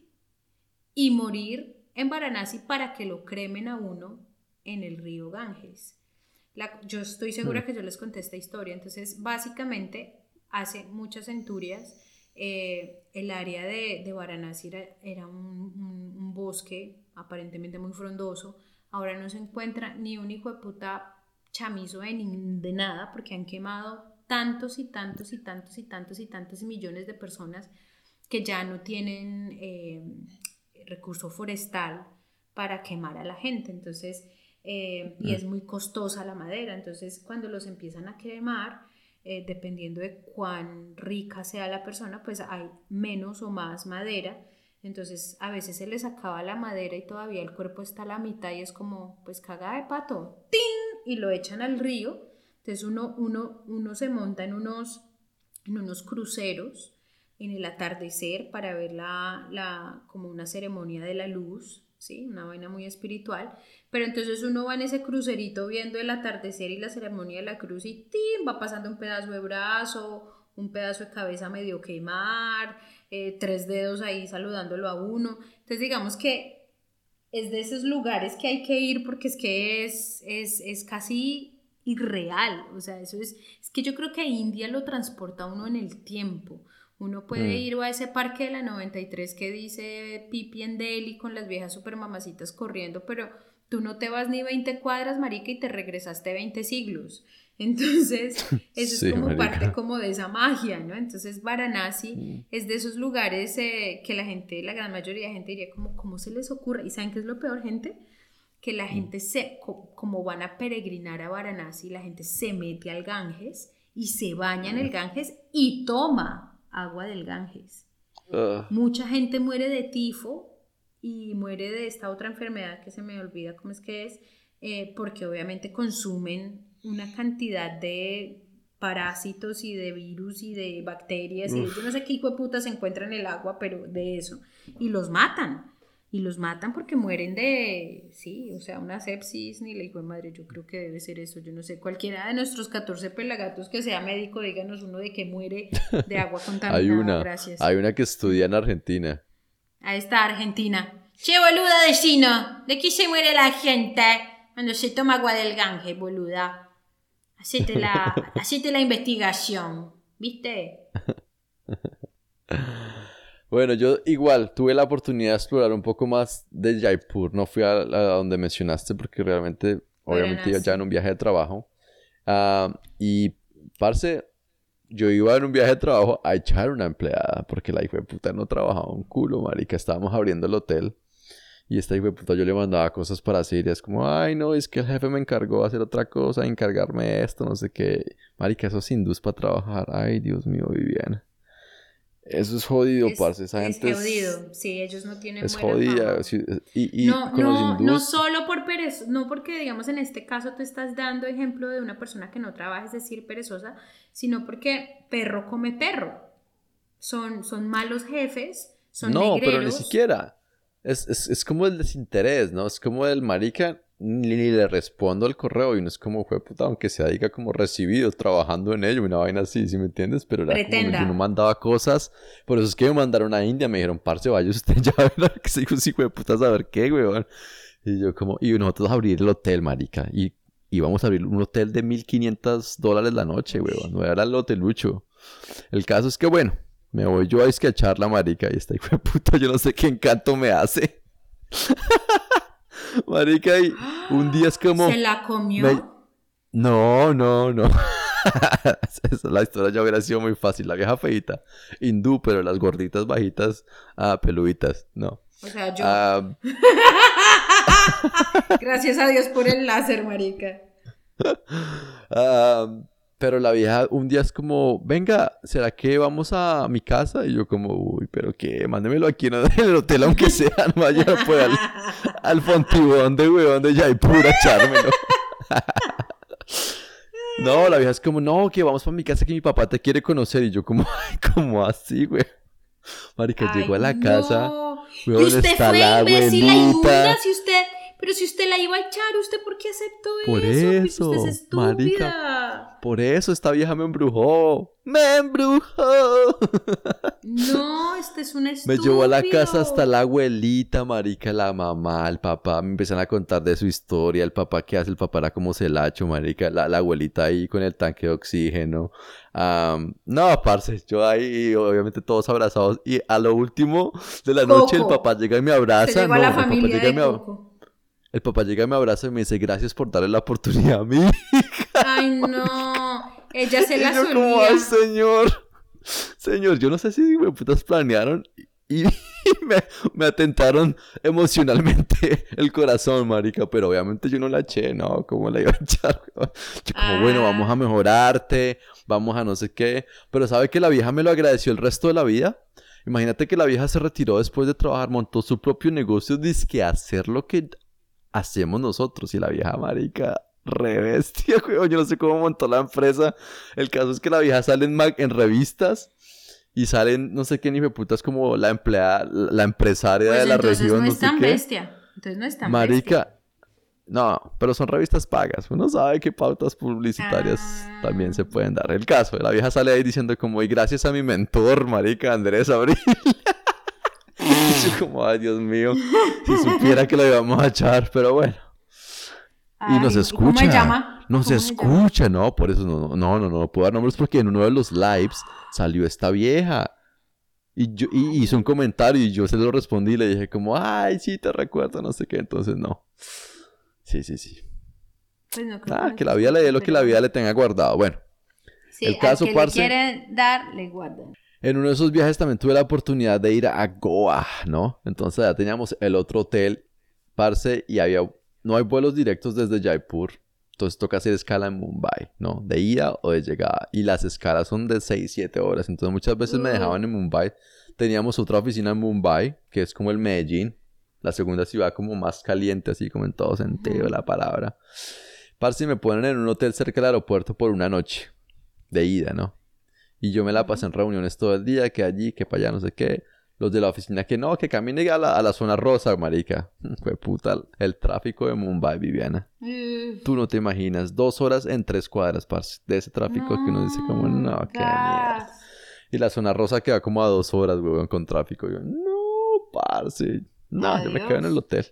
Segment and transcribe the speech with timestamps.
[0.94, 4.20] y morir en Varanasi para que lo cremen a uno
[4.64, 5.96] en el río Ganges.
[6.54, 7.64] La- yo estoy segura Mm.
[7.66, 8.74] que yo les conté esta historia.
[8.74, 10.16] Entonces, básicamente,
[10.50, 11.96] hace muchas centurias,
[12.34, 18.56] eh, el área de, de Varanasi era, era un, un- un bosque aparentemente muy frondoso.
[18.90, 21.14] Ahora no se encuentra ni un hijo de puta
[21.52, 26.20] chamizo de, ni- de nada porque han quemado tantos y tantos y tantos y tantos
[26.20, 27.68] y tantos millones de personas
[28.28, 30.04] que ya no tienen eh,
[30.86, 32.06] recurso forestal
[32.54, 33.70] para quemar a la gente.
[33.70, 34.26] Entonces,
[34.64, 35.34] eh, y Mm.
[35.34, 36.74] es muy costosa la madera.
[36.74, 38.82] Entonces, cuando los empiezan a quemar,
[39.24, 44.44] eh, dependiendo de cuán rica sea la persona, pues hay menos o más madera.
[44.82, 48.18] Entonces, a veces se les acaba la madera y todavía el cuerpo está a la
[48.18, 50.60] mitad y es como, pues caga de pato, ¡tin!
[51.04, 52.30] Y lo echan al río.
[52.58, 55.02] Entonces, uno, uno, uno se monta en unos,
[55.66, 56.96] en unos cruceros
[57.40, 62.26] en el atardecer para ver la, la, como una ceremonia de la luz, ¿sí?
[62.26, 63.52] Una vaina muy espiritual.
[63.90, 67.58] Pero entonces uno va en ese crucerito viendo el atardecer y la ceremonia de la
[67.58, 68.46] cruz y ¡tim!
[68.46, 72.78] va pasando un pedazo de brazo, un pedazo de cabeza medio quemar,
[73.10, 75.38] eh, tres dedos ahí saludándolo a uno.
[75.40, 76.68] Entonces digamos que
[77.32, 81.58] es de esos lugares que hay que ir porque es que es, es, es casi
[81.84, 82.66] irreal.
[82.76, 85.76] O sea, eso es, es que yo creo que India lo transporta a uno en
[85.76, 86.60] el tiempo.
[87.00, 87.62] Uno puede Mm.
[87.62, 91.72] ir a ese parque de la 93 que dice Pipi en Delhi con las viejas
[91.74, 93.30] super mamacitas corriendo, pero
[93.68, 97.24] tú no te vas ni 20 cuadras, marica, y te regresaste 20 siglos.
[97.60, 99.50] Entonces, eso Sí, es como marica.
[99.50, 100.94] parte como de esa magia, ¿no?
[100.94, 102.44] Entonces, Varanasi Mm.
[102.50, 105.96] es de esos lugares eh, que la gente, la gran mayoría de gente diría como,
[105.96, 106.86] ¿cómo se les ocurre?
[106.86, 107.96] ¿Y saben qué es lo peor, gente?
[108.60, 112.90] Que la gente se, co- como van a peregrinar a Varanasi, la gente se mete
[112.90, 117.86] al Ganges y se baña en el Ganges y toma agua del Ganges.
[118.28, 118.66] Ugh.
[118.70, 120.50] Mucha gente muere de tifo
[121.00, 124.20] y muere de esta otra enfermedad que se me olvida cómo es que es,
[124.60, 128.42] eh, porque obviamente consumen una cantidad de
[128.78, 132.60] parásitos y de virus y de bacterias y yo no sé qué hijo de puta
[132.60, 134.40] se encuentra en el agua, pero de eso.
[134.78, 135.70] Y los matan.
[136.12, 140.04] Y los matan porque mueren de, sí, o sea, una sepsis, ni la hijo de
[140.04, 143.68] madre, yo creo que debe ser eso, yo no sé, cualquiera de nuestros 14 pelagatos
[143.68, 145.70] que sea médico, díganos uno de que muere
[146.08, 147.60] de agua contaminada, Hay una, gracias.
[147.60, 149.22] hay una que estudia en Argentina.
[149.80, 151.10] A esta Argentina.
[151.16, 152.64] Che, boluda de chino.
[152.66, 154.02] ¿De qué se muere la gente
[154.54, 156.70] cuando se toma agua del Gange, boluda?
[157.36, 159.92] Hacete la, hacete la investigación.
[160.18, 160.80] ¿Viste?
[163.50, 167.34] Bueno, yo igual tuve la oportunidad de explorar un poco más de Jaipur.
[167.34, 171.16] No fui a, a donde mencionaste porque realmente, obviamente, iba ya en un viaje de
[171.16, 171.68] trabajo.
[172.26, 173.34] Ah, y,
[173.78, 174.24] parce,
[174.88, 178.04] yo iba en un viaje de trabajo a echar una empleada porque la hija de
[178.04, 179.74] puta no trabajaba un culo, marica.
[179.74, 180.94] Estábamos abriendo el hotel.
[181.68, 184.34] Y esta hijo de puta yo le mandaba cosas para hacer y es como, ay
[184.34, 187.70] no, es que el jefe me encargó de hacer otra cosa, encargarme esto, no sé
[187.70, 188.16] qué.
[188.38, 189.86] Marica, esos hindús para trabajar.
[189.92, 191.24] Ay, Dios mío, Viviana.
[192.24, 193.44] Eso es jodido, Es- parce.
[193.44, 194.54] Esa es gente es, jodido.
[194.54, 196.22] Sí, ellos no tienen es buena jodida.
[196.22, 196.44] sí,
[196.74, 200.26] Y, y no, con no, los no solo por pereza, no porque digamos en este
[200.26, 203.74] caso tú estás dando ejemplo de una persona que no trabaja, es decir, perezosa,
[204.12, 206.28] sino porque perro come perro.
[206.98, 209.76] Son, son malos jefes, son no, pero ni negreros.
[209.78, 210.36] siquiera.
[210.82, 212.66] Es, es, es como el desinterés, ¿no?
[212.66, 216.64] Es como el marica, ni, le respondo al correo y no es como, fue puta,
[216.64, 220.24] aunque sea diga como recibido, trabajando en ello, una vaina así, ¿sí me entiendes?
[220.24, 220.98] Pero era Pretenda.
[220.98, 222.10] como yo no mandaba cosas,
[222.46, 225.28] por eso es que me mandaron a India, me dijeron, parce, vaya usted ya verá
[225.28, 227.26] que se sí, hijo de puta, a saber qué, weón.
[227.84, 230.32] Y yo como, y nosotros abrir el hotel, marica, y
[230.70, 235.04] íbamos a abrir un hotel de 1500 dólares la noche, weón, no era el hotelucho.
[235.70, 236.56] El caso es que, bueno,
[236.92, 239.74] me voy yo a esquechar la marica y esta hijo de puta, yo no sé
[239.74, 241.02] qué encanto me hace.
[243.06, 243.74] marica, y
[244.10, 244.88] un día es como...
[244.90, 245.66] Se la comió.
[245.66, 245.82] me-
[246.52, 247.64] No, no, no.
[249.22, 250.68] La historia ya hubiera sido muy fácil.
[250.68, 251.42] La vieja feita,
[251.80, 253.64] hindú, pero las gorditas bajitas,
[253.96, 255.22] ah, peluditas, no.
[255.42, 255.84] O sea, yo.
[255.86, 256.36] Ah,
[258.60, 260.60] Gracias a Dios por el láser, marica.
[262.10, 262.66] ah,
[263.20, 267.26] pero la vieja un día es como, venga, ¿será que vamos a mi casa?
[267.26, 271.04] Y yo como, uy, pero qué, mándemelo aquí en el hotel, aunque sea, no vaya
[271.26, 271.58] pues al,
[272.22, 274.90] al fontibón de weón de Jaipur a echármelo.
[277.38, 279.80] No, la vieja es como, no, que vamos para mi casa que mi papá te
[279.80, 280.42] quiere conocer.
[280.42, 282.24] Y yo como, ay, ¿cómo así, güey?
[283.16, 284.48] Marica, llegó a la Ay, casa.
[284.48, 284.84] no.
[285.06, 287.62] Y weón, usted está fue la imbécil, inmunda, si usted,
[288.00, 290.70] pero si usted la iba a echar, ¿usted por qué aceptó Por eso?
[290.72, 292.06] eso, Pues usted es marica.
[292.08, 292.78] estúpida.
[292.82, 294.72] Por eso esta vieja me embrujó.
[294.84, 296.38] ¡Me embrujó!
[297.22, 298.82] No, este es un Me estúpido.
[298.82, 302.62] llevó a la casa hasta la abuelita, marica, la mamá, el papá.
[302.62, 304.24] Me empiezan a contar de su historia.
[304.24, 304.90] El papá, ¿qué hace?
[304.90, 306.48] El papá era como celacho, marica.
[306.50, 308.90] La, la abuelita ahí con el tanque de oxígeno.
[309.32, 312.80] Am, no, parce, yo ahí, obviamente todos abrazados.
[312.84, 313.92] Y a lo último
[314.24, 316.06] de la noche, el papá llega y me abraza.
[316.06, 317.49] No, a la el papá llega y me ab- Coco.
[318.12, 320.84] El papá llega y me abraza y me dice, gracias por darle la oportunidad a
[320.84, 320.98] mí.
[321.74, 323.24] Ay, no.
[323.32, 324.46] Ella se la solía.
[324.48, 325.48] ay, señor.
[326.18, 328.24] Señor, yo no sé si me putas planearon
[328.68, 328.82] y
[329.46, 329.56] me,
[329.94, 333.48] me atentaron emocionalmente el corazón, marica.
[333.48, 335.06] Pero obviamente yo no la eché, ¿no?
[335.06, 336.02] ¿Cómo la iba a echar?
[336.16, 337.30] Yo como, bueno, Ah.
[337.30, 339.86] vamos a mejorarte, vamos a no sé qué.
[340.10, 342.38] Pero ¿sabe que la vieja me lo agradeció el resto de la vida?
[342.86, 347.08] Imagínate que la vieja se retiró después de trabajar, montó su propio negocio, dice hacer
[347.08, 347.50] lo que
[348.12, 349.14] hacemos nosotros.
[349.14, 351.68] Y la vieja marica, re bestia, weón.
[351.68, 353.14] Yo no sé cómo montó la empresa.
[353.56, 355.90] El caso es que la vieja sale en, en revistas
[356.54, 360.26] y salen, no sé qué ni me putas, como la empleada, la empresaria Pues de
[360.26, 361.26] la región, no no, sé tan qué.
[361.26, 361.76] bestia.
[361.94, 362.58] Entonces no es tan bestia.
[362.68, 363.16] Marica.
[363.86, 365.50] No, pero son revistas pagas.
[365.50, 367.80] Uno sabe que pautas publicitarias Ah.
[367.82, 368.70] también se pueden dar.
[368.70, 372.48] El caso, la vieja sale ahí diciendo como, y gracias a mi mentor, marica, Andrés
[372.50, 372.78] Abril.
[374.68, 375.74] yo como, ay, Dios mío,
[376.26, 378.34] si supiera que lo íbamos a echar, pero bueno.
[379.68, 380.24] y nos escucha.
[380.26, 381.04] ¿Cómo se llama?
[381.08, 381.74] Nos ¿Cómo se llama?
[381.82, 384.44] escucha, no, por eso no, no, no, no, no puedo dar nombres porque en uno
[384.44, 386.70] de los lives salió esta vieja.
[387.54, 390.56] Y, yo, y hizo un comentario y yo se lo respondí y le dije como,
[390.56, 392.86] ay, sí, te recuerdo, no sé qué, entonces no.
[393.82, 394.40] Sí, sí, sí.
[395.34, 397.32] Pues no creo Ah, que la vida le dé lo que la vida le tenga
[397.32, 397.76] guardado.
[397.76, 397.98] Bueno,
[398.72, 401.12] Sí, el al caso, que parce- le quieren dar, le guardan.
[401.42, 404.80] En uno de esos viajes también tuve la oportunidad de ir a Goa, ¿no?
[404.84, 406.66] Entonces ya teníamos el otro hotel,
[407.14, 408.00] parce, y había,
[408.42, 410.12] no hay vuelos directos desde Jaipur.
[410.52, 412.42] Entonces toca hacer escala en Mumbai, ¿no?
[412.44, 413.70] De ida o de llegada.
[413.72, 415.70] Y las escalas son de 6, 7 horas.
[415.70, 417.32] Entonces muchas veces me dejaban en Mumbai.
[417.76, 420.54] Teníamos otra oficina en Mumbai, que es como el Medellín.
[421.00, 424.58] La segunda ciudad como más caliente, así como en todo sentido de la palabra.
[425.38, 428.08] Parce, me ponen en un hotel cerca del aeropuerto por una noche.
[428.68, 429.39] De ida, ¿no?
[430.00, 432.52] Y yo me la pasé en reuniones todo el día, que allí, que para allá,
[432.52, 433.04] no sé qué.
[433.38, 436.50] Los de la oficina que no, que camine a la, a la zona rosa, marica.
[436.82, 439.28] Fue puta el tráfico de Mumbai, Viviana.
[440.04, 443.64] Tú no te imaginas, dos horas en tres cuadras, parce, de ese tráfico que uno
[443.64, 445.30] dice como, no, qué mierda.
[445.90, 448.48] Y la zona rosa queda como a dos horas, weón, con tráfico.
[448.48, 450.22] Yo, no, parce.
[450.48, 451.66] No, yo me quedo en el hotel.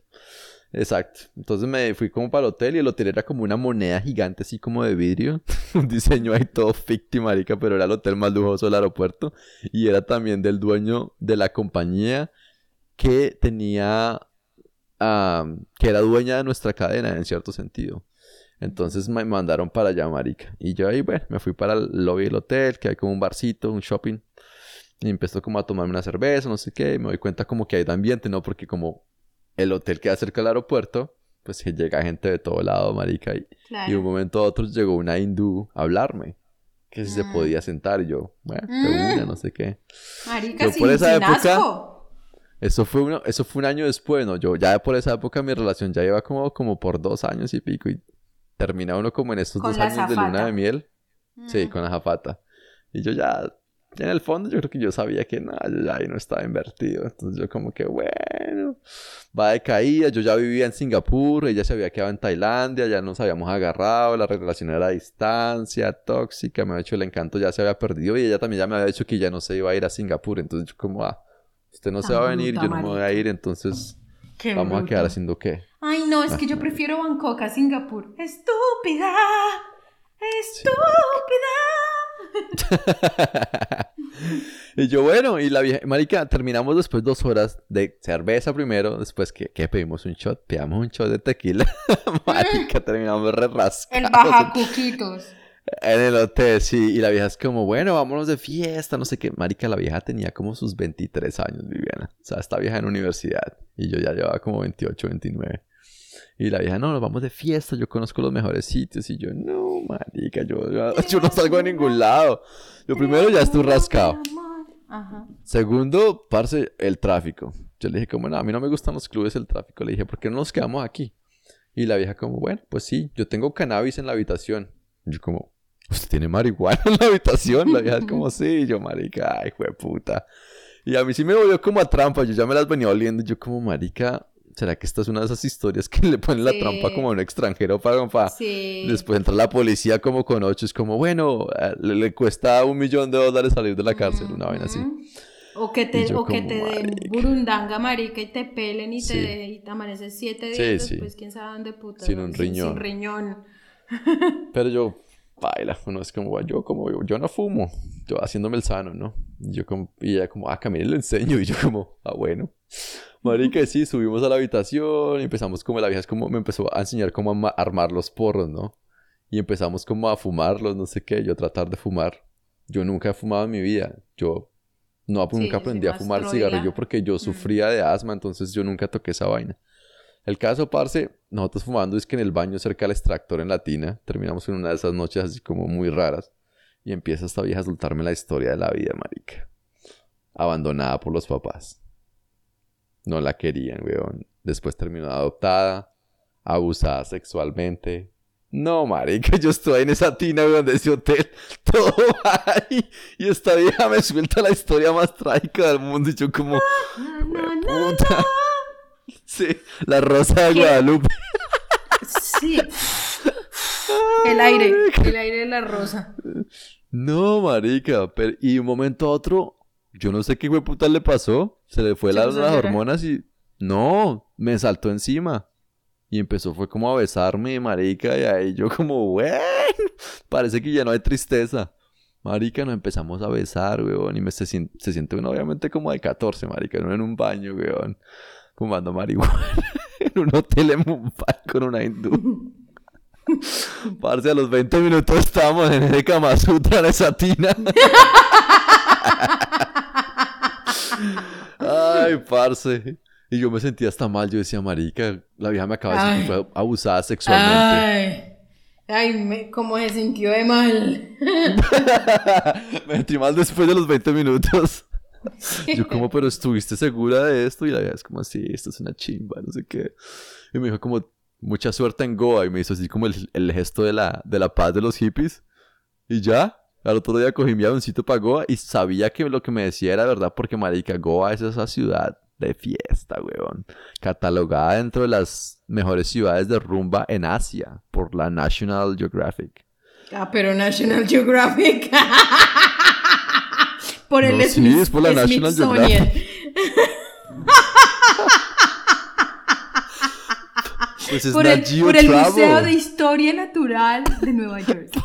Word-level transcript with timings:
Exacto. 0.73 1.21
Entonces 1.37 1.67
me 1.69 1.95
fui 1.95 2.11
como 2.11 2.31
para 2.31 2.47
el 2.47 2.53
hotel 2.53 2.77
y 2.77 2.79
el 2.81 2.87
hotel 2.87 3.09
era 3.09 3.23
como 3.23 3.43
una 3.43 3.57
moneda 3.57 4.01
gigante 4.01 4.43
así 4.43 4.59
como 4.59 4.85
de 4.85 4.95
vidrio. 4.95 5.43
Un 5.75 5.89
diseño 5.89 6.33
ahí 6.33 6.45
todo 6.45 6.75
ficti, 6.75 7.21
marica, 7.21 7.59
pero 7.59 7.77
era 7.77 7.87
el 7.87 7.91
hotel 7.93 8.17
más 8.17 8.33
lujoso 8.33 8.67
del 8.67 8.75
aeropuerto. 8.75 9.33
Y 9.73 9.89
era 9.89 10.03
también 10.03 10.43
del 10.43 10.61
dueño 10.61 11.15
de 11.19 11.37
la 11.37 11.53
compañía 11.53 12.31
que 12.97 13.37
tenía... 13.41 14.21
que 14.99 15.89
era 15.89 16.01
dueña 16.01 16.37
de 16.39 16.45
nuestra 16.45 16.73
cadena 16.73 17.17
en 17.17 17.25
cierto 17.25 17.53
sentido. 17.53 18.05
Entonces 18.61 19.09
me 19.09 19.25
mandaron 19.25 19.71
para 19.71 19.91
allá, 19.91 20.09
marica. 20.09 20.55
Y 20.59 20.75
yo 20.75 20.89
ahí, 20.89 21.01
bueno, 21.01 21.25
me 21.29 21.39
fui 21.39 21.53
para 21.53 21.75
el 21.75 21.89
lobby 21.93 22.25
del 22.25 22.35
hotel, 22.37 22.79
que 22.79 22.89
hay 22.89 22.97
como 22.97 23.13
un 23.13 23.21
barcito, 23.21 23.71
un 23.73 23.81
shopping. 23.81 24.19
Y 25.01 25.09
empezó 25.09 25.41
como 25.41 25.59
a 25.61 25.67
tomarme 25.67 25.91
una 25.91 26.03
cerveza, 26.03 26.49
no 26.49 26.57
sé 26.57 26.73
qué. 26.73 26.95
Y 26.95 26.99
me 26.99 27.07
doy 27.07 27.19
cuenta 27.19 27.45
como 27.45 27.69
que 27.69 27.77
hay 27.77 27.85
de 27.85 27.93
ambiente, 27.93 28.29
¿no? 28.29 28.43
Porque 28.43 28.67
como 28.67 29.05
el 29.59 29.73
hotel 29.73 30.01
queda 30.01 30.17
cerca 30.17 30.41
del 30.41 30.49
aeropuerto, 30.49 31.15
pues 31.43 31.63
que 31.63 31.73
llega 31.73 32.03
gente 32.03 32.31
de 32.31 32.39
todo 32.39 32.63
lado, 32.63 32.93
marica. 32.95 33.35
Y, 33.35 33.47
y 33.87 33.91
de 33.91 33.97
un 33.97 34.05
momento 34.05 34.39
a 34.39 34.43
otro 34.43 34.65
llegó 34.67 34.95
una 34.97 35.19
hindú 35.19 35.69
a 35.75 35.83
hablarme. 35.83 36.37
Que 36.91 37.05
si 37.05 37.11
se 37.13 37.25
Mm. 37.25 37.33
podía 37.33 37.61
sentar. 37.61 38.01
Y 38.01 38.07
yo, 38.07 38.35
bueno, 38.45 38.67
una, 38.69 39.25
Mm. 39.25 39.29
no 39.29 39.37
sé 39.37 39.53
qué. 39.53 39.79
Marica, 40.27 40.65
Yo 40.65 40.73
sin, 40.73 40.81
por 40.81 40.91
esa 40.91 41.15
sin 41.15 41.23
época- 41.23 41.57
asco. 41.57 42.11
Eso 42.61 42.85
fue, 42.85 43.03
uno, 43.03 43.23
eso 43.27 43.45
fue 43.45 43.61
un 43.61 43.67
año 43.67 43.85
después, 43.87 44.27
¿no? 44.27 44.37
Yo 44.37 44.57
ya 44.57 44.79
por 44.81 44.97
esa 44.97 45.13
época 45.15 45.43
mi 45.43 45.53
relación 45.55 45.93
ya 45.93 46.03
iba 46.03 46.21
como, 46.23 46.53
como 46.53 46.81
por 46.81 47.01
dos 47.01 47.23
años 47.25 47.53
y 47.55 47.61
pico. 47.61 47.89
Y 47.91 48.01
termina 48.57 48.97
uno 48.97 49.13
como 49.13 49.33
en 49.33 49.39
estos 49.39 49.61
Con 49.63 49.73
dos 49.73 49.81
años 49.81 50.09
de 50.09 50.17
luna 50.17 50.47
de 50.47 50.53
miel. 50.53 50.89
Sí, 51.47 51.67
Mm. 51.67 51.71
con 51.71 51.83
la 51.83 51.91
jafata. 51.91 52.41
Y 52.93 53.03
yo 53.03 53.13
ya, 53.13 53.55
en 53.97 54.09
el 54.09 54.21
fondo, 54.21 54.49
yo 54.49 54.59
creo 54.59 54.71
que 54.71 54.79
yo 54.79 54.93
sabía 54.93 55.25
que 55.25 55.41
nada, 55.41 55.61
yo 55.69 55.83
ya 55.85 55.97
ahí 55.97 56.07
no 56.07 56.17
estaba 56.17 56.45
invertido. 56.45 57.05
Entonces 57.05 57.41
yo 57.41 57.49
como 57.49 57.73
que, 57.73 57.85
bueno, 57.85 58.77
va 59.37 59.53
de 59.53 59.61
caída. 59.63 60.09
Yo 60.11 60.21
ya 60.21 60.37
vivía 60.37 60.67
en 60.67 60.73
Singapur, 60.73 61.47
ella 61.49 61.65
se 61.65 61.73
había 61.73 61.91
quedado 61.91 62.11
en 62.11 62.19
Tailandia, 62.19 62.87
ya 62.87 63.03
nos 63.03 63.19
habíamos 63.19 63.49
agarrado, 63.49 64.17
la 64.17 64.27
relación 64.27 64.71
era 64.71 64.87
a 64.87 64.91
distancia, 64.91 65.93
tóxica, 65.93 66.65
me 66.65 66.73
había 66.73 66.83
hecho 66.83 66.95
el 66.95 67.03
encanto, 67.03 67.39
ya 67.39 67.51
se 67.51 67.63
había 67.63 67.79
perdido 67.79 68.17
y 68.17 68.27
ella 68.27 68.39
también 68.39 68.59
ya 68.61 68.67
me 68.69 68.75
había 68.77 68.87
dicho 68.87 69.05
que 69.05 69.19
ya 69.19 69.31
no 69.31 69.41
se 69.41 69.57
iba 69.57 69.71
a 69.71 69.75
ir 69.75 69.85
a 69.85 69.91
Singapur. 69.91 70.39
Entonces 70.39 70.69
yo 70.69 70.75
como, 70.77 71.05
ah, 71.05 71.21
usted 71.73 71.91
no 71.91 72.03
se 72.03 72.15
va 72.15 72.27
a 72.27 72.31
venir, 72.31 72.55
bruta, 72.55 72.67
yo 72.67 72.71
no 72.71 72.77
me 72.83 72.89
voy 72.89 73.01
a 73.01 73.13
ir, 73.13 73.27
entonces 73.27 73.97
Qué 74.39 74.55
vamos 74.55 74.75
a 74.75 74.77
bruto. 74.77 74.91
quedar 74.91 75.07
haciendo 75.07 75.37
qué. 75.39 75.63
Ay, 75.81 76.05
no, 76.09 76.23
es 76.23 76.33
que 76.35 76.47
yo 76.47 76.55
Imagínate. 76.55 76.61
prefiero 76.61 76.99
Bangkok 76.99 77.41
a 77.43 77.49
Singapur. 77.49 78.15
Estúpida. 78.19 79.13
Estúpida. 80.21 81.55
y 84.77 84.89
yo, 84.89 85.03
bueno, 85.03 85.41
y 85.41 85.51
la 85.51 85.61
vieja, 85.61 85.81
marica, 85.87 86.27
terminamos 86.27 86.77
después 86.77 87.03
dos 87.03 87.25
horas 87.25 87.59
de 87.69 87.99
cerveza 88.01 88.53
primero, 88.53 88.99
después 88.99 89.33
que, 89.33 89.47
que 89.47 89.69
pedimos 89.69 90.07
un 90.07 90.15
shot, 90.15 90.45
pedimos 90.47 90.79
un 90.79 90.89
shot 90.89 91.09
de 91.09 91.19
tequila, 91.19 91.67
marica, 92.27 92.81
terminamos 92.81 93.35
re 93.35 93.47
El 93.47 93.55
rascados 93.55 94.11
bajacuquitos. 94.13 95.27
en 95.83 96.01
el 96.01 96.17
hotel, 96.17 96.61
sí, 96.61 96.95
y 96.95 96.99
la 96.99 97.11
vieja 97.11 97.27
es 97.27 97.37
como, 97.37 97.67
bueno, 97.67 97.95
vámonos 97.95 98.27
de 98.27 98.37
fiesta, 98.37 98.97
no 98.97 99.05
sé 99.05 99.19
qué, 99.19 99.31
marica, 99.37 99.69
la 99.69 99.77
vieja 99.77 100.01
tenía 100.01 100.31
como 100.31 100.55
sus 100.55 100.77
23 100.77 101.41
años, 101.41 101.69
Viviana, 101.69 102.11
o 102.13 102.25
sea, 102.25 102.39
esta 102.39 102.59
vieja 102.59 102.79
en 102.79 102.87
universidad, 102.87 103.59
y 103.77 103.91
yo 103.91 103.99
ya 103.99 104.13
llevaba 104.13 104.39
como 104.39 104.61
28, 104.61 105.09
29. 105.09 105.63
Y 106.41 106.51
la 106.51 106.61
vieja, 106.61 106.79
no, 106.79 106.93
nos 106.93 107.01
vamos 107.01 107.21
de 107.21 107.31
fiesta, 107.31 107.75
yo 107.75 107.89
conozco 107.89 108.23
los 108.23 108.33
mejores 108.33 108.65
sitios. 108.65 109.11
Y 109.11 109.19
yo, 109.19 109.35
no, 109.35 109.81
marica, 109.89 110.43
yo, 110.45 110.71
yo, 110.71 110.95
yo 111.09 111.21
no 111.21 111.29
salgo 111.31 111.59
a 111.59 111.63
ningún 111.63 111.99
lado. 111.99 112.43
Yo 112.87 112.97
primero 112.97 113.29
ya 113.29 113.41
estoy 113.41 113.65
rascado. 113.65 114.19
Ajá. 114.89 115.27
Segundo, 115.43 116.27
parce, 116.31 116.73
el 116.79 116.99
tráfico. 116.99 117.53
Yo 117.81 117.89
le 117.89 117.97
dije, 117.97 118.07
como, 118.07 118.29
no, 118.29 118.37
a 118.37 118.45
mí 118.45 118.53
no 118.53 118.61
me 118.61 118.69
gustan 118.69 118.95
los 118.95 119.09
clubes, 119.09 119.35
el 119.35 119.49
tráfico. 119.49 119.83
Le 119.83 119.93
dije, 119.93 120.07
¿por 120.07 120.21
qué 120.21 120.31
no 120.31 120.37
nos 120.37 120.53
quedamos 120.53 120.85
aquí? 120.85 121.13
Y 121.75 121.87
la 121.87 121.97
vieja, 121.97 122.15
como, 122.15 122.39
bueno, 122.39 122.61
pues 122.69 122.85
sí, 122.85 123.11
yo 123.17 123.27
tengo 123.27 123.53
cannabis 123.53 123.99
en 123.99 124.07
la 124.07 124.13
habitación. 124.13 124.71
Yo, 125.07 125.21
como, 125.21 125.53
¿usted 125.91 126.09
tiene 126.09 126.29
marihuana 126.29 126.81
en 126.85 126.97
la 127.01 127.07
habitación? 127.07 127.73
La 127.73 127.81
vieja 127.81 127.99
es 127.99 128.07
como, 128.07 128.31
sí, 128.33 128.47
Y 128.47 128.67
yo, 128.67 128.79
marica, 128.79 129.41
ay, 129.43 129.53
de 129.59 129.73
puta. 129.73 130.25
Y 130.85 130.95
a 130.95 131.05
mí 131.05 131.13
sí 131.15 131.25
me 131.25 131.35
volvió 131.35 131.61
como 131.61 131.81
a 131.81 131.85
trampa. 131.85 132.23
Yo 132.23 132.33
ya 132.33 132.47
me 132.47 132.55
las 132.55 132.69
venía 132.69 132.89
oliendo. 132.89 133.25
Yo, 133.25 133.39
como, 133.39 133.61
marica, 133.61 134.25
¿será 134.59 134.77
que 134.77 134.87
esta 134.87 135.03
es 135.03 135.09
una 135.09 135.21
de 135.21 135.27
esas 135.27 135.45
historias 135.45 135.89
que 135.89 136.01
le 136.07 136.19
ponen 136.19 136.45
la 136.45 136.53
trampa 136.53 136.93
como 136.93 137.09
a 137.09 137.13
un 137.13 137.21
extranjero 137.21 137.81
para, 137.81 138.07
para 138.09 138.29
Sí. 138.29 138.87
Después 138.89 139.19
entra 139.19 139.33
la 139.35 139.49
policía 139.49 140.01
como 140.01 140.25
con 140.25 140.43
ocho. 140.43 140.67
Es 140.67 140.73
como, 140.73 140.97
bueno, 140.97 141.47
eh, 141.61 141.75
le, 141.81 141.95
le 141.95 142.15
cuesta 142.15 142.65
un 142.65 142.77
millón 142.77 143.11
de 143.11 143.19
dólares 143.19 143.53
salir 143.53 143.77
de 143.77 143.83
la 143.83 143.95
cárcel. 143.95 144.27
Una 144.33 144.47
vaina 144.47 144.65
así. 144.65 144.81
O 145.55 145.73
que 145.73 145.87
te, 145.87 146.15
o 146.15 146.25
que 146.25 146.43
te 146.43 146.55
den 146.55 146.97
burundanga, 147.09 147.79
marica, 147.79 148.21
y 148.21 148.27
te 148.27 148.45
pelen 148.45 148.93
y 148.93 149.05
te, 149.05 149.45
y 149.47 149.59
te 149.61 149.71
amaneces 149.71 150.17
siete 150.17 150.51
días 150.51 150.89
después, 150.89 151.17
quién 151.17 151.33
sabe 151.33 151.53
dónde 151.55 151.73
puta. 151.73 152.07
Sin 152.07 152.21
un 152.21 152.33
riñón. 152.33 152.75
Sin, 152.75 152.77
riñón. 152.77 153.45
Pero 154.53 154.69
yo, 154.69 155.03
baila, 155.41 155.79
uno 155.87 156.01
es 156.01 156.13
como, 156.13 156.41
yo 156.43 156.65
como, 156.65 156.91
yo, 156.91 157.03
yo 157.05 157.19
no 157.19 157.29
fumo, 157.29 157.71
yo 158.07 158.17
haciéndome 158.23 158.57
el 158.57 158.63
sano, 158.63 158.95
¿no? 158.95 159.15
Y 159.41 159.53
yo 159.53 159.67
como, 159.67 159.93
y 160.01 160.17
ella 160.17 160.29
como, 160.29 160.49
ah, 160.49 160.59
Camila 160.59 160.87
le 160.87 160.97
enseño, 160.97 161.39
y 161.39 161.45
yo 161.45 161.55
como, 161.63 161.99
ah, 162.05 162.15
bueno. 162.17 162.51
Marica, 163.23 163.65
sí, 163.67 163.87
subimos 163.87 164.23
a 164.23 164.29
la 164.29 164.37
habitación 164.37 165.21
y 165.21 165.25
empezamos 165.25 165.65
como, 165.65 165.81
la 165.81 165.89
vieja 165.89 166.01
es 166.01 166.07
como, 166.07 166.29
me 166.29 166.39
empezó 166.39 166.75
a 166.75 166.81
enseñar 166.81 167.13
cómo 167.13 167.31
a 167.33 167.35
ma- 167.35 167.49
armar 167.51 167.93
los 167.93 168.11
porros, 168.11 168.49
¿no? 168.49 168.73
Y 169.31 169.39
empezamos 169.39 169.85
como 169.85 170.09
a 170.09 170.17
fumarlos, 170.17 170.77
no 170.77 170.87
sé 170.87 171.05
qué, 171.05 171.23
yo 171.25 171.37
tratar 171.37 171.69
de 171.69 171.77
fumar. 171.77 172.25
Yo 172.69 172.85
nunca 172.85 173.11
he 173.11 173.15
fumado 173.15 173.45
en 173.45 173.51
mi 173.51 173.61
vida, 173.61 173.97
yo 174.17 174.51
no, 175.07 175.29
Sí, 175.33 175.39
nunca 175.39 175.57
aprendí 175.59 175.87
a 175.87 175.95
fumar 175.95 176.25
cigarrillo 176.25 176.73
porque 176.75 177.03
yo 177.03 177.19
sufría 177.19 177.69
de 177.69 177.83
asma, 177.83 178.13
entonces 178.13 178.53
yo 178.53 178.65
nunca 178.65 178.89
toqué 178.89 179.11
esa 179.13 179.27
vaina. 179.27 179.59
El 180.25 180.39
caso, 180.39 180.69
parce, 180.69 181.11
nosotros 181.31 181.65
fumando 181.65 181.97
es 181.97 182.07
que 182.07 182.17
en 182.17 182.21
el 182.21 182.33
baño 182.33 182.59
cerca 182.59 182.85
del 182.85 182.93
extractor 182.93 183.41
en 183.41 183.49
Latina, 183.49 184.01
terminamos 184.05 184.49
en 184.49 184.57
una 184.57 184.69
de 184.69 184.75
esas 184.75 184.93
noches 184.93 185.25
así 185.25 185.41
como 185.41 185.67
muy 185.67 185.91
raras. 185.91 186.33
Y 186.85 186.93
empieza 186.93 187.27
esta 187.27 187.43
vieja 187.43 187.61
a 187.61 187.65
soltarme 187.65 188.03
la 188.03 188.13
historia 188.13 188.51
de 188.51 188.57
la 188.57 188.71
vida, 188.71 188.93
marica. 188.95 189.49
Abandonada 190.35 191.01
por 191.01 191.13
los 191.13 191.27
papás. 191.27 191.81
No 193.05 193.21
la 193.21 193.37
querían, 193.37 193.81
weón. 193.85 194.27
Después 194.43 194.77
terminó 194.77 195.11
adoptada, 195.11 195.93
abusada 196.45 197.05
sexualmente. 197.05 198.11
No, 198.51 198.87
marica, 198.87 199.37
yo 199.37 199.51
estoy 199.51 199.83
en 199.83 199.91
esa 199.91 200.17
tina, 200.17 200.45
weón, 200.45 200.65
de 200.65 200.73
ese 200.75 200.91
hotel. 200.91 201.31
Todo 201.65 201.95
ahí. 202.25 202.89
Y 203.19 203.29
esta 203.29 203.55
vieja 203.55 203.89
me 203.89 204.01
suelta 204.01 204.41
la 204.41 204.51
historia 204.51 204.93
más 204.93 205.15
trágica 205.15 205.69
del 205.69 205.81
mundo. 205.81 206.09
Y 206.09 206.15
yo 206.15 206.31
como, 206.31 206.59
No, 206.97 207.25
no, 207.25 207.93
no. 207.93 207.99
Sí, 209.25 209.47
la 209.87 210.01
rosa 210.01 210.49
de 210.49 210.55
¿Qué? 210.55 210.61
Guadalupe. 210.61 211.09
Sí. 212.21 212.61
El 214.27 214.41
aire, 214.41 214.75
el 215.05 215.17
aire 215.17 215.39
de 215.41 215.47
la 215.47 215.61
rosa. 215.61 216.15
No, 216.91 217.41
marica. 217.41 218.13
pero- 218.15 218.37
y 218.41 218.59
un 218.59 218.67
momento 218.67 219.07
a 219.07 219.11
otro, 219.11 219.59
yo 219.93 220.13
no 220.13 220.23
sé 220.23 220.37
qué 220.37 220.51
puta 220.61 220.89
le 220.89 221.01
pasó. 221.01 221.61
Se 221.67 221.83
le 221.83 221.95
fue 221.97 222.13
la- 222.13 222.27
las 222.27 222.37
hormonas 222.37 223.03
y... 223.05 223.25
No, 223.59 224.33
me 224.37 224.59
saltó 224.59 224.91
encima. 224.91 225.49
Y 226.11 226.19
empezó, 226.21 226.55
fue 226.55 226.69
como 226.69 226.91
a 226.91 226.97
besarme, 226.97 227.59
marica. 227.61 228.17
Y 228.17 228.23
ahí 228.25 228.55
yo 228.55 228.69
como, 228.69 229.11
bueno, 229.11 229.37
parece 230.29 230.63
que 230.63 230.73
ya 230.73 230.85
no 230.85 230.91
hay 230.93 231.01
tristeza. 231.01 231.73
Marica, 232.23 232.65
nos 232.65 232.75
empezamos 232.75 233.21
a 233.23 233.29
besar, 233.29 233.83
weón. 233.83 234.17
Y 234.17 234.21
me 234.21 234.31
se 234.31 234.47
siente 234.47 235.17
uno 235.17 235.31
obviamente 235.31 235.71
como 235.71 235.91
de 235.93 235.99
14, 236.01 236.47
marica. 236.47 236.79
No 236.79 236.95
en 236.95 237.01
un 237.01 237.17
baño, 237.17 237.55
weón. 237.55 237.99
Fumando 238.59 238.93
marihuana. 238.93 239.33
en 240.01 240.19
un 240.21 240.35
hotel 240.35 240.73
en 240.73 240.83
Mumbai 240.85 241.41
con 241.51 241.63
una 241.63 241.85
hindú. 241.85 242.53
Parce, 244.01 244.29
a 244.29 244.35
los 244.35 244.51
20 244.51 244.79
minutos 244.79 245.17
estábamos 245.17 245.71
en 245.71 245.85
el 245.85 246.03
Kama 246.03 246.37
Sutra 246.37 246.81
en 246.81 246.87
esa 246.87 247.13
tina. 247.13 247.51
Ay, 251.61 252.17
parce. 252.29 252.97
Y 253.31 253.39
yo 253.39 253.51
me 253.51 253.61
sentía 253.61 253.89
hasta 253.89 254.09
mal. 254.09 254.31
Yo 254.31 254.39
decía, 254.39 254.61
marica, 254.63 255.21
la 255.37 255.51
vieja 255.51 255.67
me 255.67 255.75
acaba 255.75 255.95
de 255.95 256.01
decir 256.01 256.27
que 256.27 256.33
Ay. 256.33 256.43
fue 256.43 256.51
abusada 256.55 257.03
sexualmente. 257.03 257.55
Ay, 257.55 258.37
ay, 258.89 259.13
me, 259.23 259.51
cómo 259.51 259.77
se 259.77 259.91
sintió 259.91 260.31
de 260.31 260.45
mal. 260.45 261.17
me 262.89 262.95
sentí 262.95 263.19
mal 263.19 263.35
después 263.37 263.69
de 263.69 263.75
los 263.75 263.87
20 263.87 264.13
minutos. 264.13 264.88
Yo 265.77 265.87
como, 265.87 266.09
pero 266.09 266.27
estuviste 266.27 266.77
segura 266.77 267.25
de 267.25 267.47
esto 267.47 267.67
y 267.67 267.71
la 267.71 267.81
vieja 267.81 267.95
es 267.95 268.03
como 268.03 268.21
así, 268.21 268.45
esto 268.53 268.71
es 268.71 268.81
una 268.81 268.95
chimba, 268.95 269.41
no 269.45 269.53
sé 269.53 269.65
qué. 269.67 269.95
Y 270.53 270.59
me 270.59 270.67
dijo 270.67 270.81
como, 270.81 271.11
mucha 271.41 271.73
suerte 271.73 272.05
en 272.05 272.17
Goa 272.17 272.47
y 272.47 272.51
me 272.51 272.61
hizo 272.61 272.75
así 272.75 272.89
como 272.89 273.07
el, 273.07 273.31
el 273.33 273.53
gesto 273.53 273.83
de 273.83 273.93
la, 273.93 274.23
de 274.25 274.39
la 274.39 274.55
paz 274.55 274.75
de 274.75 274.81
los 274.81 274.97
hippies. 274.97 275.43
Y 276.09 276.21
ya, 276.21 276.57
al 276.85 276.97
otro 276.97 277.19
día 277.19 277.33
cogí 277.33 277.55
mi 277.55 277.65
avioncito 277.65 278.03
para 278.03 278.21
Goa 278.21 278.45
y 278.49 278.57
sabía 278.57 279.11
que 279.11 279.29
lo 279.29 279.43
que 279.43 279.51
me 279.51 279.65
decía 279.65 279.93
era 279.93 280.07
verdad 280.07 280.35
porque 280.37 280.57
marica, 280.57 280.97
Goa 280.97 281.33
es 281.33 281.41
esa 281.43 281.67
ciudad 281.67 282.19
de 282.39 282.55
fiesta, 282.55 283.17
weón. 283.21 283.67
Catalogada 284.01 284.77
dentro 284.77 285.03
de 285.03 285.09
las 285.09 285.63
mejores 285.67 286.09
ciudades 286.09 286.49
de 286.49 286.59
rumba 286.59 287.05
en 287.09 287.25
Asia 287.25 287.83
por 287.91 288.15
la 288.15 288.31
National 288.31 288.97
Geographic. 288.97 289.65
Ah, 290.13 290.31
pero 290.31 290.55
National 290.55 291.07
Geographic. 291.07 291.91
por 294.09 294.25
el 294.25 294.39
no, 294.39 294.45
Smith, 294.45 294.73
sí, 294.73 294.81
es 294.81 294.91
por 294.91 295.03
la 295.03 295.13
National 295.13 295.55
Geographic. 295.55 296.27
pues 301.11 301.25
es 301.25 301.33
por, 301.33 301.47
el, 301.47 301.63
por 301.81 301.97
el 301.97 302.11
Museo 302.11 302.63
de 302.63 302.73
Historia 302.73 303.33
Natural 303.33 304.05
de 304.21 304.33
Nueva 304.33 304.61
York. 304.61 304.91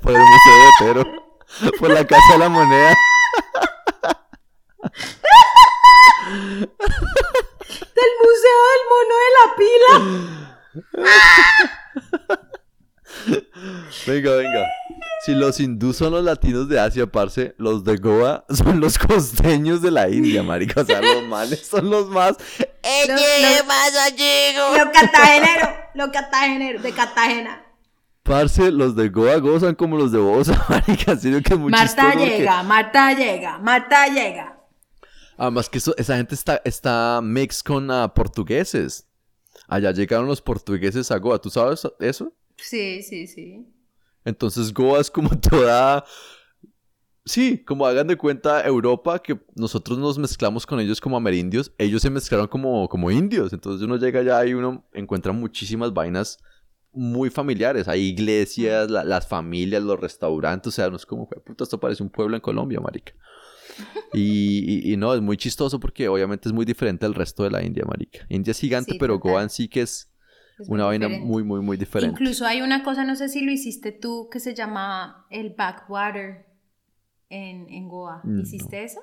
por 0.00 0.12
el 0.12 0.20
Museo 0.20 0.54
de 0.54 0.68
Otero. 0.80 1.26
Por 1.78 1.90
la 1.90 2.06
Casa 2.06 2.32
de 2.34 2.38
la 2.38 2.48
Moneda. 2.48 2.94
Venga, 14.22 14.36
venga. 14.36 14.66
Si 15.24 15.34
los 15.34 15.58
hindús 15.60 15.96
son 15.96 16.12
los 16.12 16.24
latinos 16.24 16.68
de 16.68 16.78
Asia, 16.78 17.06
parce, 17.06 17.54
los 17.58 17.84
de 17.84 17.96
Goa 17.96 18.44
son 18.50 18.80
los 18.80 18.98
costeños 18.98 19.82
de 19.82 19.90
la 19.90 20.08
India, 20.08 20.42
marica. 20.42 20.82
O 20.82 20.84
sea, 20.84 21.00
los 21.00 21.24
males 21.24 21.66
son 21.66 21.90
los 21.90 22.08
más. 22.08 22.36
Los, 23.08 23.08
los, 23.08 24.78
los 24.78 24.88
cartageneros, 24.92 25.68
los 25.94 26.08
cartageneros, 26.10 26.82
de 26.82 26.92
Cartagena. 26.92 27.62
Parce, 28.22 28.70
los 28.70 28.94
de 28.96 29.08
Goa 29.08 29.36
gozan 29.38 29.74
como 29.74 29.96
los 29.96 30.12
de 30.12 30.18
Bosa, 30.18 30.64
marica. 30.68 31.16
Serio 31.16 31.42
que 31.42 31.54
muy 31.56 31.70
Marta 31.70 32.10
porque- 32.12 32.38
llega, 32.38 32.62
Marta 32.62 33.12
llega, 33.12 33.58
Marta 33.58 34.06
llega. 34.08 34.58
Además 35.36 35.68
que 35.68 35.78
eso- 35.78 35.94
esa 35.96 36.16
gente 36.16 36.34
está, 36.34 36.60
está 36.64 37.20
mix 37.22 37.62
con 37.62 37.90
ah, 37.90 38.12
portugueses. 38.14 39.06
Allá 39.68 39.90
llegaron 39.90 40.26
los 40.26 40.40
portugueses 40.40 41.10
a 41.10 41.18
Goa. 41.18 41.40
¿Tú 41.40 41.50
sabes 41.50 41.82
eso? 42.00 42.32
Sí, 42.56 43.02
sí, 43.02 43.26
sí. 43.26 43.66
Entonces 44.26 44.74
Goa 44.74 45.00
es 45.00 45.10
como 45.10 45.30
toda... 45.40 46.04
Sí, 47.24 47.64
como 47.64 47.86
hagan 47.86 48.06
de 48.06 48.16
cuenta 48.16 48.64
Europa 48.64 49.18
que 49.20 49.40
nosotros 49.56 49.98
nos 49.98 50.16
mezclamos 50.16 50.64
con 50.64 50.78
ellos 50.78 51.00
como 51.00 51.16
amerindios, 51.16 51.72
ellos 51.76 52.00
se 52.02 52.08
mezclaron 52.10 52.46
como, 52.46 52.88
como 52.88 53.10
indios. 53.10 53.52
Entonces 53.52 53.82
uno 53.84 53.96
llega 53.96 54.20
allá 54.20 54.44
y 54.46 54.54
uno 54.54 54.84
encuentra 54.92 55.32
muchísimas 55.32 55.92
vainas 55.92 56.38
muy 56.92 57.28
familiares. 57.30 57.88
Hay 57.88 58.02
iglesias, 58.02 58.90
la- 58.90 59.02
las 59.02 59.26
familias, 59.26 59.82
los 59.82 59.98
restaurantes. 59.98 60.68
O 60.68 60.70
sea, 60.76 60.88
no 60.88 60.96
es 60.96 61.04
como, 61.06 61.26
"Jue 61.26 61.40
puta, 61.40 61.64
esto 61.64 61.80
parece 61.80 62.02
un 62.02 62.10
pueblo 62.10 62.36
en 62.36 62.42
Colombia, 62.42 62.78
marica. 62.80 63.12
Y, 64.12 64.88
y- 64.88 64.92
y 64.92 64.96
no, 64.96 65.12
es 65.12 65.20
muy 65.20 65.36
chistoso 65.36 65.80
porque 65.80 66.06
obviamente 66.08 66.48
es 66.48 66.52
muy 66.52 66.64
diferente 66.64 67.06
al 67.06 67.14
resto 67.14 67.42
de 67.42 67.50
la 67.50 67.62
India, 67.64 67.84
marica. 67.86 68.20
India 68.28 68.52
es 68.52 68.58
gigante, 68.60 68.92
Sí, 68.92 68.98
pero 69.00 69.14
total. 69.18 69.32
Goa 69.32 69.42
en 69.42 69.50
sí 69.50 69.66
que 69.68 69.82
es 69.82 70.08
Es 70.58 70.68
una 70.68 70.84
vaina 70.86 71.06
diferente. 71.06 71.26
muy, 71.30 71.42
muy, 71.44 71.60
muy 71.60 71.76
diferente. 71.76 72.12
Incluso 72.12 72.46
hay 72.46 72.62
una 72.62 72.82
cosa, 72.82 73.04
no 73.04 73.14
sé 73.16 73.28
si 73.28 73.42
lo 73.42 73.52
hiciste 73.52 73.92
tú, 73.92 74.28
que 74.30 74.40
se 74.40 74.54
llama 74.54 75.26
el 75.30 75.50
backwater 75.50 76.46
en, 77.28 77.68
en 77.68 77.88
Goa. 77.88 78.20
Mm, 78.24 78.40
¿Hiciste 78.40 78.84
eso? 78.84 79.00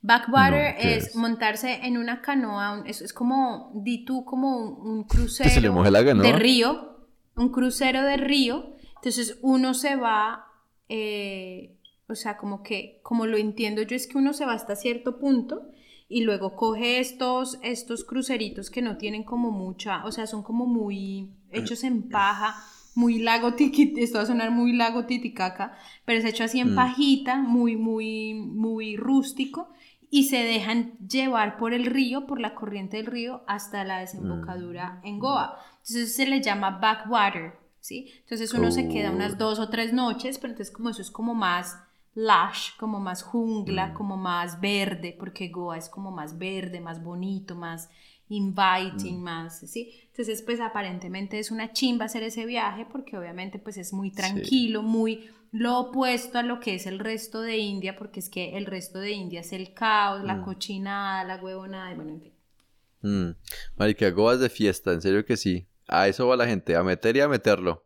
Backwater 0.00 0.74
No, 0.74 0.80
¿qué 0.80 0.96
es, 0.96 1.08
es? 1.08 1.16
montarse 1.16 1.86
en 1.86 1.96
una 1.98 2.20
canoa, 2.20 2.80
un- 2.80 2.86
es, 2.86 3.00
es 3.00 3.12
como, 3.12 3.70
di 3.76 4.04
tú, 4.04 4.24
como 4.24 4.56
un, 4.56 4.90
un 4.90 5.04
crucero 5.04 5.50
se 5.50 5.60
le 5.60 5.70
moje 5.70 5.90
la 5.90 6.04
canoa? 6.04 6.26
de 6.26 6.32
río, 6.32 7.06
un 7.36 7.50
crucero 7.50 8.02
de 8.02 8.16
río. 8.16 8.72
Entonces 8.96 9.38
uno 9.42 9.74
se 9.74 9.94
va, 9.96 10.46
eh, 10.88 11.76
o 12.08 12.14
sea, 12.16 12.36
como 12.36 12.62
que, 12.62 12.98
como 13.02 13.26
lo 13.26 13.36
entiendo 13.36 13.82
yo, 13.82 13.94
es 13.94 14.06
que 14.08 14.18
uno 14.18 14.32
se 14.32 14.44
va 14.46 14.54
hasta 14.54 14.74
cierto 14.76 15.18
punto 15.18 15.68
y 16.12 16.22
luego 16.22 16.54
coge 16.56 17.00
estos, 17.00 17.58
estos 17.62 18.04
cruceritos 18.04 18.70
que 18.70 18.82
no 18.82 18.96
tienen 18.98 19.24
como 19.24 19.50
mucha, 19.50 20.04
o 20.04 20.12
sea, 20.12 20.26
son 20.26 20.42
como 20.42 20.66
muy 20.66 21.30
hechos 21.50 21.84
en 21.84 22.08
paja, 22.08 22.54
muy 22.94 23.18
lago 23.18 23.54
tiki, 23.54 23.94
esto 23.96 24.18
va 24.18 24.24
a 24.24 24.26
sonar 24.26 24.50
muy 24.50 24.72
lago 24.74 25.06
titicaca, 25.06 25.74
pero 26.04 26.18
es 26.18 26.24
hecho 26.26 26.44
así 26.44 26.60
en 26.60 26.72
Mm. 26.72 26.74
pajita, 26.74 27.38
muy, 27.38 27.76
muy, 27.76 28.34
muy 28.34 28.96
rústico, 28.96 29.70
y 30.10 30.24
se 30.24 30.36
dejan 30.44 30.92
llevar 31.08 31.56
por 31.56 31.72
el 31.72 31.86
río, 31.86 32.26
por 32.26 32.38
la 32.38 32.54
corriente 32.54 32.98
del 32.98 33.06
río, 33.06 33.42
hasta 33.46 33.82
la 33.82 34.00
desembocadura 34.00 35.00
en 35.04 35.18
Goa. 35.18 35.56
Entonces 35.78 36.14
se 36.14 36.26
le 36.26 36.42
llama 36.42 36.78
backwater, 36.78 37.54
¿sí? 37.80 38.12
Entonces 38.20 38.52
uno 38.52 38.70
se 38.70 38.88
queda 38.88 39.10
unas 39.10 39.38
dos 39.38 39.58
o 39.58 39.70
tres 39.70 39.94
noches, 39.94 40.36
pero 40.38 40.52
entonces 40.52 40.74
como 40.74 40.90
eso 40.90 41.00
es 41.00 41.10
como 41.10 41.34
más 41.34 41.78
lush, 42.14 42.76
como 42.78 43.00
más 43.00 43.22
jungla, 43.22 43.88
Mm. 43.88 43.94
como 43.94 44.16
más 44.16 44.60
verde, 44.60 45.16
porque 45.18 45.48
Goa 45.48 45.78
es 45.78 45.88
como 45.88 46.10
más 46.10 46.38
verde, 46.38 46.80
más 46.80 47.02
bonito, 47.02 47.54
más 47.54 47.88
inviting, 48.28 49.20
Mm. 49.20 49.22
más, 49.22 49.58
¿sí? 49.60 49.92
Entonces, 50.10 50.42
pues 50.42 50.60
aparentemente 50.60 51.38
es 51.38 51.50
una 51.50 51.72
chimba 51.72 52.06
hacer 52.06 52.22
ese 52.22 52.46
viaje 52.46 52.86
porque 52.90 53.16
obviamente 53.18 53.58
pues 53.58 53.76
es 53.76 53.92
muy 53.92 54.10
tranquilo, 54.10 54.82
muy 54.82 55.30
lo 55.52 55.78
opuesto 55.78 56.38
a 56.38 56.42
lo 56.42 56.60
que 56.60 56.74
es 56.76 56.86
el 56.86 56.98
resto 56.98 57.42
de 57.42 57.58
India, 57.58 57.94
porque 57.96 58.20
es 58.20 58.30
que 58.30 58.56
el 58.56 58.64
resto 58.64 58.98
de 59.00 59.10
India 59.12 59.40
es 59.40 59.52
el 59.52 59.74
caos, 59.74 60.24
la 60.24 60.36
Mm. 60.36 60.44
cochinada, 60.44 61.24
la 61.24 61.36
huevonada, 61.36 61.92
y 61.92 61.94
bueno, 61.94 62.10
en 62.12 62.20
fin. 62.22 62.32
Mm. 63.02 63.36
Marica, 63.76 64.10
Goa 64.10 64.34
es 64.34 64.40
de 64.40 64.48
fiesta, 64.48 64.92
en 64.92 65.02
serio 65.02 65.24
que 65.26 65.36
sí. 65.36 65.66
A 65.88 66.08
eso 66.08 66.26
va 66.26 66.36
la 66.36 66.46
gente, 66.46 66.74
a 66.74 66.82
meter 66.82 67.16
y 67.16 67.20
a 67.20 67.28
meterlo. 67.28 67.84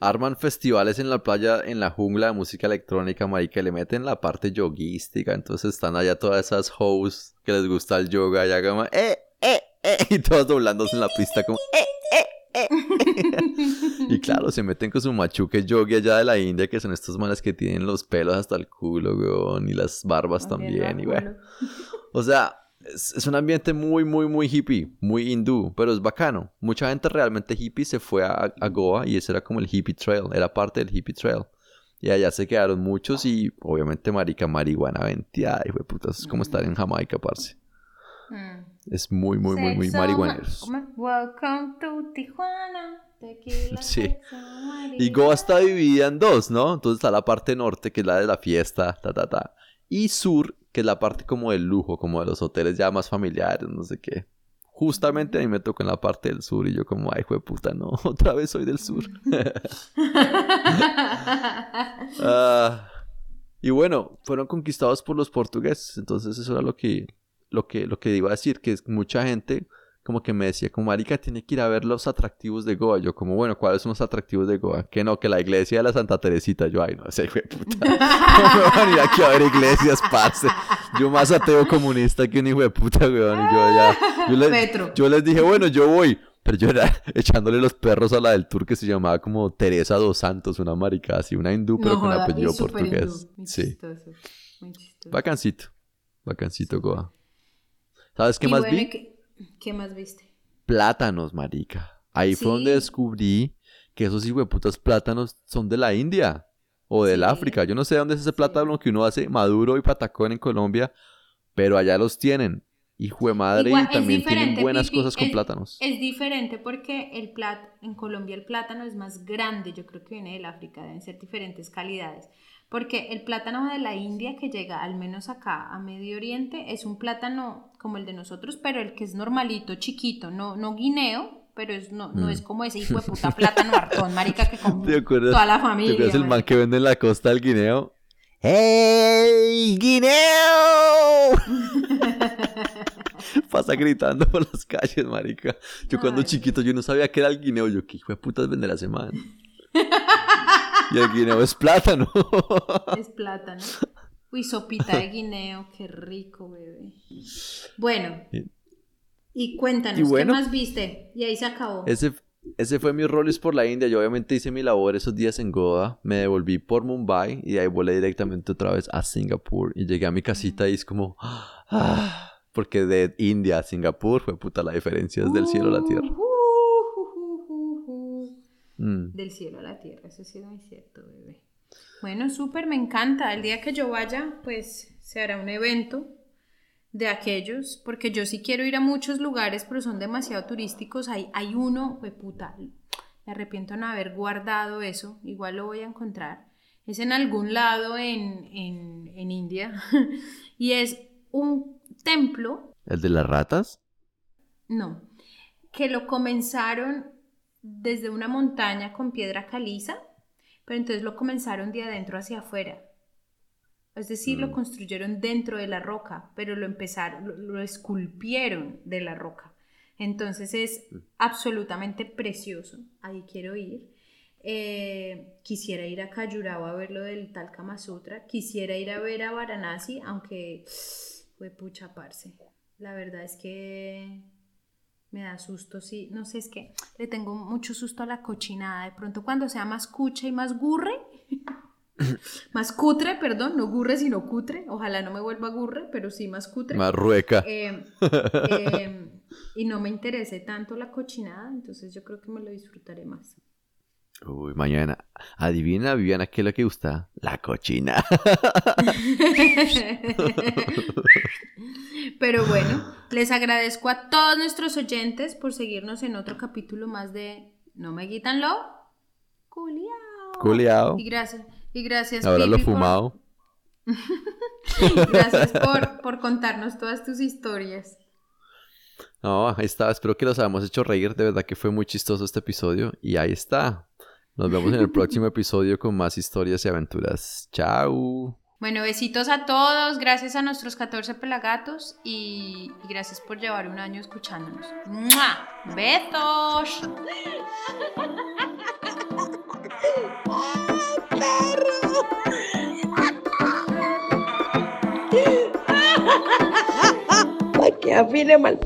Arman 0.00 0.36
festivales 0.36 0.98
en 0.98 1.10
la 1.10 1.22
playa, 1.22 1.60
en 1.64 1.80
la 1.80 1.90
jungla 1.90 2.28
de 2.28 2.32
música 2.32 2.66
electrónica, 2.66 3.26
marica, 3.26 3.60
y 3.60 3.62
le 3.62 3.72
meten 3.72 4.04
la 4.04 4.20
parte 4.20 4.52
yoguística. 4.52 5.32
Entonces 5.32 5.74
están 5.74 5.96
allá 5.96 6.18
todas 6.18 6.46
esas 6.46 6.72
hoes 6.78 7.34
que 7.44 7.52
les 7.52 7.66
gusta 7.66 7.98
el 7.98 8.08
yoga, 8.08 8.46
ya 8.46 8.62
como, 8.62 8.84
eh, 8.84 9.18
eh, 9.40 9.60
eh, 9.82 9.96
y 10.10 10.18
todos 10.18 10.46
doblándose 10.46 10.96
en 10.96 11.00
la 11.00 11.08
pista 11.08 11.42
como, 11.44 11.58
eh, 11.72 11.84
eh, 12.12 12.26
eh. 12.54 12.68
y 14.08 14.20
claro, 14.20 14.50
se 14.50 14.62
meten 14.62 14.90
con 14.90 15.00
su 15.00 15.12
machuque 15.12 15.64
yogi 15.64 15.96
allá 15.96 16.18
de 16.18 16.24
la 16.24 16.38
India, 16.38 16.68
que 16.68 16.80
son 16.80 16.92
estos 16.92 17.16
manes 17.18 17.40
que 17.40 17.52
tienen 17.52 17.86
los 17.86 18.02
pelos 18.04 18.36
hasta 18.36 18.56
el 18.56 18.68
culo, 18.68 19.14
weón, 19.16 19.68
y 19.68 19.74
las 19.74 20.02
barbas 20.04 20.48
también, 20.48 21.00
y 21.00 21.06
bueno. 21.06 21.36
O 22.12 22.22
sea, 22.22 22.65
es, 22.94 23.14
es 23.14 23.26
un 23.26 23.34
ambiente 23.34 23.72
muy, 23.72 24.04
muy, 24.04 24.28
muy 24.28 24.46
hippie, 24.46 24.88
muy 25.00 25.32
hindú, 25.32 25.72
pero 25.76 25.92
es 25.92 26.00
bacano. 26.00 26.52
Mucha 26.60 26.88
gente 26.88 27.08
realmente 27.08 27.54
hippie 27.58 27.84
se 27.84 28.00
fue 28.00 28.24
a, 28.24 28.54
a 28.60 28.68
Goa 28.68 29.06
y 29.06 29.16
ese 29.16 29.32
era 29.32 29.42
como 29.42 29.60
el 29.60 29.68
hippie 29.70 29.94
trail, 29.94 30.24
era 30.32 30.52
parte 30.52 30.84
del 30.84 30.94
hippie 30.94 31.14
trail. 31.14 31.44
Y 32.00 32.10
allá 32.10 32.30
se 32.30 32.46
quedaron 32.46 32.80
muchos 32.80 33.24
y 33.24 33.50
obviamente 33.60 34.12
marica, 34.12 34.46
marihuana 34.46 35.04
venteada, 35.04 35.62
y 35.64 35.72
puta, 35.72 36.10
eso 36.10 36.20
es 36.22 36.26
como 36.26 36.42
estar 36.42 36.62
en 36.62 36.74
Jamaica, 36.74 37.18
parce. 37.18 37.56
Mm. 38.28 38.64
Es 38.90 39.10
muy, 39.10 39.38
muy, 39.38 39.56
muy, 39.56 39.74
muy 39.76 39.90
marihuaneros. 39.90 40.68
Welcome 40.96 41.74
to 41.80 42.12
Tijuana. 42.14 43.02
Tequila, 43.20 43.82
Sí. 43.82 44.14
Y 44.98 45.10
Goa 45.10 45.34
está 45.34 45.58
dividida 45.58 46.08
en 46.08 46.18
dos, 46.18 46.50
¿no? 46.50 46.74
Entonces 46.74 46.98
está 46.98 47.10
la 47.10 47.24
parte 47.24 47.56
norte, 47.56 47.90
que 47.90 48.02
es 48.02 48.06
la 48.06 48.20
de 48.20 48.26
la 48.26 48.36
fiesta, 48.36 48.92
ta, 49.02 49.12
ta, 49.12 49.28
ta. 49.28 49.54
Y 49.88 50.08
sur, 50.08 50.54
que 50.76 50.80
es 50.80 50.86
la 50.86 50.98
parte 50.98 51.24
como 51.24 51.52
del 51.52 51.64
lujo, 51.64 51.96
como 51.96 52.20
de 52.20 52.26
los 52.26 52.42
hoteles 52.42 52.76
ya 52.76 52.90
más 52.90 53.08
familiares, 53.08 53.66
no 53.66 53.82
sé 53.82 53.98
qué. 53.98 54.26
Justamente 54.60 55.38
a 55.38 55.40
mí 55.40 55.48
me 55.48 55.58
tocó 55.58 55.82
en 55.82 55.86
la 55.86 55.98
parte 55.98 56.28
del 56.28 56.42
sur 56.42 56.68
y 56.68 56.74
yo 56.74 56.84
como, 56.84 57.10
ay, 57.14 57.24
de 57.30 57.40
puta, 57.40 57.72
no, 57.72 57.92
otra 58.04 58.34
vez 58.34 58.50
soy 58.50 58.66
del 58.66 58.78
sur. 58.78 59.02
Ah, 62.22 62.88
y 63.62 63.70
bueno, 63.70 64.18
fueron 64.24 64.46
conquistados 64.46 65.02
por 65.02 65.16
los 65.16 65.30
portugueses, 65.30 65.96
entonces 65.96 66.36
eso 66.36 66.52
era 66.52 66.60
lo 66.60 66.76
que, 66.76 67.06
lo 67.48 67.66
que, 67.66 67.86
lo 67.86 67.98
que 67.98 68.14
iba 68.14 68.28
a 68.28 68.32
decir, 68.32 68.60
que 68.60 68.72
es 68.72 68.86
mucha 68.86 69.26
gente 69.26 69.66
como 70.06 70.22
que 70.22 70.32
me 70.32 70.46
decía, 70.46 70.70
como 70.70 70.86
marica, 70.86 71.18
tiene 71.18 71.44
que 71.44 71.56
ir 71.56 71.60
a 71.60 71.68
ver 71.68 71.84
los 71.84 72.06
atractivos 72.06 72.64
de 72.64 72.76
Goa. 72.76 72.98
Yo 73.00 73.14
como, 73.14 73.34
bueno, 73.34 73.58
¿cuáles 73.58 73.82
son 73.82 73.90
los 73.90 74.00
atractivos 74.00 74.46
de 74.46 74.56
Goa? 74.58 74.84
Que 74.88 75.02
no, 75.04 75.18
que 75.18 75.28
la 75.28 75.40
iglesia 75.40 75.78
de 75.78 75.82
la 75.82 75.92
Santa 75.92 76.16
Teresita. 76.18 76.68
Yo, 76.68 76.82
ay, 76.82 76.94
no, 76.96 77.04
ese 77.08 77.24
hijo 77.24 77.34
de 77.34 77.42
puta. 77.42 77.76
No 77.86 78.54
me 78.56 78.70
van 78.70 78.88
a 78.88 78.92
ir 78.92 79.00
aquí 79.00 79.22
a 79.22 79.28
ver 79.30 79.42
iglesias, 79.42 80.00
parce. 80.10 80.46
Yo 81.00 81.10
más 81.10 81.30
ateo 81.32 81.66
comunista 81.66 82.26
que 82.28 82.38
un 82.38 82.46
hijo 82.46 82.60
de 82.60 82.70
puta, 82.70 83.00
weón. 83.00 83.38
Y 83.40 83.52
yo 83.52 83.74
ya, 83.74 83.98
yo 84.30 84.36
les, 84.36 84.48
Petro. 84.48 84.94
yo 84.94 85.08
les 85.08 85.24
dije, 85.24 85.40
bueno, 85.40 85.66
yo 85.66 85.88
voy. 85.88 86.18
Pero 86.44 86.56
yo 86.58 86.70
era 86.70 87.02
echándole 87.14 87.58
los 87.60 87.74
perros 87.74 88.12
a 88.12 88.20
la 88.20 88.30
del 88.30 88.46
tour 88.46 88.64
que 88.64 88.76
se 88.76 88.86
llamaba 88.86 89.18
como 89.18 89.52
Teresa 89.52 89.96
dos 89.96 90.18
Santos, 90.18 90.60
una 90.60 90.76
marica 90.76 91.16
así, 91.16 91.34
una 91.34 91.52
hindú, 91.52 91.78
pero 91.80 91.94
No 91.94 92.00
con 92.00 92.10
joda, 92.12 92.22
apellido 92.22 92.54
portugués. 92.54 93.26
hindú, 93.36 93.46
Sí, 93.46 93.62
chistoso, 93.64 94.10
muy 94.60 94.72
chistoso. 94.72 95.10
bacancito. 95.10 95.64
Bacancito, 96.24 96.80
Goa. 96.80 97.12
¿Sabes 98.16 98.38
qué 98.38 98.46
Y 98.46 98.50
más 98.50 98.60
bueno, 98.60 98.76
vi? 98.76 98.82
¿y 98.84 99.15
¿qué, 99.60 99.72
más 99.72 99.94
viste? 99.94 100.32
Plátanos, 100.66 101.32
marica. 101.34 102.00
Ahí 102.12 102.34
fue 102.34 102.52
donde 102.52 102.72
descubrí 102.72 103.54
que 103.94 104.04
esos 104.06 104.26
hijueputas 104.26 104.78
plátanos 104.78 105.36
son 105.44 105.68
de 105.68 105.76
la 105.76 105.94
India 105.94 106.46
o 106.88 107.04
del 107.04 107.20
Sí. 107.20 107.24
África. 107.26 107.64
Yo 107.64 107.74
no 107.74 107.84
sé 107.84 107.96
dónde 107.96 108.14
es 108.14 108.20
ese 108.20 108.32
plátano 108.32 108.78
que 108.78 108.90
uno 108.90 109.04
hace 109.04 109.28
maduro 109.28 109.76
y 109.76 109.82
patacón 109.82 110.32
en 110.32 110.38
Colombia, 110.38 110.92
pero 111.54 111.76
allá 111.78 111.98
los 111.98 112.18
tienen. 112.18 112.62
Hijo 112.98 113.28
de 113.28 113.34
madre, 113.34 113.68
Igual, 113.68 113.88
y 113.90 113.92
también 113.92 114.24
tienen 114.24 114.54
buenas 114.62 114.90
cosas 114.90 115.14
con 115.16 115.26
es- 115.26 115.32
plátanos. 115.32 115.76
Es 115.82 116.00
diferente 116.00 116.56
porque 116.58 117.10
el 117.12 117.30
plat 117.32 117.60
en 117.82 117.94
Colombia 117.94 118.34
el 118.34 118.46
plátano 118.46 118.84
es 118.84 118.94
más 118.96 119.26
grande, 119.26 119.74
yo 119.74 119.84
creo 119.84 120.02
que 120.02 120.14
viene 120.14 120.32
del 120.32 120.46
África, 120.46 120.80
deben 120.82 121.02
ser 121.02 121.18
diferentes 121.20 121.68
calidades. 121.68 122.30
Porque 122.70 123.08
el 123.12 123.22
plátano 123.22 123.70
de 123.70 123.78
la 123.78 123.94
India 123.94 124.36
que 124.40 124.48
llega 124.48 124.82
al 124.82 124.96
menos 124.96 125.28
acá 125.28 125.68
a 125.72 125.78
Medio 125.78 126.16
Oriente 126.16 126.72
es 126.72 126.86
un 126.86 126.98
plátano 126.98 127.70
como 127.86 127.98
el 127.98 128.04
de 128.04 128.14
nosotros, 128.14 128.58
pero 128.60 128.80
el 128.80 128.96
que 128.96 129.04
es 129.04 129.14
normalito, 129.14 129.76
chiquito, 129.76 130.32
no, 130.32 130.56
no 130.56 130.74
guineo, 130.74 131.44
pero 131.54 131.72
es, 131.72 131.92
no, 131.92 132.08
no 132.12 132.26
Mm. 132.26 132.30
es 132.30 132.40
como 132.42 132.64
ese 132.64 132.80
hijo 132.80 132.94
de 132.96 133.02
puta 133.02 133.30
plátano 133.30 133.72
hartón, 133.76 134.12
marica, 134.12 134.50
que 134.50 134.56
¿Te 134.56 134.96
acuerdas? 134.96 135.30
toda 135.30 135.46
la 135.46 135.58
¿Te 135.58 135.62
familia. 135.62 135.92
acuerdas 135.92 136.14
el 136.16 136.24
man 136.26 136.42
que 136.42 136.56
vende 136.56 136.78
en 136.78 136.82
la 136.82 136.96
costa 136.96 137.28
del 137.28 137.40
guineo? 137.40 137.92
¡Hey, 138.40 139.76
guineo! 139.78 140.10
Pasa 143.52 143.76
gritando 143.76 144.26
por 144.28 144.52
las 144.52 144.64
calles, 144.64 145.04
marica. 145.06 145.54
Yo 145.88 146.00
cuando 146.00 146.22
Ay. 146.22 146.26
chiquito 146.26 146.62
yo 146.62 146.74
no 146.74 146.82
sabía 146.82 147.06
que 147.12 147.20
era 147.20 147.28
el 147.28 147.40
guineo. 147.40 147.68
Yo, 147.68 147.86
¿qué 147.86 147.98
hijo 147.98 148.10
de 148.12 148.16
putas 148.16 148.48
vender 148.48 148.68
la 148.70 148.78
semana? 148.78 149.12
y 150.90 150.98
el 150.98 151.12
guineo 151.12 151.40
es 151.40 151.54
plátano. 151.54 152.10
Es 152.98 153.10
plátano. 153.10 153.62
Uy, 154.36 154.44
sopita 154.44 154.98
de 154.98 155.08
guineo, 155.08 155.66
qué 155.74 155.86
rico, 155.86 156.50
bebé. 156.50 156.92
Bueno, 157.78 158.20
y 159.32 159.56
cuéntanos, 159.56 159.98
Y 159.98 160.02
bueno. 160.02 160.34
¿qué 160.34 160.40
más 160.40 160.50
viste? 160.50 161.10
Y 161.14 161.24
ahí 161.24 161.34
se 161.36 161.46
acabó. 161.46 161.84
ese, 161.86 162.12
ese 162.58 162.78
fue 162.78 162.92
mi 162.92 163.06
roles 163.06 163.38
por 163.38 163.54
la 163.54 163.64
India. 163.64 163.88
Yo 163.88 163.98
obviamente 163.98 164.34
hice 164.34 164.50
mi 164.50 164.62
labor 164.62 164.94
esos 164.94 165.14
días 165.14 165.38
en 165.38 165.52
Goa. 165.52 166.00
Me 166.02 166.16
devolví 166.16 166.58
por 166.58 166.84
Mumbai 166.84 167.40
y 167.44 167.54
de 167.54 167.60
ahí 167.60 167.66
volé 167.66 167.94
directamente 167.94 168.52
otra 168.52 168.72
vez 168.72 168.90
a 168.92 169.02
Singapur. 169.02 169.72
Y 169.74 169.86
llegué 169.86 170.04
a 170.04 170.10
mi 170.10 170.20
casita 170.20 170.68
y 170.68 170.74
es 170.74 170.84
como... 170.84 171.16
ah, 171.20 172.32
porque 172.52 172.84
de 172.84 173.14
India 173.16 173.60
a 173.60 173.62
Singapur 173.62 174.20
fue 174.20 174.38
puta 174.38 174.62
la 174.62 174.72
diferencia 174.72 175.24
es 175.24 175.32
del 175.32 175.46
cielo 175.46 175.68
a 175.68 175.80
la 175.80 175.84
tierra. 175.84 176.08
Uh, 176.08 176.14
uh, 176.96 177.08
uh, 177.16 177.44
uh, 177.48 178.26
uh. 178.26 178.42
Mm. 178.76 179.12
Del 179.14 179.30
cielo 179.30 179.60
a 179.60 179.62
la 179.62 179.80
tierra, 179.80 180.08
eso 180.08 180.24
sí 180.24 180.40
es 180.40 180.44
muy 180.44 180.58
cierto, 180.58 181.00
bebé. 181.06 181.40
Bueno, 182.02 182.30
súper, 182.30 182.66
me 182.66 182.76
encanta. 182.76 183.32
El 183.34 183.42
día 183.42 183.60
que 183.60 183.72
yo 183.72 183.88
vaya, 183.88 184.34
pues 184.42 184.96
se 185.00 185.20
hará 185.20 185.38
un 185.40 185.48
evento 185.48 186.08
de 186.92 187.08
aquellos, 187.08 187.80
porque 187.84 188.10
yo 188.10 188.24
sí 188.26 188.42
quiero 188.42 188.64
ir 188.64 188.76
a 188.76 188.80
muchos 188.80 189.18
lugares, 189.18 189.64
pero 189.64 189.80
son 189.80 189.98
demasiado 189.98 190.46
turísticos. 190.46 191.08
Hay, 191.08 191.30
hay 191.34 191.54
uno, 191.54 191.98
pues 192.00 192.12
puta, 192.12 192.56
me 192.58 193.32
arrepiento 193.32 193.74
de 193.74 193.80
no 193.80 193.86
haber 193.86 194.14
guardado 194.14 194.82
eso, 194.82 195.20
igual 195.24 195.56
lo 195.56 195.66
voy 195.66 195.80
a 195.80 195.86
encontrar. 195.86 196.46
Es 196.86 196.98
en 197.00 197.12
algún 197.12 197.52
lado 197.52 197.98
en, 197.98 198.44
en, 198.52 199.08
en 199.16 199.30
India 199.30 199.82
y 200.58 200.72
es 200.72 200.98
un 201.32 201.80
templo 202.04 202.72
¿El 202.86 203.00
de 203.00 203.08
las 203.08 203.26
ratas? 203.26 203.80
no, 204.68 205.02
que 205.72 205.88
lo 205.88 206.06
comenzaron 206.06 207.06
desde 207.62 208.08
una 208.10 208.28
montaña 208.28 208.92
con 208.92 209.10
piedra 209.12 209.46
caliza, 209.46 209.98
pero 210.66 210.78
entonces 210.78 211.02
lo 211.02 211.16
comenzaron 211.16 211.72
de 211.72 211.84
adentro 211.84 212.18
hacia 212.18 212.40
afuera. 212.40 212.82
Es 213.94 214.08
decir, 214.08 214.38
lo 214.38 214.48
Mm. 214.48 214.52
construyeron 214.52 215.20
dentro 215.22 215.56
de 215.56 215.66
la 215.68 215.80
roca, 215.80 216.30
pero 216.36 216.54
lo 216.54 216.66
empezaron, 216.66 217.26
lo, 217.26 217.34
lo 217.36 217.62
esculpieron 217.62 218.80
de 218.84 219.00
la 219.00 219.14
roca. 219.14 219.54
Entonces 219.98 220.52
es 220.52 220.84
absolutamente 221.16 222.04
precioso. 222.04 222.78
Ahí 223.00 223.24
quiero 223.30 223.56
ir. 223.56 223.88
Eh, 224.48 225.38
quisiera 225.42 225.86
ir 225.86 226.02
a 226.02 226.10
Khajuraho 226.10 226.66
a 226.66 226.74
ver 226.74 226.90
lo 226.90 227.02
del 227.02 227.32
tal 227.32 227.50
Kama 227.50 227.78
Sutra. 227.78 228.26
Quisiera 228.26 228.76
ir 228.76 228.90
a 228.90 229.00
ver 229.00 229.22
a 229.22 229.32
Varanasi, 229.32 230.02
aunque 230.04 230.64
fue 231.38 231.50
pucha 231.50 231.94
parce. 231.94 232.32
La 232.78 232.92
verdad 232.94 233.24
es 233.24 233.36
que 233.36 234.20
me 235.16 235.22
da 235.22 235.38
susto, 235.38 235.80
sí. 235.80 236.10
No 236.12 236.26
sé, 236.26 236.36
es 236.36 236.48
que 236.50 236.74
le 236.98 237.06
tengo 237.06 237.34
mucho 237.34 237.72
susto 237.72 238.02
a 238.02 238.06
la 238.06 238.20
cochinada. 238.20 238.84
De 238.84 238.92
pronto 238.92 239.24
cuando 239.24 239.48
sea 239.48 239.64
más 239.64 239.86
cucha 239.86 240.28
y 240.28 240.32
más 240.32 240.58
gurre, 240.58 240.92
más 242.52 242.70
cutre, 242.72 243.16
perdón, 243.18 243.56
no 243.56 243.66
gurre 243.68 243.96
sino 243.96 244.28
cutre. 244.28 244.66
Ojalá 244.68 245.00
no 245.00 245.10
me 245.10 245.22
vuelva 245.22 245.48
gurre, 245.48 245.88
pero 245.90 246.10
sí 246.10 246.28
más 246.28 246.48
cutre. 246.48 246.76
Marrueca. 246.76 247.42
Eh, 247.46 247.82
eh, 248.50 249.10
y 249.54 249.64
no 249.64 249.80
me 249.80 249.88
interese 249.88 250.40
tanto 250.40 250.76
la 250.76 250.90
cochinada, 250.90 251.48
entonces 251.48 251.94
yo 251.94 252.04
creo 252.04 252.20
que 252.20 252.30
me 252.30 252.40
lo 252.40 252.50
disfrutaré 252.50 253.06
más. 253.06 253.36
Uy, 254.24 254.54
mañana. 254.54 254.96
Adivina, 255.36 255.94
Viviana, 255.94 256.26
¿qué 256.26 256.40
es 256.40 256.44
lo 256.46 256.54
que 256.54 256.64
gusta? 256.64 257.08
La 257.16 257.36
cochina. 257.38 258.02
Pero 262.18 262.44
bueno, 262.46 262.84
les 263.10 263.30
agradezco 263.30 263.88
a 263.88 264.08
todos 264.10 264.38
nuestros 264.38 264.76
oyentes 264.76 265.34
por 265.34 265.52
seguirnos 265.52 266.02
en 266.02 266.16
otro 266.16 266.36
capítulo 266.38 266.86
más 266.88 267.12
de 267.12 267.50
No 267.74 267.92
me 267.92 268.08
quitan 268.08 268.40
lo 268.40 268.48
culiao. 269.48 270.32
Culeado. 270.40 270.96
Y 270.98 271.04
gracias, 271.04 271.42
y 271.72 271.82
gracias. 271.82 272.24
Ahora 272.26 272.46
lo 272.46 272.56
Pipi, 272.56 272.64
por- 272.64 272.74
fumado. 272.74 273.18
Gracias 275.12 275.52
por, 275.52 276.00
por 276.00 276.18
contarnos 276.18 276.76
todas 276.76 277.04
tus 277.04 277.20
historias. 277.20 277.96
No, 279.22 279.50
ahí 279.50 279.64
está. 279.64 279.90
Espero 279.92 280.16
que 280.16 280.24
los 280.26 280.38
hayamos 280.40 280.64
hecho 280.64 280.82
reír. 280.82 281.14
De 281.14 281.22
verdad 281.24 281.44
que 281.44 281.54
fue 281.54 281.70
muy 281.70 281.86
chistoso 281.86 282.24
este 282.24 282.40
episodio. 282.40 282.92
Y 283.00 283.16
ahí 283.16 283.30
está. 283.30 283.86
Nos 284.36 284.50
vemos 284.50 284.70
en 284.70 284.80
el 284.80 284.90
próximo 284.90 285.24
episodio 285.24 285.78
con 285.78 285.96
más 285.96 286.18
historias 286.18 286.62
y 286.64 286.68
aventuras. 286.68 287.48
Chao. 287.52 288.38
Bueno, 288.60 288.82
besitos 288.82 289.30
a 289.30 289.46
todos, 289.46 289.98
gracias 289.98 290.36
a 290.36 290.42
nuestros 290.42 290.76
14 290.76 291.14
pelagatos 291.14 291.96
y, 292.04 292.70
y 292.84 292.88
gracias 292.88 293.20
por 293.20 293.40
llevar 293.40 293.66
un 293.66 293.78
año 293.78 293.98
escuchándonos. 293.98 294.66
¡Mua! 294.86 295.48
¡Besos! 295.74 296.82
Para 307.52 307.78
que 307.80 307.94
afine 307.94 308.36
mal. 308.36 308.58